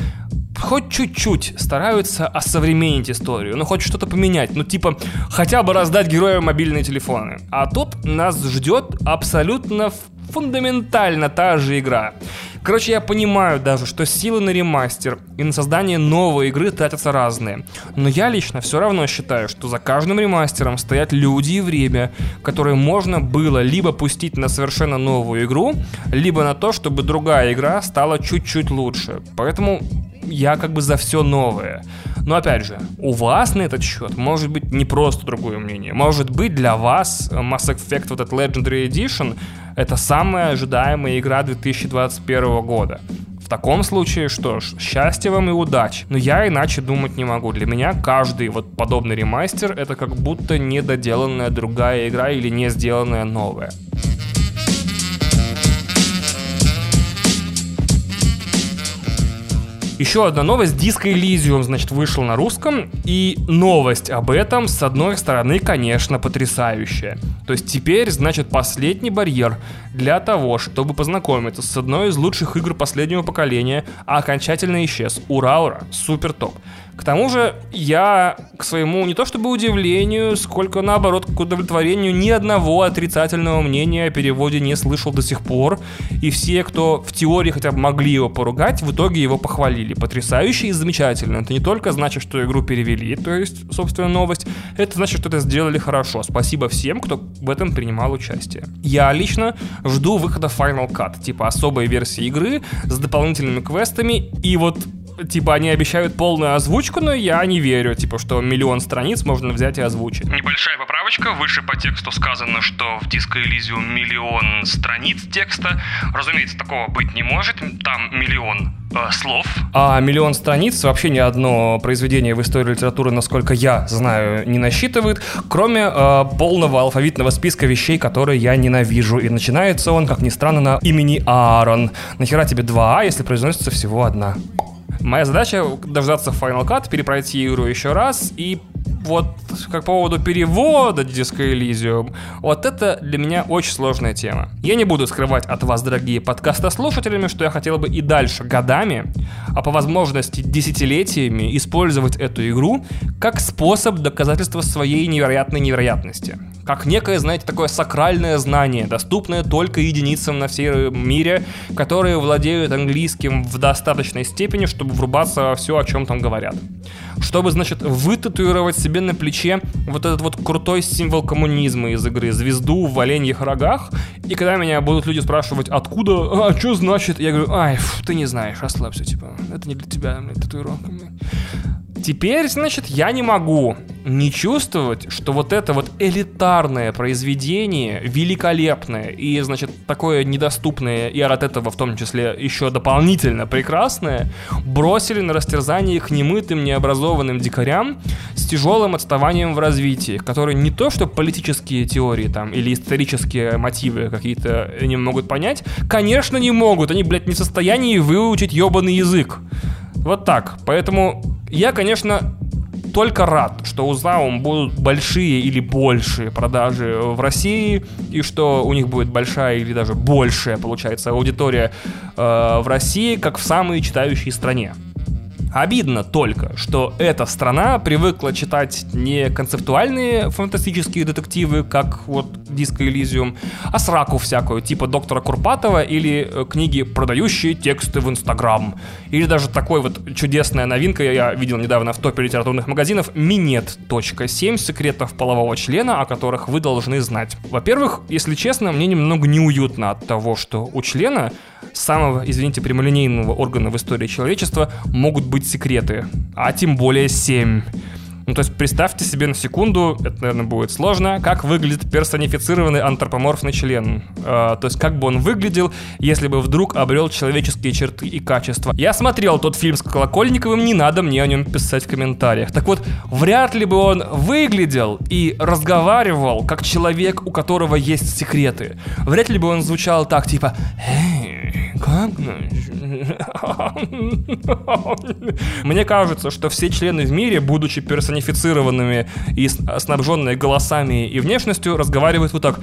хоть 0.60 0.90
чуть-чуть 0.90 1.54
стараются 1.58 2.26
осовременить 2.26 3.10
историю, 3.10 3.56
ну 3.56 3.64
хоть 3.64 3.82
что-то 3.82 4.06
поменять, 4.06 4.54
ну 4.54 4.64
типа 4.64 4.96
хотя 5.30 5.62
бы 5.62 5.72
раздать 5.72 6.08
героям 6.08 6.44
мобильные 6.44 6.84
телефоны. 6.84 7.38
А 7.50 7.66
тут 7.66 8.04
нас 8.04 8.42
ждет 8.44 8.96
абсолютно 9.04 9.90
фундаментально 10.30 11.28
та 11.28 11.58
же 11.58 11.78
игра. 11.78 12.14
Короче, 12.62 12.92
я 12.92 13.00
понимаю 13.00 13.58
даже, 13.58 13.86
что 13.86 14.04
силы 14.04 14.40
на 14.40 14.50
ремастер 14.50 15.18
и 15.38 15.44
на 15.44 15.52
создание 15.52 15.96
новой 15.96 16.48
игры 16.48 16.70
тратятся 16.70 17.10
разные. 17.10 17.64
Но 17.96 18.08
я 18.08 18.28
лично 18.28 18.60
все 18.60 18.78
равно 18.80 19.06
считаю, 19.06 19.48
что 19.48 19.66
за 19.66 19.78
каждым 19.78 20.20
ремастером 20.20 20.76
стоят 20.76 21.12
люди 21.12 21.54
и 21.54 21.60
время, 21.62 22.12
которые 22.42 22.76
можно 22.76 23.20
было 23.20 23.62
либо 23.62 23.92
пустить 23.92 24.36
на 24.36 24.48
совершенно 24.48 24.98
новую 24.98 25.46
игру, 25.46 25.74
либо 26.12 26.44
на 26.44 26.54
то, 26.54 26.72
чтобы 26.72 27.02
другая 27.02 27.54
игра 27.54 27.80
стала 27.80 28.18
чуть-чуть 28.18 28.70
лучше. 28.70 29.22
Поэтому 29.36 29.80
я 30.30 30.56
как 30.56 30.72
бы 30.72 30.80
за 30.80 30.96
все 30.96 31.22
новое. 31.22 31.84
Но 32.26 32.36
опять 32.36 32.64
же, 32.64 32.78
у 32.98 33.12
вас 33.12 33.54
на 33.54 33.62
этот 33.62 33.82
счет 33.82 34.16
может 34.16 34.50
быть 34.50 34.72
не 34.72 34.84
просто 34.84 35.26
другое 35.26 35.58
мнение. 35.58 35.92
Может 35.92 36.30
быть 36.30 36.54
для 36.54 36.76
вас 36.76 37.30
Mass 37.32 37.74
Effect 37.74 38.06
вот 38.08 38.20
этот 38.20 38.32
Legendary 38.32 38.88
Edition 38.88 39.36
это 39.76 39.96
самая 39.96 40.50
ожидаемая 40.50 41.18
игра 41.18 41.42
2021 41.42 42.60
года. 42.62 43.00
В 43.42 43.48
таком 43.48 43.82
случае, 43.82 44.28
что 44.28 44.60
ж, 44.60 44.74
счастья 44.78 45.30
вам 45.30 45.48
и 45.48 45.52
удачи. 45.52 46.06
Но 46.08 46.18
я 46.18 46.46
иначе 46.46 46.80
думать 46.80 47.16
не 47.16 47.24
могу. 47.24 47.52
Для 47.52 47.66
меня 47.66 47.94
каждый 47.94 48.48
вот 48.48 48.76
подобный 48.76 49.16
ремастер 49.16 49.72
это 49.72 49.96
как 49.96 50.14
будто 50.14 50.58
недоделанная 50.58 51.50
другая 51.50 52.08
игра 52.08 52.30
или 52.30 52.48
не 52.48 52.68
сделанная 52.70 53.24
новая. 53.24 53.72
Еще 60.00 60.26
одна 60.26 60.42
новость. 60.42 60.78
Диско 60.78 61.10
Elysium, 61.10 61.62
значит, 61.62 61.90
вышел 61.90 62.22
на 62.22 62.34
русском. 62.34 62.90
И 63.04 63.36
новость 63.48 64.08
об 64.08 64.30
этом, 64.30 64.66
с 64.66 64.82
одной 64.82 65.18
стороны, 65.18 65.58
конечно, 65.58 66.18
потрясающая. 66.18 67.18
То 67.46 67.52
есть 67.52 67.66
теперь, 67.66 68.10
значит, 68.10 68.48
последний 68.48 69.10
барьер 69.10 69.58
для 69.92 70.18
того, 70.20 70.56
чтобы 70.56 70.94
познакомиться 70.94 71.60
с 71.60 71.76
одной 71.76 72.08
из 72.08 72.16
лучших 72.16 72.56
игр 72.56 72.72
последнего 72.72 73.20
поколения, 73.20 73.84
окончательно 74.06 74.82
исчез. 74.86 75.20
Ура, 75.28 75.60
ура, 75.60 75.82
супер 75.92 76.32
топ. 76.32 76.54
К 76.96 77.04
тому 77.04 77.28
же 77.28 77.54
я 77.72 78.36
к 78.58 78.64
своему 78.64 79.04
не 79.06 79.14
то 79.14 79.24
чтобы 79.24 79.50
удивлению, 79.50 80.36
сколько 80.36 80.82
наоборот 80.82 81.26
к 81.26 81.40
удовлетворению 81.40 82.14
ни 82.14 82.30
одного 82.30 82.82
отрицательного 82.82 83.62
мнения 83.62 84.06
о 84.06 84.10
переводе 84.10 84.60
не 84.60 84.76
слышал 84.76 85.12
до 85.12 85.22
сих 85.22 85.40
пор. 85.40 85.80
И 86.22 86.30
все, 86.30 86.62
кто 86.62 87.02
в 87.06 87.12
теории 87.12 87.50
хотя 87.50 87.72
бы 87.72 87.78
могли 87.78 88.12
его 88.12 88.28
поругать, 88.28 88.82
в 88.82 88.92
итоге 88.92 89.22
его 89.22 89.38
похвалили. 89.38 89.94
Потрясающе 89.94 90.68
и 90.68 90.72
замечательно. 90.72 91.38
Это 91.38 91.52
не 91.52 91.60
только 91.60 91.92
значит, 91.92 92.22
что 92.22 92.44
игру 92.44 92.62
перевели, 92.62 93.16
то 93.16 93.34
есть, 93.34 93.72
собственно, 93.72 94.08
новость. 94.08 94.46
Это 94.76 94.96
значит, 94.96 95.20
что 95.20 95.28
это 95.28 95.40
сделали 95.40 95.78
хорошо. 95.78 96.22
Спасибо 96.22 96.68
всем, 96.68 97.00
кто 97.00 97.22
в 97.40 97.50
этом 97.50 97.72
принимал 97.72 98.12
участие. 98.12 98.64
Я 98.82 99.12
лично 99.12 99.56
жду 99.84 100.18
выхода 100.18 100.48
Final 100.48 100.90
Cut, 100.90 101.22
типа 101.22 101.46
особой 101.46 101.86
версии 101.86 102.24
игры 102.26 102.62
с 102.84 102.98
дополнительными 102.98 103.60
квестами. 103.60 104.30
И 104.42 104.56
вот 104.56 104.78
типа, 105.28 105.54
они 105.54 105.70
обещают 105.70 106.16
полную 106.16 106.54
озвучку, 106.54 107.00
но 107.00 107.12
я 107.12 107.44
не 107.46 107.60
верю, 107.60 107.94
типа, 107.94 108.18
что 108.18 108.40
миллион 108.40 108.80
страниц 108.80 109.24
можно 109.24 109.52
взять 109.52 109.78
и 109.78 109.80
озвучить. 109.82 110.24
Небольшая 110.24 110.78
поправочка. 110.78 111.32
Выше 111.32 111.62
по 111.62 111.76
тексту 111.76 112.10
сказано, 112.12 112.60
что 112.62 112.98
в 113.00 113.08
Disco 113.08 113.42
Elysium 113.42 113.92
миллион 113.92 114.64
страниц 114.64 115.22
текста. 115.32 115.80
Разумеется, 116.14 116.56
такого 116.56 116.88
быть 116.88 117.14
не 117.14 117.22
может. 117.22 117.56
Там 117.82 118.18
миллион 118.18 118.74
э, 118.92 119.10
слов. 119.12 119.46
А 119.72 120.00
миллион 120.00 120.34
страниц 120.34 120.82
вообще 120.84 121.10
ни 121.10 121.18
одно 121.18 121.78
произведение 121.80 122.34
в 122.34 122.42
истории 122.42 122.72
литературы, 122.72 123.10
насколько 123.10 123.54
я 123.54 123.86
знаю, 123.88 124.48
не 124.48 124.58
насчитывает, 124.58 125.22
кроме 125.48 125.82
э, 125.82 126.24
полного 126.38 126.80
алфавитного 126.80 127.30
списка 127.30 127.66
вещей, 127.66 127.98
которые 127.98 128.38
я 128.38 128.56
ненавижу. 128.56 129.18
И 129.18 129.28
начинается 129.28 129.92
он, 129.92 130.06
как 130.06 130.20
ни 130.20 130.28
странно, 130.28 130.60
на 130.60 130.78
имени 130.82 131.22
Аарон. 131.26 131.90
Нахера 132.18 132.44
тебе 132.44 132.62
два 132.62 133.00
А, 133.00 133.04
если 133.04 133.22
произносится 133.22 133.70
всего 133.70 134.04
одна? 134.04 134.36
Моя 135.00 135.24
задача 135.24 135.64
дождаться 135.86 136.30
Final 136.30 136.66
Cut, 136.66 136.90
перепройти 136.90 137.46
игру 137.46 137.64
еще 137.64 137.92
раз 137.92 138.32
и 138.36 138.60
вот 139.02 139.26
как 139.70 139.84
по 139.84 139.92
поводу 139.92 140.20
перевода 140.20 141.02
Disco 141.02 141.38
Elysium, 141.38 142.14
вот 142.40 142.66
это 142.66 142.98
для 143.00 143.18
меня 143.18 143.44
очень 143.48 143.72
сложная 143.72 144.12
тема. 144.12 144.50
Я 144.62 144.74
не 144.74 144.84
буду 144.84 145.06
скрывать 145.06 145.46
от 145.46 145.62
вас, 145.62 145.82
дорогие 145.82 146.20
подкастослушателями, 146.20 147.26
что 147.26 147.44
я 147.44 147.50
хотел 147.50 147.78
бы 147.78 147.88
и 147.88 148.02
дальше 148.02 148.44
годами, 148.44 149.12
а 149.56 149.62
по 149.62 149.70
возможности 149.70 150.42
десятилетиями 150.42 151.56
использовать 151.56 152.16
эту 152.16 152.48
игру 152.50 152.84
как 153.18 153.40
способ 153.40 153.96
доказательства 153.96 154.60
своей 154.60 155.06
невероятной 155.06 155.60
невероятности 155.60 156.38
как 156.70 156.86
некое, 156.86 157.18
знаете, 157.18 157.44
такое 157.44 157.66
сакральное 157.66 158.38
знание, 158.38 158.86
доступное 158.86 159.42
только 159.42 159.80
единицам 159.80 160.38
на 160.38 160.46
всем 160.46 160.96
мире, 160.96 161.42
которые 161.74 162.16
владеют 162.16 162.70
английским 162.70 163.42
в 163.42 163.58
достаточной 163.58 164.24
степени, 164.24 164.66
чтобы 164.66 164.94
врубаться 164.94 165.42
во 165.42 165.54
все, 165.56 165.76
о 165.76 165.82
чем 165.82 166.06
там 166.06 166.20
говорят. 166.20 166.54
Чтобы, 167.20 167.50
значит, 167.50 167.82
вытатуировать 167.82 168.78
себе 168.78 169.00
на 169.00 169.16
плече 169.16 169.60
вот 169.88 170.06
этот 170.06 170.20
вот 170.20 170.36
крутой 170.36 170.82
символ 170.82 171.24
коммунизма 171.24 171.90
из 171.90 172.06
игры, 172.06 172.30
звезду 172.30 172.86
в 172.86 173.00
оленьих 173.00 173.40
рогах, 173.40 173.90
и 174.24 174.36
когда 174.36 174.54
меня 174.54 174.80
будут 174.80 175.06
люди 175.06 175.18
спрашивать, 175.18 175.68
откуда, 175.68 176.46
а, 176.46 176.56
что 176.56 176.76
значит, 176.76 177.18
я 177.18 177.32
говорю, 177.32 177.50
ай, 177.50 177.78
фу, 177.78 178.04
ты 178.04 178.14
не 178.14 178.26
знаешь, 178.26 178.58
расслабься, 178.60 179.04
типа, 179.04 179.32
это 179.52 179.68
не 179.68 179.74
для 179.74 179.90
тебя, 179.90 180.20
блядь, 180.22 180.40
татуировка, 180.40 180.88
блядь. 180.88 181.10
Теперь, 182.02 182.48
значит, 182.48 182.86
я 182.86 183.12
не 183.12 183.22
могу 183.22 183.76
не 184.04 184.32
чувствовать, 184.32 185.12
что 185.12 185.32
вот 185.32 185.52
это 185.52 185.72
вот 185.72 185.90
элитарное 185.98 186.92
произведение, 186.92 188.00
великолепное 188.02 189.08
и, 189.08 189.38
значит, 189.40 189.70
такое 189.86 190.24
недоступное, 190.24 191.08
и 191.08 191.20
от 191.20 191.42
этого 191.42 191.70
в 191.70 191.76
том 191.76 191.96
числе 191.96 192.34
еще 192.38 192.70
дополнительно 192.70 193.46
прекрасное, 193.46 194.30
бросили 194.64 195.20
на 195.20 195.34
растерзание 195.34 195.96
их 195.96 196.10
немытым, 196.10 196.64
необразованным 196.64 197.38
дикарям 197.38 198.00
с 198.34 198.46
тяжелым 198.46 198.94
отставанием 198.94 199.54
в 199.54 199.58
развитии, 199.58 200.16
которые 200.16 200.54
не 200.54 200.70
то, 200.70 200.88
что 200.88 201.06
политические 201.06 201.84
теории 201.84 202.28
там 202.28 202.52
или 202.52 202.72
исторические 202.72 203.58
мотивы 203.58 204.08
какие-то 204.08 204.72
не 204.80 204.96
могут 204.96 205.28
понять, 205.28 205.62
конечно, 205.88 206.38
не 206.38 206.50
могут, 206.50 206.90
они, 206.90 207.02
блядь, 207.02 207.26
не 207.26 207.34
в 207.34 207.38
состоянии 207.38 207.98
выучить 207.98 208.52
ебаный 208.52 208.94
язык. 208.94 209.38
Вот 209.96 210.24
так. 210.24 210.58
Поэтому 210.64 211.22
я, 211.50 211.72
конечно, 211.72 212.36
только 212.92 213.26
рад, 213.26 213.60
что 213.64 213.86
у 213.86 213.92
Zaum 213.92 214.40
будут 214.40 214.74
большие 214.74 215.40
или 215.40 215.60
большие 215.60 216.30
продажи 216.30 216.98
в 217.00 217.20
России, 217.20 217.84
и 218.10 218.22
что 218.22 218.64
у 218.64 218.72
них 218.72 218.88
будет 218.88 219.08
большая 219.08 219.58
или 219.58 219.72
даже 219.72 219.94
большая, 219.94 220.58
получается, 220.58 221.10
аудитория 221.10 221.72
э, 222.16 222.60
в 222.60 222.66
России, 222.66 223.16
как 223.16 223.38
в 223.38 223.42
самой 223.42 223.80
читающей 223.80 224.32
стране. 224.32 224.74
Обидно 225.52 226.04
только, 226.04 226.56
что 226.56 226.94
эта 226.98 227.26
страна 227.26 227.78
привыкла 227.78 228.32
читать 228.32 228.86
не 228.92 229.30
концептуальные 229.30 230.30
фантастические 230.30 231.04
детективы, 231.04 231.64
как 231.64 232.06
вот 232.06 232.44
Диско 232.44 232.86
Элизиум, 232.86 233.36
а 233.64 233.78
сраку 233.80 234.18
всякую, 234.18 234.60
типа 234.60 234.86
доктора 234.86 235.20
Курпатова 235.20 235.82
или 235.82 236.28
э, 236.30 236.44
книги, 236.48 236.82
продающие 236.82 237.54
тексты 237.54 238.00
в 238.00 238.08
Инстаграм. 238.08 238.76
Или 239.10 239.26
даже 239.26 239.48
такой 239.48 239.80
вот 239.80 240.14
чудесная 240.14 240.66
новинка, 240.66 241.02
я 241.02 241.34
видел 241.34 241.56
недавно 241.56 241.92
в 241.92 241.98
топе 241.98 242.22
литературных 242.22 242.68
магазинов, 242.68 243.10
Минет.7 243.14 244.56
секретов 244.56 245.14
полового 245.14 245.56
члена, 245.56 246.00
о 246.00 246.06
которых 246.06 246.48
вы 246.48 246.60
должны 246.60 247.00
знать. 247.00 247.36
Во-первых, 247.50 248.02
если 248.08 248.36
честно, 248.36 248.70
мне 248.72 248.86
немного 248.86 249.26
неуютно 249.26 249.90
от 249.90 250.06
того, 250.06 250.36
что 250.36 250.68
у 250.72 250.80
члена 250.82 251.32
самого, 251.72 252.22
извините, 252.26 252.60
прямолинейного 252.60 253.32
органа 253.32 253.70
в 253.70 253.76
истории 253.76 254.06
человечества 254.06 254.72
могут 254.86 255.24
быть 255.24 255.39
секреты, 255.44 256.06
а 256.34 256.52
тем 256.52 256.76
более 256.76 257.08
семь. 257.08 257.62
Ну, 258.30 258.34
то 258.34 258.42
есть 258.42 258.54
представьте 258.54 259.04
себе 259.04 259.26
на 259.26 259.34
секунду, 259.34 259.98
это, 260.04 260.20
наверное, 260.20 260.44
будет 260.44 260.70
сложно, 260.70 261.20
как 261.20 261.42
выглядит 261.42 261.90
персонифицированный 261.90 262.80
антропоморфный 262.80 263.50
член. 263.50 264.04
Э, 264.18 264.56
то 264.60 264.66
есть 264.66 264.78
как 264.78 265.00
бы 265.00 265.08
он 265.08 265.18
выглядел, 265.18 265.72
если 265.98 266.28
бы 266.28 266.40
вдруг 266.40 266.76
обрел 266.76 267.08
человеческие 267.08 267.72
черты 267.72 268.06
и 268.06 268.20
качества. 268.20 268.72
Я 268.76 268.92
смотрел 268.92 269.40
тот 269.40 269.56
фильм 269.56 269.76
с 269.76 269.82
Колокольниковым, 269.82 270.64
не 270.64 270.74
надо 270.74 271.02
мне 271.02 271.20
о 271.20 271.26
нем 271.26 271.44
писать 271.44 271.86
в 271.86 271.88
комментариях. 271.88 272.52
Так 272.52 272.68
вот, 272.68 272.86
вряд 273.06 273.56
ли 273.56 273.64
бы 273.64 273.76
он 273.76 274.04
выглядел 274.12 275.00
и 275.08 275.34
разговаривал 275.40 276.44
как 276.44 276.62
человек, 276.62 277.26
у 277.26 277.32
которого 277.32 277.74
есть 277.74 278.16
секреты. 278.16 278.78
Вряд 278.98 279.28
ли 279.28 279.38
бы 279.38 279.48
он 279.48 279.62
звучал 279.62 280.06
так, 280.06 280.28
типа 280.28 280.54
«Эй, 280.88 281.39
как 281.78 282.10
Мне 285.64 285.84
кажется, 285.84 286.30
что 286.30 286.48
все 286.48 286.70
члены 286.70 287.04
в 287.04 287.12
мире, 287.12 287.40
будучи 287.40 287.80
персонифицированными 287.80 289.06
и 289.36 289.48
снабженные 289.48 290.36
голосами 290.36 291.08
и 291.08 291.20
внешностью, 291.20 291.76
разговаривают 291.76 292.32
вот 292.32 292.42
так. 292.42 292.60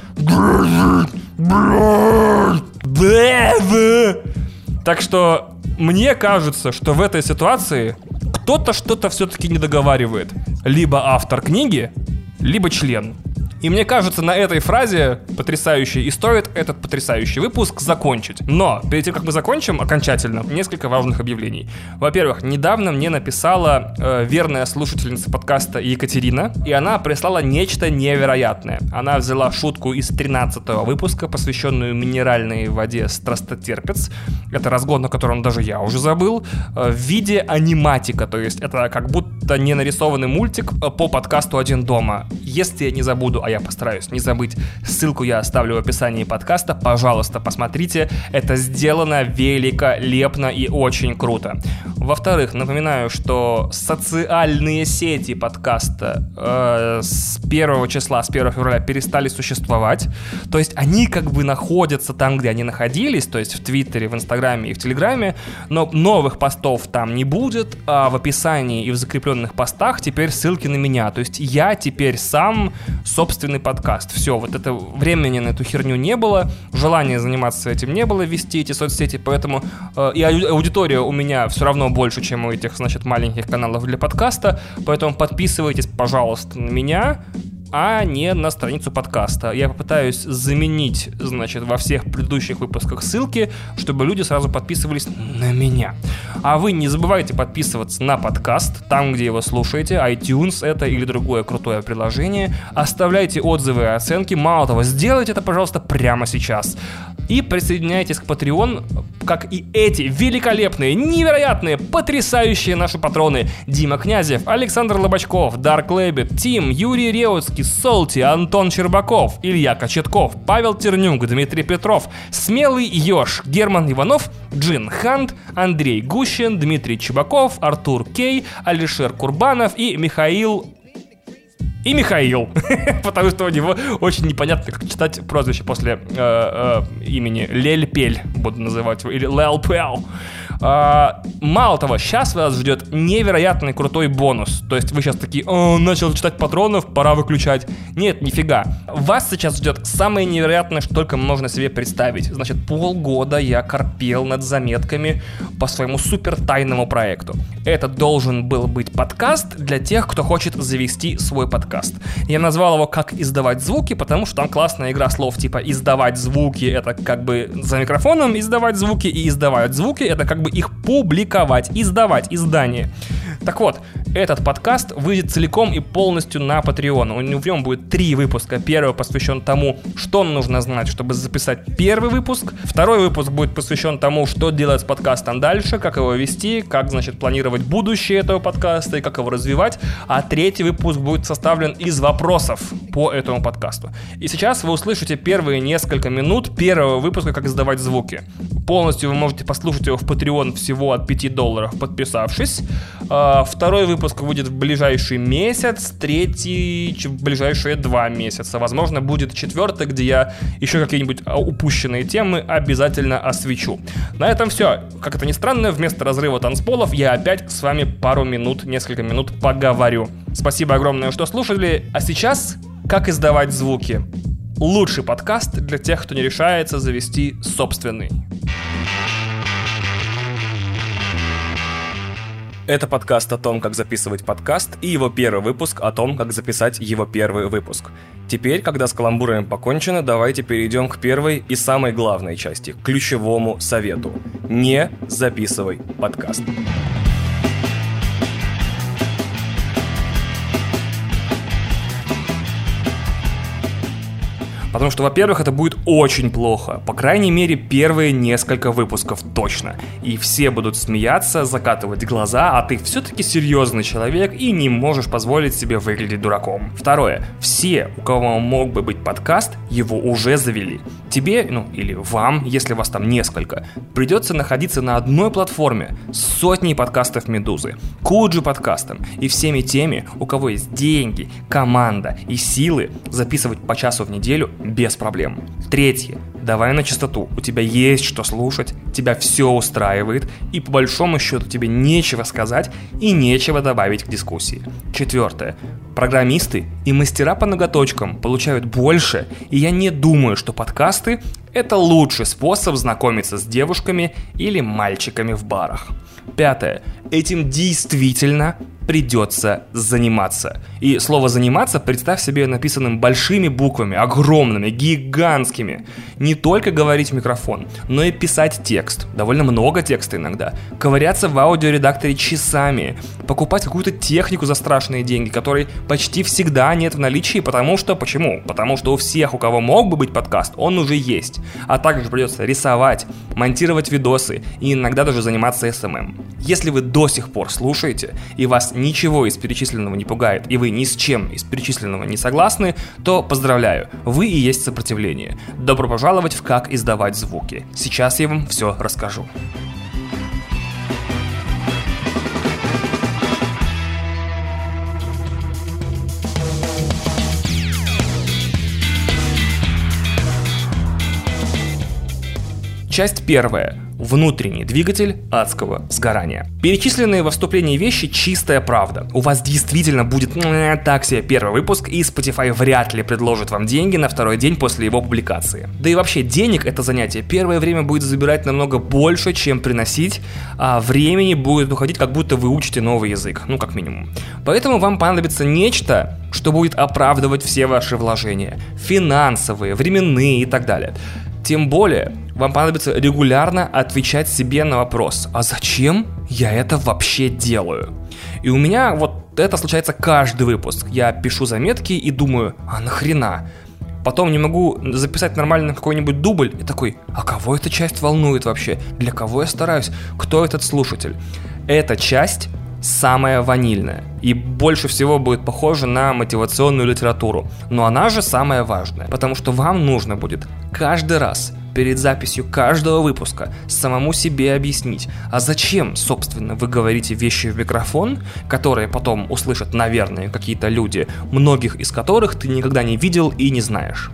Так 4.83 5.01
что 5.01 5.53
мне 5.77 6.15
кажется, 6.15 6.71
что 6.71 6.93
в 6.93 7.01
этой 7.01 7.21
ситуации 7.21 7.95
кто-то 8.33 8.73
что-то 8.73 9.09
все-таки 9.09 9.47
не 9.47 9.57
договаривает. 9.57 10.31
Либо 10.63 11.13
автор 11.13 11.41
книги, 11.41 11.91
либо 12.39 12.69
член. 12.69 13.15
И 13.61 13.69
мне 13.69 13.85
кажется, 13.85 14.21
на 14.21 14.35
этой 14.35 14.59
фразе 14.59 15.19
потрясающей 15.35 16.03
и 16.03 16.11
стоит 16.11 16.49
этот 16.53 16.81
потрясающий 16.81 17.39
выпуск 17.39 17.81
закончить. 17.81 18.41
Но 18.47 18.81
перед 18.89 19.05
тем, 19.05 19.13
как 19.13 19.23
мы 19.23 19.31
закончим 19.31 19.81
окончательно, 19.81 20.43
несколько 20.43 20.89
важных 20.89 21.19
объявлений. 21.19 21.69
Во-первых, 21.97 22.43
недавно 22.43 22.91
мне 22.91 23.09
написала 23.09 23.95
э, 23.97 24.25
верная 24.25 24.65
слушательница 24.65 25.31
подкаста 25.31 25.79
Екатерина, 25.79 26.53
и 26.65 26.71
она 26.71 26.99
прислала 26.99 27.41
нечто 27.41 27.89
невероятное. 27.89 28.79
Она 28.91 29.17
взяла 29.17 29.51
шутку 29.51 29.93
из 29.93 30.09
13 30.09 30.63
выпуска, 30.85 31.27
посвященную 31.27 31.95
минеральной 31.95 32.67
воде 32.69 33.07
Страстотерпец. 33.07 34.11
Это 34.51 34.69
разгон, 34.69 35.01
на 35.01 35.09
котором 35.09 35.41
даже 35.41 35.61
я 35.61 35.79
уже 35.79 35.99
забыл. 35.99 36.45
Э, 36.75 36.91
в 36.91 36.95
виде 36.95 37.39
аниматика, 37.39 38.27
то 38.27 38.37
есть 38.39 38.59
это 38.59 38.89
как 38.89 39.09
будто 39.09 39.36
не 39.55 39.73
нарисованный 39.73 40.27
мультик 40.27 40.73
э, 40.73 40.89
по 40.89 41.07
подкасту 41.07 41.57
«Один 41.57 41.83
дома». 41.83 42.27
Если 42.41 42.85
я 42.85 42.91
не 42.91 43.01
забуду 43.01 43.37
а 43.47 43.49
я 43.49 43.59
постараюсь 43.59 44.11
не 44.11 44.19
забыть. 44.19 44.57
Ссылку 44.85 45.23
я 45.23 45.39
оставлю 45.39 45.75
в 45.75 45.77
описании 45.77 46.25
подкаста. 46.25 46.75
Пожалуйста, 46.75 47.39
посмотрите. 47.39 48.09
Это 48.33 48.57
сделано 48.57 49.23
великолепно 49.23 50.47
и 50.47 50.67
очень 50.67 51.17
круто. 51.17 51.61
Во-вторых, 51.95 52.53
напоминаю, 52.53 53.09
что 53.09 53.69
социальные 53.71 54.85
сети 54.85 55.33
подкаста 55.33 56.29
э, 56.37 56.99
с 57.01 57.39
1 57.43 57.87
числа, 57.87 58.21
с 58.21 58.29
1 58.29 58.51
февраля 58.51 58.79
перестали 58.79 59.29
существовать. 59.29 60.07
То 60.51 60.57
есть 60.57 60.73
они 60.75 61.07
как 61.07 61.31
бы 61.31 61.43
находятся 61.43 62.13
там, 62.13 62.37
где 62.37 62.49
они 62.49 62.63
находились, 62.63 63.27
то 63.27 63.39
есть 63.39 63.55
в 63.55 63.63
Твиттере, 63.63 64.09
в 64.09 64.13
Инстаграме 64.15 64.71
и 64.71 64.73
в 64.73 64.77
Телеграме, 64.77 65.35
но 65.69 65.89
новых 65.91 66.37
постов 66.37 66.87
там 66.87 67.15
не 67.15 67.23
будет, 67.23 67.77
а 67.87 68.09
в 68.09 68.15
описании 68.15 68.85
и 68.85 68.91
в 68.91 68.95
закрепленных 69.38 69.53
постах 69.53 70.01
теперь 70.01 70.31
ссылки 70.31 70.67
на 70.67 70.77
меня. 70.77 71.11
То 71.11 71.19
есть 71.19 71.39
я 71.39 71.75
теперь 71.75 72.17
сам, 72.17 72.73
собственный 73.05 73.59
подкаст. 73.59 74.11
Все, 74.11 74.38
вот 74.38 74.55
это 74.55 74.73
времени 74.73 75.39
на 75.39 75.49
эту 75.49 75.63
херню 75.63 75.95
не 75.95 76.15
было, 76.15 76.49
желания 76.73 77.19
заниматься 77.19 77.69
этим 77.69 77.93
не 77.93 78.05
было, 78.05 78.23
вести 78.23 78.61
эти 78.61 78.73
соцсети, 78.73 79.17
поэтому 79.17 79.61
э, 79.95 80.11
и 80.15 80.23
аудитория 80.23 80.99
у 80.99 81.11
меня 81.11 81.47
все 81.47 81.65
равно 81.65 81.89
больше, 81.89 82.21
чем 82.21 82.45
у 82.45 82.51
этих, 82.51 82.77
значит, 82.77 83.05
маленьких 83.05 83.47
каналов 83.47 83.83
для 83.83 83.97
подкаста, 83.97 84.59
поэтому 84.85 85.13
подписывайтесь, 85.13 85.88
пожалуйста, 85.88 86.59
на 86.59 86.71
меня, 86.71 87.19
а 87.72 88.03
не 88.03 88.34
на 88.34 88.51
страницу 88.51 88.91
подкаста. 88.91 89.51
Я 89.51 89.70
попытаюсь 89.70 90.22
заменить, 90.22 91.09
значит, 91.20 91.63
во 91.63 91.78
всех 91.78 92.03
предыдущих 92.03 92.59
выпусках 92.59 93.01
ссылки, 93.03 93.51
чтобы 93.78 94.05
люди 94.05 94.22
сразу 94.22 94.49
подписывались 94.49 95.07
на 95.07 95.51
меня. 95.51 95.95
А 96.43 96.57
вы 96.57 96.72
не 96.72 96.88
забывайте 96.88 97.34
подписываться 97.34 98.03
на 98.03 98.18
подкаст, 98.18 98.88
там, 98.88 99.13
где 99.13 99.26
его 99.26 99.41
слушаете, 99.41 99.95
iTunes 99.95 100.65
это 100.65 100.86
или 100.86 101.05
другое 101.05 101.43
крутое 101.43 101.82
приложение. 101.82 102.53
Оставляйте 102.74 103.41
отзывы 103.41 103.84
и 103.84 103.86
оценки. 103.86 104.34
Мало 104.34 104.68
того, 104.68 104.84
сделайте 104.84 105.32
это, 105.32 105.41
пожалуйста, 105.41 105.80
прямо 105.80 106.26
сейчас. 106.26 106.78
И 107.30 107.41
присоединяйтесь 107.41 108.20
к 108.20 108.24
Patreon, 108.24 108.86
как 109.26 109.51
и 109.51 109.65
эти 109.74 110.03
великолепные, 110.03 110.95
невероятные, 110.95 111.78
потрясающие 111.78 112.76
наши 112.76 112.97
патроны. 112.97 113.49
Дима 113.68 113.97
Князев, 113.97 114.47
Александр 114.47 114.97
Лобачков, 114.97 115.57
Дарк 115.57 115.91
Лэббит, 115.91 116.38
Тим, 116.38 116.70
Юрий 116.70 117.11
Реутский, 117.11 117.56
Высоцкий, 117.57 117.63
Солти, 117.63 118.19
Антон 118.19 118.71
Щербаков, 118.71 119.39
Илья 119.41 119.75
Кочетков, 119.75 120.35
Павел 120.45 120.73
Тернюк, 120.73 121.25
Дмитрий 121.25 121.63
Петров, 121.63 122.07
Смелый 122.31 122.85
Ёж, 122.85 123.43
Герман 123.45 123.91
Иванов, 123.91 124.29
Джин 124.53 124.89
Хант, 124.89 125.33
Андрей 125.55 126.01
Гущин, 126.01 126.59
Дмитрий 126.59 126.99
Чебаков, 126.99 127.53
Артур 127.61 128.05
Кей, 128.05 128.45
Алишер 128.65 129.13
Курбанов 129.13 129.73
и 129.77 129.97
Михаил 129.97 130.65
и 131.85 131.93
Михаил, 131.93 132.49
потому 133.03 133.29
что 133.29 133.45
у 133.45 133.49
него 133.49 133.75
очень 134.01 134.25
непонятно, 134.25 134.73
как 134.73 134.89
читать 134.89 135.25
прозвище 135.25 135.63
после 135.63 135.93
э, 135.93 136.15
э, 136.17 137.05
имени 137.05 137.47
Лель-Пель, 137.49 138.21
буду 138.35 138.59
называть 138.61 139.03
его, 139.03 139.11
или 139.11 139.25
Лэл-Пэл. 139.25 140.03
А, 140.61 141.21
мало 141.41 141.77
того, 141.77 141.97
сейчас 141.97 142.35
вас 142.35 142.55
ждет 142.55 142.91
невероятный 142.91 143.73
крутой 143.73 144.07
бонус. 144.07 144.63
То 144.69 144.75
есть 144.75 144.91
вы 144.91 145.01
сейчас 145.01 145.15
такие, 145.15 145.43
О, 145.45 145.77
начал 145.77 146.13
читать 146.13 146.37
патронов, 146.37 146.93
пора 146.93 147.15
выключать. 147.15 147.67
Нет, 147.95 148.21
нифига. 148.21 148.65
Вас 148.87 149.29
сейчас 149.29 149.57
ждет 149.57 149.85
самое 149.85 150.25
невероятное, 150.25 150.81
что 150.81 150.93
только 150.93 151.17
можно 151.17 151.49
себе 151.49 151.69
представить. 151.69 152.25
Значит, 152.25 152.57
полгода 152.67 153.37
я 153.37 153.61
корпел 153.61 154.25
над 154.25 154.43
заметками 154.43 155.21
по 155.59 155.67
своему 155.67 155.97
супер 155.97 156.35
тайному 156.35 156.87
проекту. 156.87 157.35
Это 157.65 157.87
должен 157.87 158.47
был 158.47 158.67
быть 158.67 158.91
подкаст 158.91 159.57
для 159.57 159.79
тех, 159.79 160.07
кто 160.07 160.23
хочет 160.23 160.55
завести 160.55 161.17
свой 161.17 161.49
подкаст. 161.49 161.95
Я 162.27 162.39
назвал 162.39 162.75
его 162.75 162.87
«Как 162.87 163.13
издавать 163.13 163.61
звуки», 163.61 163.93
потому 163.93 164.25
что 164.25 164.37
там 164.37 164.49
классная 164.49 164.91
игра 164.91 165.09
слов 165.09 165.37
типа 165.37 165.57
«издавать 165.57 166.17
звуки»— 166.17 166.65
это 166.65 166.93
как 166.93 167.23
бы 167.23 167.51
за 167.61 167.79
микрофоном 167.79 168.37
издавать 168.37 168.77
звуки, 168.77 169.07
и 169.07 169.27
«издавать 169.27 169.73
звуки»— 169.73 170.03
это 170.05 170.25
как 170.25 170.41
бы 170.41 170.46
чтобы 170.47 170.57
их 170.57 170.69
публиковать, 170.83 171.69
издавать 171.73 172.27
издание. 172.31 172.89
Так 173.47 173.61
вот, 173.61 173.79
этот 174.13 174.43
подкаст 174.43 174.91
выйдет 174.97 175.31
целиком 175.31 175.71
и 175.71 175.79
полностью 175.79 176.41
на 176.41 176.59
Patreon. 176.59 177.37
В 177.37 177.45
нем 177.45 177.63
будет 177.63 177.89
три 177.89 178.13
выпуска. 178.13 178.59
Первый 178.59 178.93
посвящен 178.93 179.39
тому, 179.39 179.79
что 179.95 180.25
нужно 180.25 180.59
знать, 180.59 180.89
чтобы 180.89 181.13
записать 181.13 181.59
первый 181.77 182.09
выпуск. 182.09 182.53
Второй 182.65 182.99
выпуск 182.99 183.31
будет 183.31 183.55
посвящен 183.55 183.99
тому, 183.99 184.25
что 184.25 184.49
делать 184.49 184.81
с 184.81 184.83
подкастом 184.83 185.39
дальше, 185.39 185.79
как 185.79 185.95
его 185.95 186.11
вести, 186.11 186.61
как, 186.61 186.89
значит, 186.89 187.19
планировать 187.19 187.61
будущее 187.61 188.19
этого 188.19 188.39
подкаста 188.39 188.97
и 188.97 189.01
как 189.01 189.17
его 189.17 189.29
развивать. 189.29 189.79
А 190.09 190.21
третий 190.21 190.63
выпуск 190.63 190.99
будет 190.99 191.25
составлен 191.25 191.71
из 191.71 192.01
вопросов 192.01 192.59
по 192.91 193.13
этому 193.13 193.41
подкасту. 193.41 193.91
И 194.19 194.27
сейчас 194.27 194.65
вы 194.65 194.73
услышите 194.73 195.15
первые 195.15 195.61
несколько 195.61 196.09
минут 196.09 196.53
первого 196.53 196.99
выпуска 196.99 197.31
«Как 197.31 197.45
издавать 197.45 197.79
звуки». 197.79 198.23
Полностью 198.67 199.07
вы 199.07 199.15
можете 199.15 199.45
послушать 199.45 199.87
его 199.87 199.95
в 199.95 200.03
Patreon 200.03 200.53
всего 200.53 200.91
от 200.91 201.07
5 201.07 201.33
долларов, 201.33 201.79
подписавшись. 201.79 202.63
Второй 203.43 203.85
выпуск 203.85 204.21
выйдет 204.21 204.47
в 204.47 204.57
ближайший 204.57 205.17
месяц, 205.17 205.91
третий 205.91 206.95
в 207.05 207.23
ближайшие 207.23 207.75
два 207.75 208.09
месяца. 208.09 208.59
Возможно, 208.59 209.01
будет 209.01 209.33
четвертый, 209.33 209.88
где 209.88 210.03
я 210.03 210.35
еще 210.59 210.79
какие-нибудь 210.79 211.21
а, 211.25 211.39
упущенные 211.39 212.03
темы 212.03 212.39
обязательно 212.39 213.19
освещу. 213.19 213.79
На 214.13 214.29
этом 214.29 214.49
все. 214.49 214.83
Как 215.01 215.15
это 215.15 215.25
ни 215.25 215.31
странно, 215.31 215.71
вместо 215.71 216.05
разрыва 216.05 216.39
танцполов 216.39 216.93
я 216.93 217.13
опять 217.13 217.51
с 217.51 217.61
вами 217.61 217.83
пару 217.83 218.23
минут, 218.23 218.63
несколько 218.65 219.03
минут 219.03 219.39
поговорю. 219.39 220.09
Спасибо 220.33 220.75
огромное, 220.75 221.11
что 221.11 221.25
слушали. 221.25 221.85
А 221.93 222.01
сейчас, 222.01 222.57
как 222.88 223.09
издавать 223.09 223.51
звуки? 223.51 224.01
Лучший 224.57 225.03
подкаст 225.03 225.55
для 225.55 225.77
тех, 225.77 226.01
кто 226.01 226.15
не 226.15 226.23
решается 226.23 226.79
завести 226.79 227.35
собственный. 227.41 228.09
Это 232.68 232.86
подкаст 232.86 233.32
о 233.32 233.38
том, 233.38 233.61
как 233.61 233.76
записывать 233.76 234.26
подкаст, 234.26 234.78
и 234.82 234.88
его 234.88 235.09
первый 235.09 235.41
выпуск 235.41 235.80
о 235.82 235.93
том, 235.93 236.18
как 236.18 236.34
записать 236.34 236.80
его 236.80 237.05
первый 237.05 237.47
выпуск. 237.47 237.91
Теперь, 238.28 238.61
когда 238.61 238.88
с 238.88 238.93
каламбурами 238.93 239.45
покончено, 239.45 240.01
давайте 240.01 240.43
перейдем 240.43 240.89
к 240.89 240.99
первой 240.99 241.45
и 241.47 241.55
самой 241.55 241.93
главной 241.93 242.36
части, 242.36 242.76
ключевому 242.84 243.57
совету. 243.61 244.11
Не 244.49 244.91
записывай 245.07 245.80
подкаст. 245.97 246.43
Потому 254.72 254.91
что, 254.91 255.03
во-первых, 255.03 255.39
это 255.39 255.51
будет 255.51 255.78
очень 255.86 256.30
плохо. 256.30 256.82
По 256.86 256.93
крайней 256.93 257.32
мере, 257.32 257.55
первые 257.55 258.11
несколько 258.11 258.72
выпусков 258.72 259.22
точно. 259.36 259.76
И 260.03 260.18
все 260.18 260.51
будут 260.51 260.76
смеяться, 260.76 261.45
закатывать 261.45 262.05
глаза, 262.05 262.57
а 262.57 262.61
ты 262.63 262.78
все-таки 262.78 263.24
серьезный 263.24 263.84
человек 263.84 264.34
и 264.34 264.51
не 264.51 264.70
можешь 264.70 265.07
позволить 265.07 265.53
себе 265.53 265.80
выглядеть 265.80 266.22
дураком. 266.22 266.72
Второе. 266.76 267.26
Все, 267.39 267.91
у 267.97 268.01
кого 268.01 268.39
мог 268.39 268.72
бы 268.72 268.82
быть 268.82 269.03
подкаст, 269.03 269.53
его 269.70 269.97
уже 269.97 270.38
завели. 270.38 270.80
Тебе, 271.09 271.47
ну 271.49 271.68
или 271.74 271.93
вам, 271.93 272.43
если 272.45 272.74
вас 272.74 272.89
там 272.89 273.09
несколько, 273.09 273.65
придется 273.95 274.34
находиться 274.34 274.82
на 274.82 274.97
одной 274.97 275.32
платформе 275.32 275.95
с 276.11 276.20
сотней 276.20 276.76
подкастов 276.76 277.28
Медузы, 277.28 277.76
Куджи 278.03 278.41
подкастом 278.41 278.99
и 279.20 279.28
всеми 279.28 279.61
теми, 279.61 280.05
у 280.20 280.26
кого 280.26 280.49
есть 280.49 280.74
деньги, 280.74 281.30
команда 281.49 282.18
и 282.28 282.36
силы 282.36 282.91
записывать 283.09 283.59
по 283.59 283.76
часу 283.76 284.03
в 284.03 284.11
неделю 284.11 284.49
без 284.68 284.95
проблем. 284.95 285.41
Третье. 285.70 286.18
Давай 286.41 286.74
на 286.74 286.84
чистоту. 286.84 287.30
У 287.36 287.41
тебя 287.41 287.61
есть 287.61 288.03
что 288.03 288.24
слушать, 288.24 288.74
тебя 288.93 289.15
все 289.15 289.49
устраивает, 289.49 290.30
и 290.53 290.59
по 290.59 290.72
большому 290.72 291.20
счету 291.20 291.47
тебе 291.47 291.68
нечего 291.68 292.24
сказать 292.24 292.72
и 293.01 293.11
нечего 293.11 293.61
добавить 293.61 294.03
к 294.03 294.07
дискуссии. 294.07 294.61
Четвертое. 294.93 295.57
Программисты 295.95 296.65
и 296.86 296.93
мастера 296.93 297.36
по 297.36 297.45
ноготочкам 297.45 298.18
получают 298.18 298.65
больше, 298.65 299.28
и 299.49 299.57
я 299.57 299.72
не 299.72 299.89
думаю, 299.89 300.36
что 300.36 300.53
подкасты– 300.53 301.22
это 301.53 301.76
лучший 301.76 302.26
способ 302.26 302.76
знакомиться 302.76 303.38
с 303.38 303.45
девушками 303.45 304.13
или 304.36 304.61
мальчиками 304.61 305.34
в 305.34 305.43
барах. 305.43 305.88
Пятое. 306.36 306.84
Этим 307.09 307.49
действительно 307.49 308.57
придется 308.88 309.63
заниматься. 309.73 310.61
И 310.79 310.97
слово 310.99 311.27
«заниматься» 311.27 311.79
представь 311.79 312.21
себе 312.21 312.47
написанным 312.47 312.99
большими 312.99 313.49
буквами, 313.49 313.97
огромными, 313.97 314.69
гигантскими. 314.69 315.85
Не 316.17 316.35
только 316.35 316.71
говорить 316.71 317.11
в 317.11 317.13
микрофон, 317.13 317.67
но 317.89 318.03
и 318.03 318.11
писать 318.11 318.61
текст. 318.63 319.07
Довольно 319.15 319.43
много 319.43 319.81
текста 319.81 320.15
иногда. 320.15 320.53
Ковыряться 320.79 321.27
в 321.27 321.38
аудиоредакторе 321.38 322.15
часами. 322.15 322.97
Покупать 323.27 323.65
какую-то 323.65 323.91
технику 323.91 324.45
за 324.45 324.55
страшные 324.55 325.03
деньги, 325.03 325.29
которой 325.29 325.67
почти 325.88 326.23
всегда 326.23 326.73
нет 326.73 326.95
в 326.95 326.99
наличии, 326.99 327.39
потому 327.39 327.77
что... 327.77 327.95
Почему? 327.95 328.41
Потому 328.47 328.77
что 328.77 328.93
у 328.93 328.97
всех, 328.97 329.33
у 329.33 329.38
кого 329.38 329.59
мог 329.59 329.89
бы 329.89 329.97
быть 329.97 330.13
подкаст, 330.13 330.53
он 330.55 330.77
уже 330.77 330.95
есть. 330.95 331.41
А 331.67 331.77
также 331.77 332.09
придется 332.09 332.45
рисовать, 332.45 333.05
монтировать 333.35 333.91
видосы 333.91 334.43
и 334.61 334.73
иногда 334.73 335.03
даже 335.03 335.21
заниматься 335.21 335.67
SMM. 335.67 336.15
Если 336.39 336.69
вы 336.69 336.81
до 336.81 337.09
сих 337.09 337.31
пор 337.31 337.51
слушаете 337.51 338.15
и 338.38 338.45
вас 338.45 338.71
ничего 338.78 339.25
из 339.25 339.38
перечисленного 339.38 339.95
не 339.95 340.05
пугает, 340.05 340.45
и 340.49 340.57
вы 340.57 340.69
ни 340.69 340.86
с 340.86 340.95
чем 340.95 341.28
из 341.28 341.43
перечисленного 341.43 342.03
не 342.03 342.15
согласны, 342.15 342.75
то 343.03 343.21
поздравляю, 343.23 343.89
вы 344.05 344.28
и 344.28 344.38
есть 344.38 344.63
сопротивление. 344.63 345.38
Добро 345.57 345.89
пожаловать 345.89 346.34
в 346.34 346.43
«Как 346.43 346.71
издавать 346.71 347.15
звуки». 347.15 347.65
Сейчас 347.75 348.19
я 348.19 348.28
вам 348.28 348.47
все 348.47 348.75
расскажу. 348.80 349.25
Часть 362.89 363.28
первая 363.28 363.86
внутренний 363.97 364.63
двигатель 364.63 365.17
адского 365.31 365.85
сгорания. 365.89 366.49
Перечисленные 366.61 367.23
во 367.23 367.31
вступлении 367.31 367.77
вещи 367.77 368.07
чистая 368.07 368.61
правда. 368.61 369.07
У 369.13 369.21
вас 369.21 369.41
действительно 369.41 370.03
будет 370.03 370.33
так 370.85 371.03
себе 371.03 371.21
первый 371.21 371.53
выпуск, 371.53 371.89
и 371.89 372.01
Spotify 372.01 372.53
вряд 372.53 372.93
ли 372.93 373.03
предложит 373.03 373.51
вам 373.51 373.65
деньги 373.65 373.97
на 373.97 374.07
второй 374.07 374.37
день 374.37 374.55
после 374.55 374.85
его 374.85 375.01
публикации. 375.01 375.69
Да 375.79 375.89
и 375.89 375.95
вообще 375.95 376.21
денег 376.21 376.65
это 376.65 376.83
занятие 376.83 377.23
первое 377.23 377.59
время 377.59 377.83
будет 377.83 378.03
забирать 378.03 378.45
намного 378.45 378.77
больше, 378.77 379.33
чем 379.33 379.59
приносить, 379.59 380.21
а 380.57 380.79
времени 380.79 381.33
будет 381.33 381.71
уходить, 381.71 381.97
как 381.97 382.11
будто 382.11 382.35
вы 382.35 382.49
учите 382.49 382.81
новый 382.81 383.09
язык, 383.09 383.43
ну 383.47 383.57
как 383.57 383.75
минимум. 383.75 384.09
Поэтому 384.45 384.79
вам 384.79 384.99
понадобится 384.99 385.43
нечто, 385.43 386.19
что 386.31 386.51
будет 386.51 386.75
оправдывать 386.75 387.43
все 387.43 387.65
ваши 387.67 387.97
вложения. 387.97 388.59
Финансовые, 388.77 389.75
временные 389.75 390.41
и 390.41 390.45
так 390.45 390.65
далее. 390.65 390.93
Тем 391.47 391.69
более, 391.69 392.11
вам 392.35 392.51
понадобится 392.51 392.93
регулярно 392.99 393.65
отвечать 393.65 394.27
себе 394.27 394.65
на 394.65 394.79
вопрос, 394.79 395.29
а 395.33 395.43
зачем 395.43 396.05
я 396.27 396.51
это 396.51 396.75
вообще 396.75 397.29
делаю? 397.29 397.93
И 398.43 398.49
у 398.49 398.57
меня 398.57 398.93
вот 398.93 399.39
это 399.39 399.55
случается 399.55 399.93
каждый 399.93 400.43
выпуск. 400.43 400.87
Я 400.91 401.13
пишу 401.13 401.45
заметки 401.45 401.93
и 401.93 402.11
думаю, 402.11 402.53
а 402.67 402.81
нахрена? 402.81 403.49
Потом 404.03 404.33
не 404.33 404.37
могу 404.37 404.77
записать 404.91 405.37
нормально 405.37 405.73
какой-нибудь 405.73 406.19
дубль 406.19 406.53
и 406.59 406.65
такой, 406.65 406.97
а 407.15 407.23
кого 407.23 407.55
эта 407.55 407.69
часть 407.69 408.01
волнует 408.01 408.43
вообще? 408.43 408.77
Для 408.99 409.13
кого 409.13 409.43
я 409.43 409.47
стараюсь? 409.47 409.89
Кто 410.19 410.43
этот 410.43 410.63
слушатель? 410.63 411.15
Эта 411.65 411.95
часть 411.95 412.49
самая 412.82 413.41
ванильная 413.41 414.03
и 414.21 414.34
больше 414.34 414.88
всего 414.88 415.19
будет 415.19 415.45
похожа 415.45 415.88
на 415.88 416.13
мотивационную 416.13 416.88
литературу. 416.88 417.47
Но 417.69 417.86
она 417.86 418.09
же 418.09 418.21
самая 418.21 418.63
важная, 418.63 419.07
потому 419.07 419.36
что 419.36 419.51
вам 419.51 419.86
нужно 419.86 420.15
будет 420.15 420.47
каждый 420.71 421.17
раз 421.17 421.53
перед 421.73 421.99
записью 421.99 422.43
каждого 422.43 423.01
выпуска 423.01 423.53
самому 423.67 424.11
себе 424.11 424.55
объяснить, 424.55 425.09
а 425.32 425.39
зачем, 425.39 425.95
собственно, 425.95 426.55
вы 426.55 426.67
говорите 426.67 427.13
вещи 427.13 427.47
в 427.47 427.57
микрофон, 427.57 428.23
которые 428.49 428.88
потом 428.88 429.32
услышат, 429.32 429.75
наверное, 429.75 430.30
какие-то 430.30 430.69
люди, 430.69 431.07
многих 431.32 431.75
из 431.75 431.91
которых 431.91 432.36
ты 432.36 432.47
никогда 432.47 432.82
не 432.82 432.97
видел 432.97 433.32
и 433.38 433.51
не 433.51 433.61
знаешь. 433.61 434.09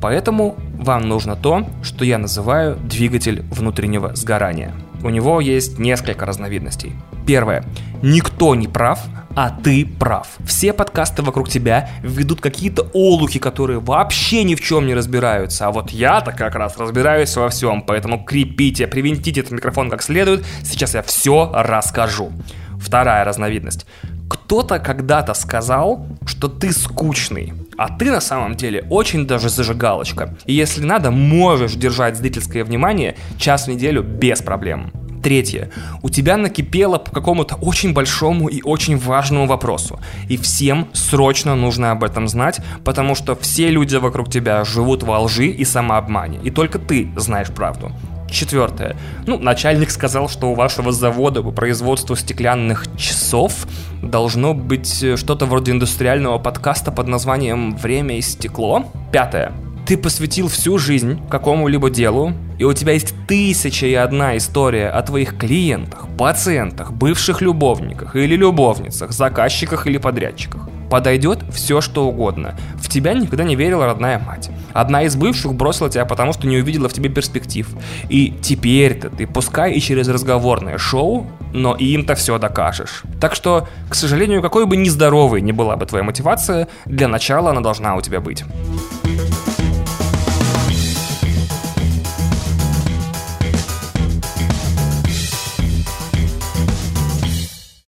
Поэтому 0.00 0.56
вам 0.74 1.08
нужно 1.08 1.36
то, 1.36 1.68
что 1.82 2.04
я 2.04 2.18
называю 2.18 2.76
двигатель 2.76 3.42
внутреннего 3.50 4.16
сгорания. 4.16 4.74
У 5.02 5.10
него 5.10 5.40
есть 5.40 5.78
несколько 5.78 6.26
разновидностей. 6.26 6.92
Первое. 7.26 7.64
Никто 8.02 8.54
не 8.54 8.68
прав, 8.68 9.00
а 9.36 9.50
ты 9.50 9.86
прав. 9.86 10.28
Все 10.44 10.72
подкасты 10.72 11.22
вокруг 11.22 11.48
тебя 11.48 11.90
ведут 12.02 12.40
какие-то 12.40 12.88
олухи, 12.92 13.38
которые 13.38 13.78
вообще 13.78 14.42
ни 14.44 14.54
в 14.54 14.60
чем 14.60 14.86
не 14.86 14.94
разбираются. 14.94 15.66
А 15.66 15.70
вот 15.70 15.90
я-то 15.90 16.32
как 16.32 16.54
раз 16.54 16.76
разбираюсь 16.76 17.36
во 17.36 17.48
всем, 17.48 17.82
поэтому 17.82 18.24
крепите, 18.24 18.86
привинтите 18.86 19.40
этот 19.40 19.52
микрофон 19.52 19.90
как 19.90 20.02
следует. 20.02 20.44
Сейчас 20.62 20.94
я 20.94 21.02
все 21.02 21.50
расскажу. 21.54 22.32
Вторая 22.80 23.24
разновидность. 23.24 23.86
Кто-то 24.30 24.78
когда-то 24.78 25.34
сказал, 25.34 26.06
что 26.24 26.46
ты 26.46 26.72
скучный, 26.72 27.52
а 27.76 27.88
ты 27.88 28.12
на 28.12 28.20
самом 28.20 28.54
деле 28.54 28.86
очень 28.88 29.26
даже 29.26 29.48
зажигалочка. 29.48 30.36
И 30.46 30.52
если 30.52 30.84
надо, 30.84 31.10
можешь 31.10 31.74
держать 31.74 32.16
зрительское 32.16 32.62
внимание 32.62 33.16
час 33.38 33.66
в 33.66 33.70
неделю 33.70 34.04
без 34.04 34.40
проблем. 34.40 34.92
Третье. 35.20 35.70
У 36.02 36.10
тебя 36.10 36.36
накипело 36.36 36.98
по 36.98 37.10
какому-то 37.10 37.56
очень 37.56 37.92
большому 37.92 38.48
и 38.48 38.62
очень 38.62 38.96
важному 38.96 39.46
вопросу. 39.46 39.98
И 40.28 40.36
всем 40.36 40.88
срочно 40.92 41.56
нужно 41.56 41.90
об 41.90 42.04
этом 42.04 42.28
знать, 42.28 42.60
потому 42.84 43.16
что 43.16 43.34
все 43.34 43.68
люди 43.68 43.96
вокруг 43.96 44.30
тебя 44.30 44.64
живут 44.64 45.02
во 45.02 45.18
лжи 45.18 45.48
и 45.48 45.64
самообмане. 45.64 46.38
И 46.44 46.50
только 46.50 46.78
ты 46.78 47.10
знаешь 47.16 47.48
правду. 47.48 47.90
Четвертое. 48.30 48.96
Ну, 49.26 49.38
начальник 49.38 49.90
сказал, 49.90 50.28
что 50.28 50.50
у 50.50 50.54
вашего 50.54 50.92
завода 50.92 51.42
по 51.42 51.50
производству 51.50 52.14
стеклянных 52.16 52.84
часов 52.96 53.66
должно 54.02 54.54
быть 54.54 55.02
э, 55.02 55.16
что-то 55.16 55.46
вроде 55.46 55.72
индустриального 55.72 56.38
подкаста 56.38 56.92
под 56.92 57.08
названием 57.08 57.76
«Время 57.76 58.18
и 58.18 58.20
стекло». 58.20 58.86
Пятое. 59.12 59.52
Ты 59.86 59.96
посвятил 59.96 60.46
всю 60.46 60.78
жизнь 60.78 61.20
какому-либо 61.28 61.90
делу, 61.90 62.32
и 62.58 62.64
у 62.64 62.72
тебя 62.72 62.92
есть 62.92 63.14
тысяча 63.26 63.86
и 63.86 63.94
одна 63.94 64.36
история 64.36 64.88
о 64.88 65.02
твоих 65.02 65.36
клиентах, 65.36 66.06
пациентах, 66.16 66.92
бывших 66.92 67.40
любовниках 67.40 68.14
или 68.14 68.36
любовницах, 68.36 69.10
заказчиках 69.10 69.88
или 69.88 69.98
подрядчиках, 69.98 70.68
подойдет 70.90 71.38
все 71.52 71.80
что 71.80 72.06
угодно. 72.06 72.56
В 72.74 72.88
тебя 72.88 73.14
никогда 73.14 73.44
не 73.44 73.56
верила 73.56 73.86
родная 73.86 74.18
мать. 74.18 74.50
Одна 74.72 75.04
из 75.04 75.16
бывших 75.16 75.54
бросила 75.54 75.88
тебя 75.88 76.04
потому, 76.04 76.32
что 76.32 76.46
не 76.46 76.58
увидела 76.58 76.88
в 76.88 76.92
тебе 76.92 77.08
перспектив. 77.08 77.68
И 78.08 78.34
теперь-то 78.42 79.08
ты, 79.08 79.26
пускай 79.26 79.72
и 79.72 79.80
через 79.80 80.08
разговорное 80.08 80.76
шоу, 80.76 81.26
но 81.52 81.74
им-то 81.76 82.14
все 82.14 82.38
докажешь. 82.38 83.02
Так 83.20 83.34
что, 83.34 83.68
к 83.88 83.94
сожалению, 83.94 84.42
какой 84.42 84.66
бы 84.66 84.76
нездоровой 84.76 85.40
ни 85.40 85.52
была 85.52 85.76
бы 85.76 85.86
твоя 85.86 86.04
мотивация, 86.04 86.68
для 86.84 87.08
начала 87.08 87.50
она 87.50 87.60
должна 87.60 87.96
у 87.96 88.00
тебя 88.00 88.20
быть. 88.20 88.44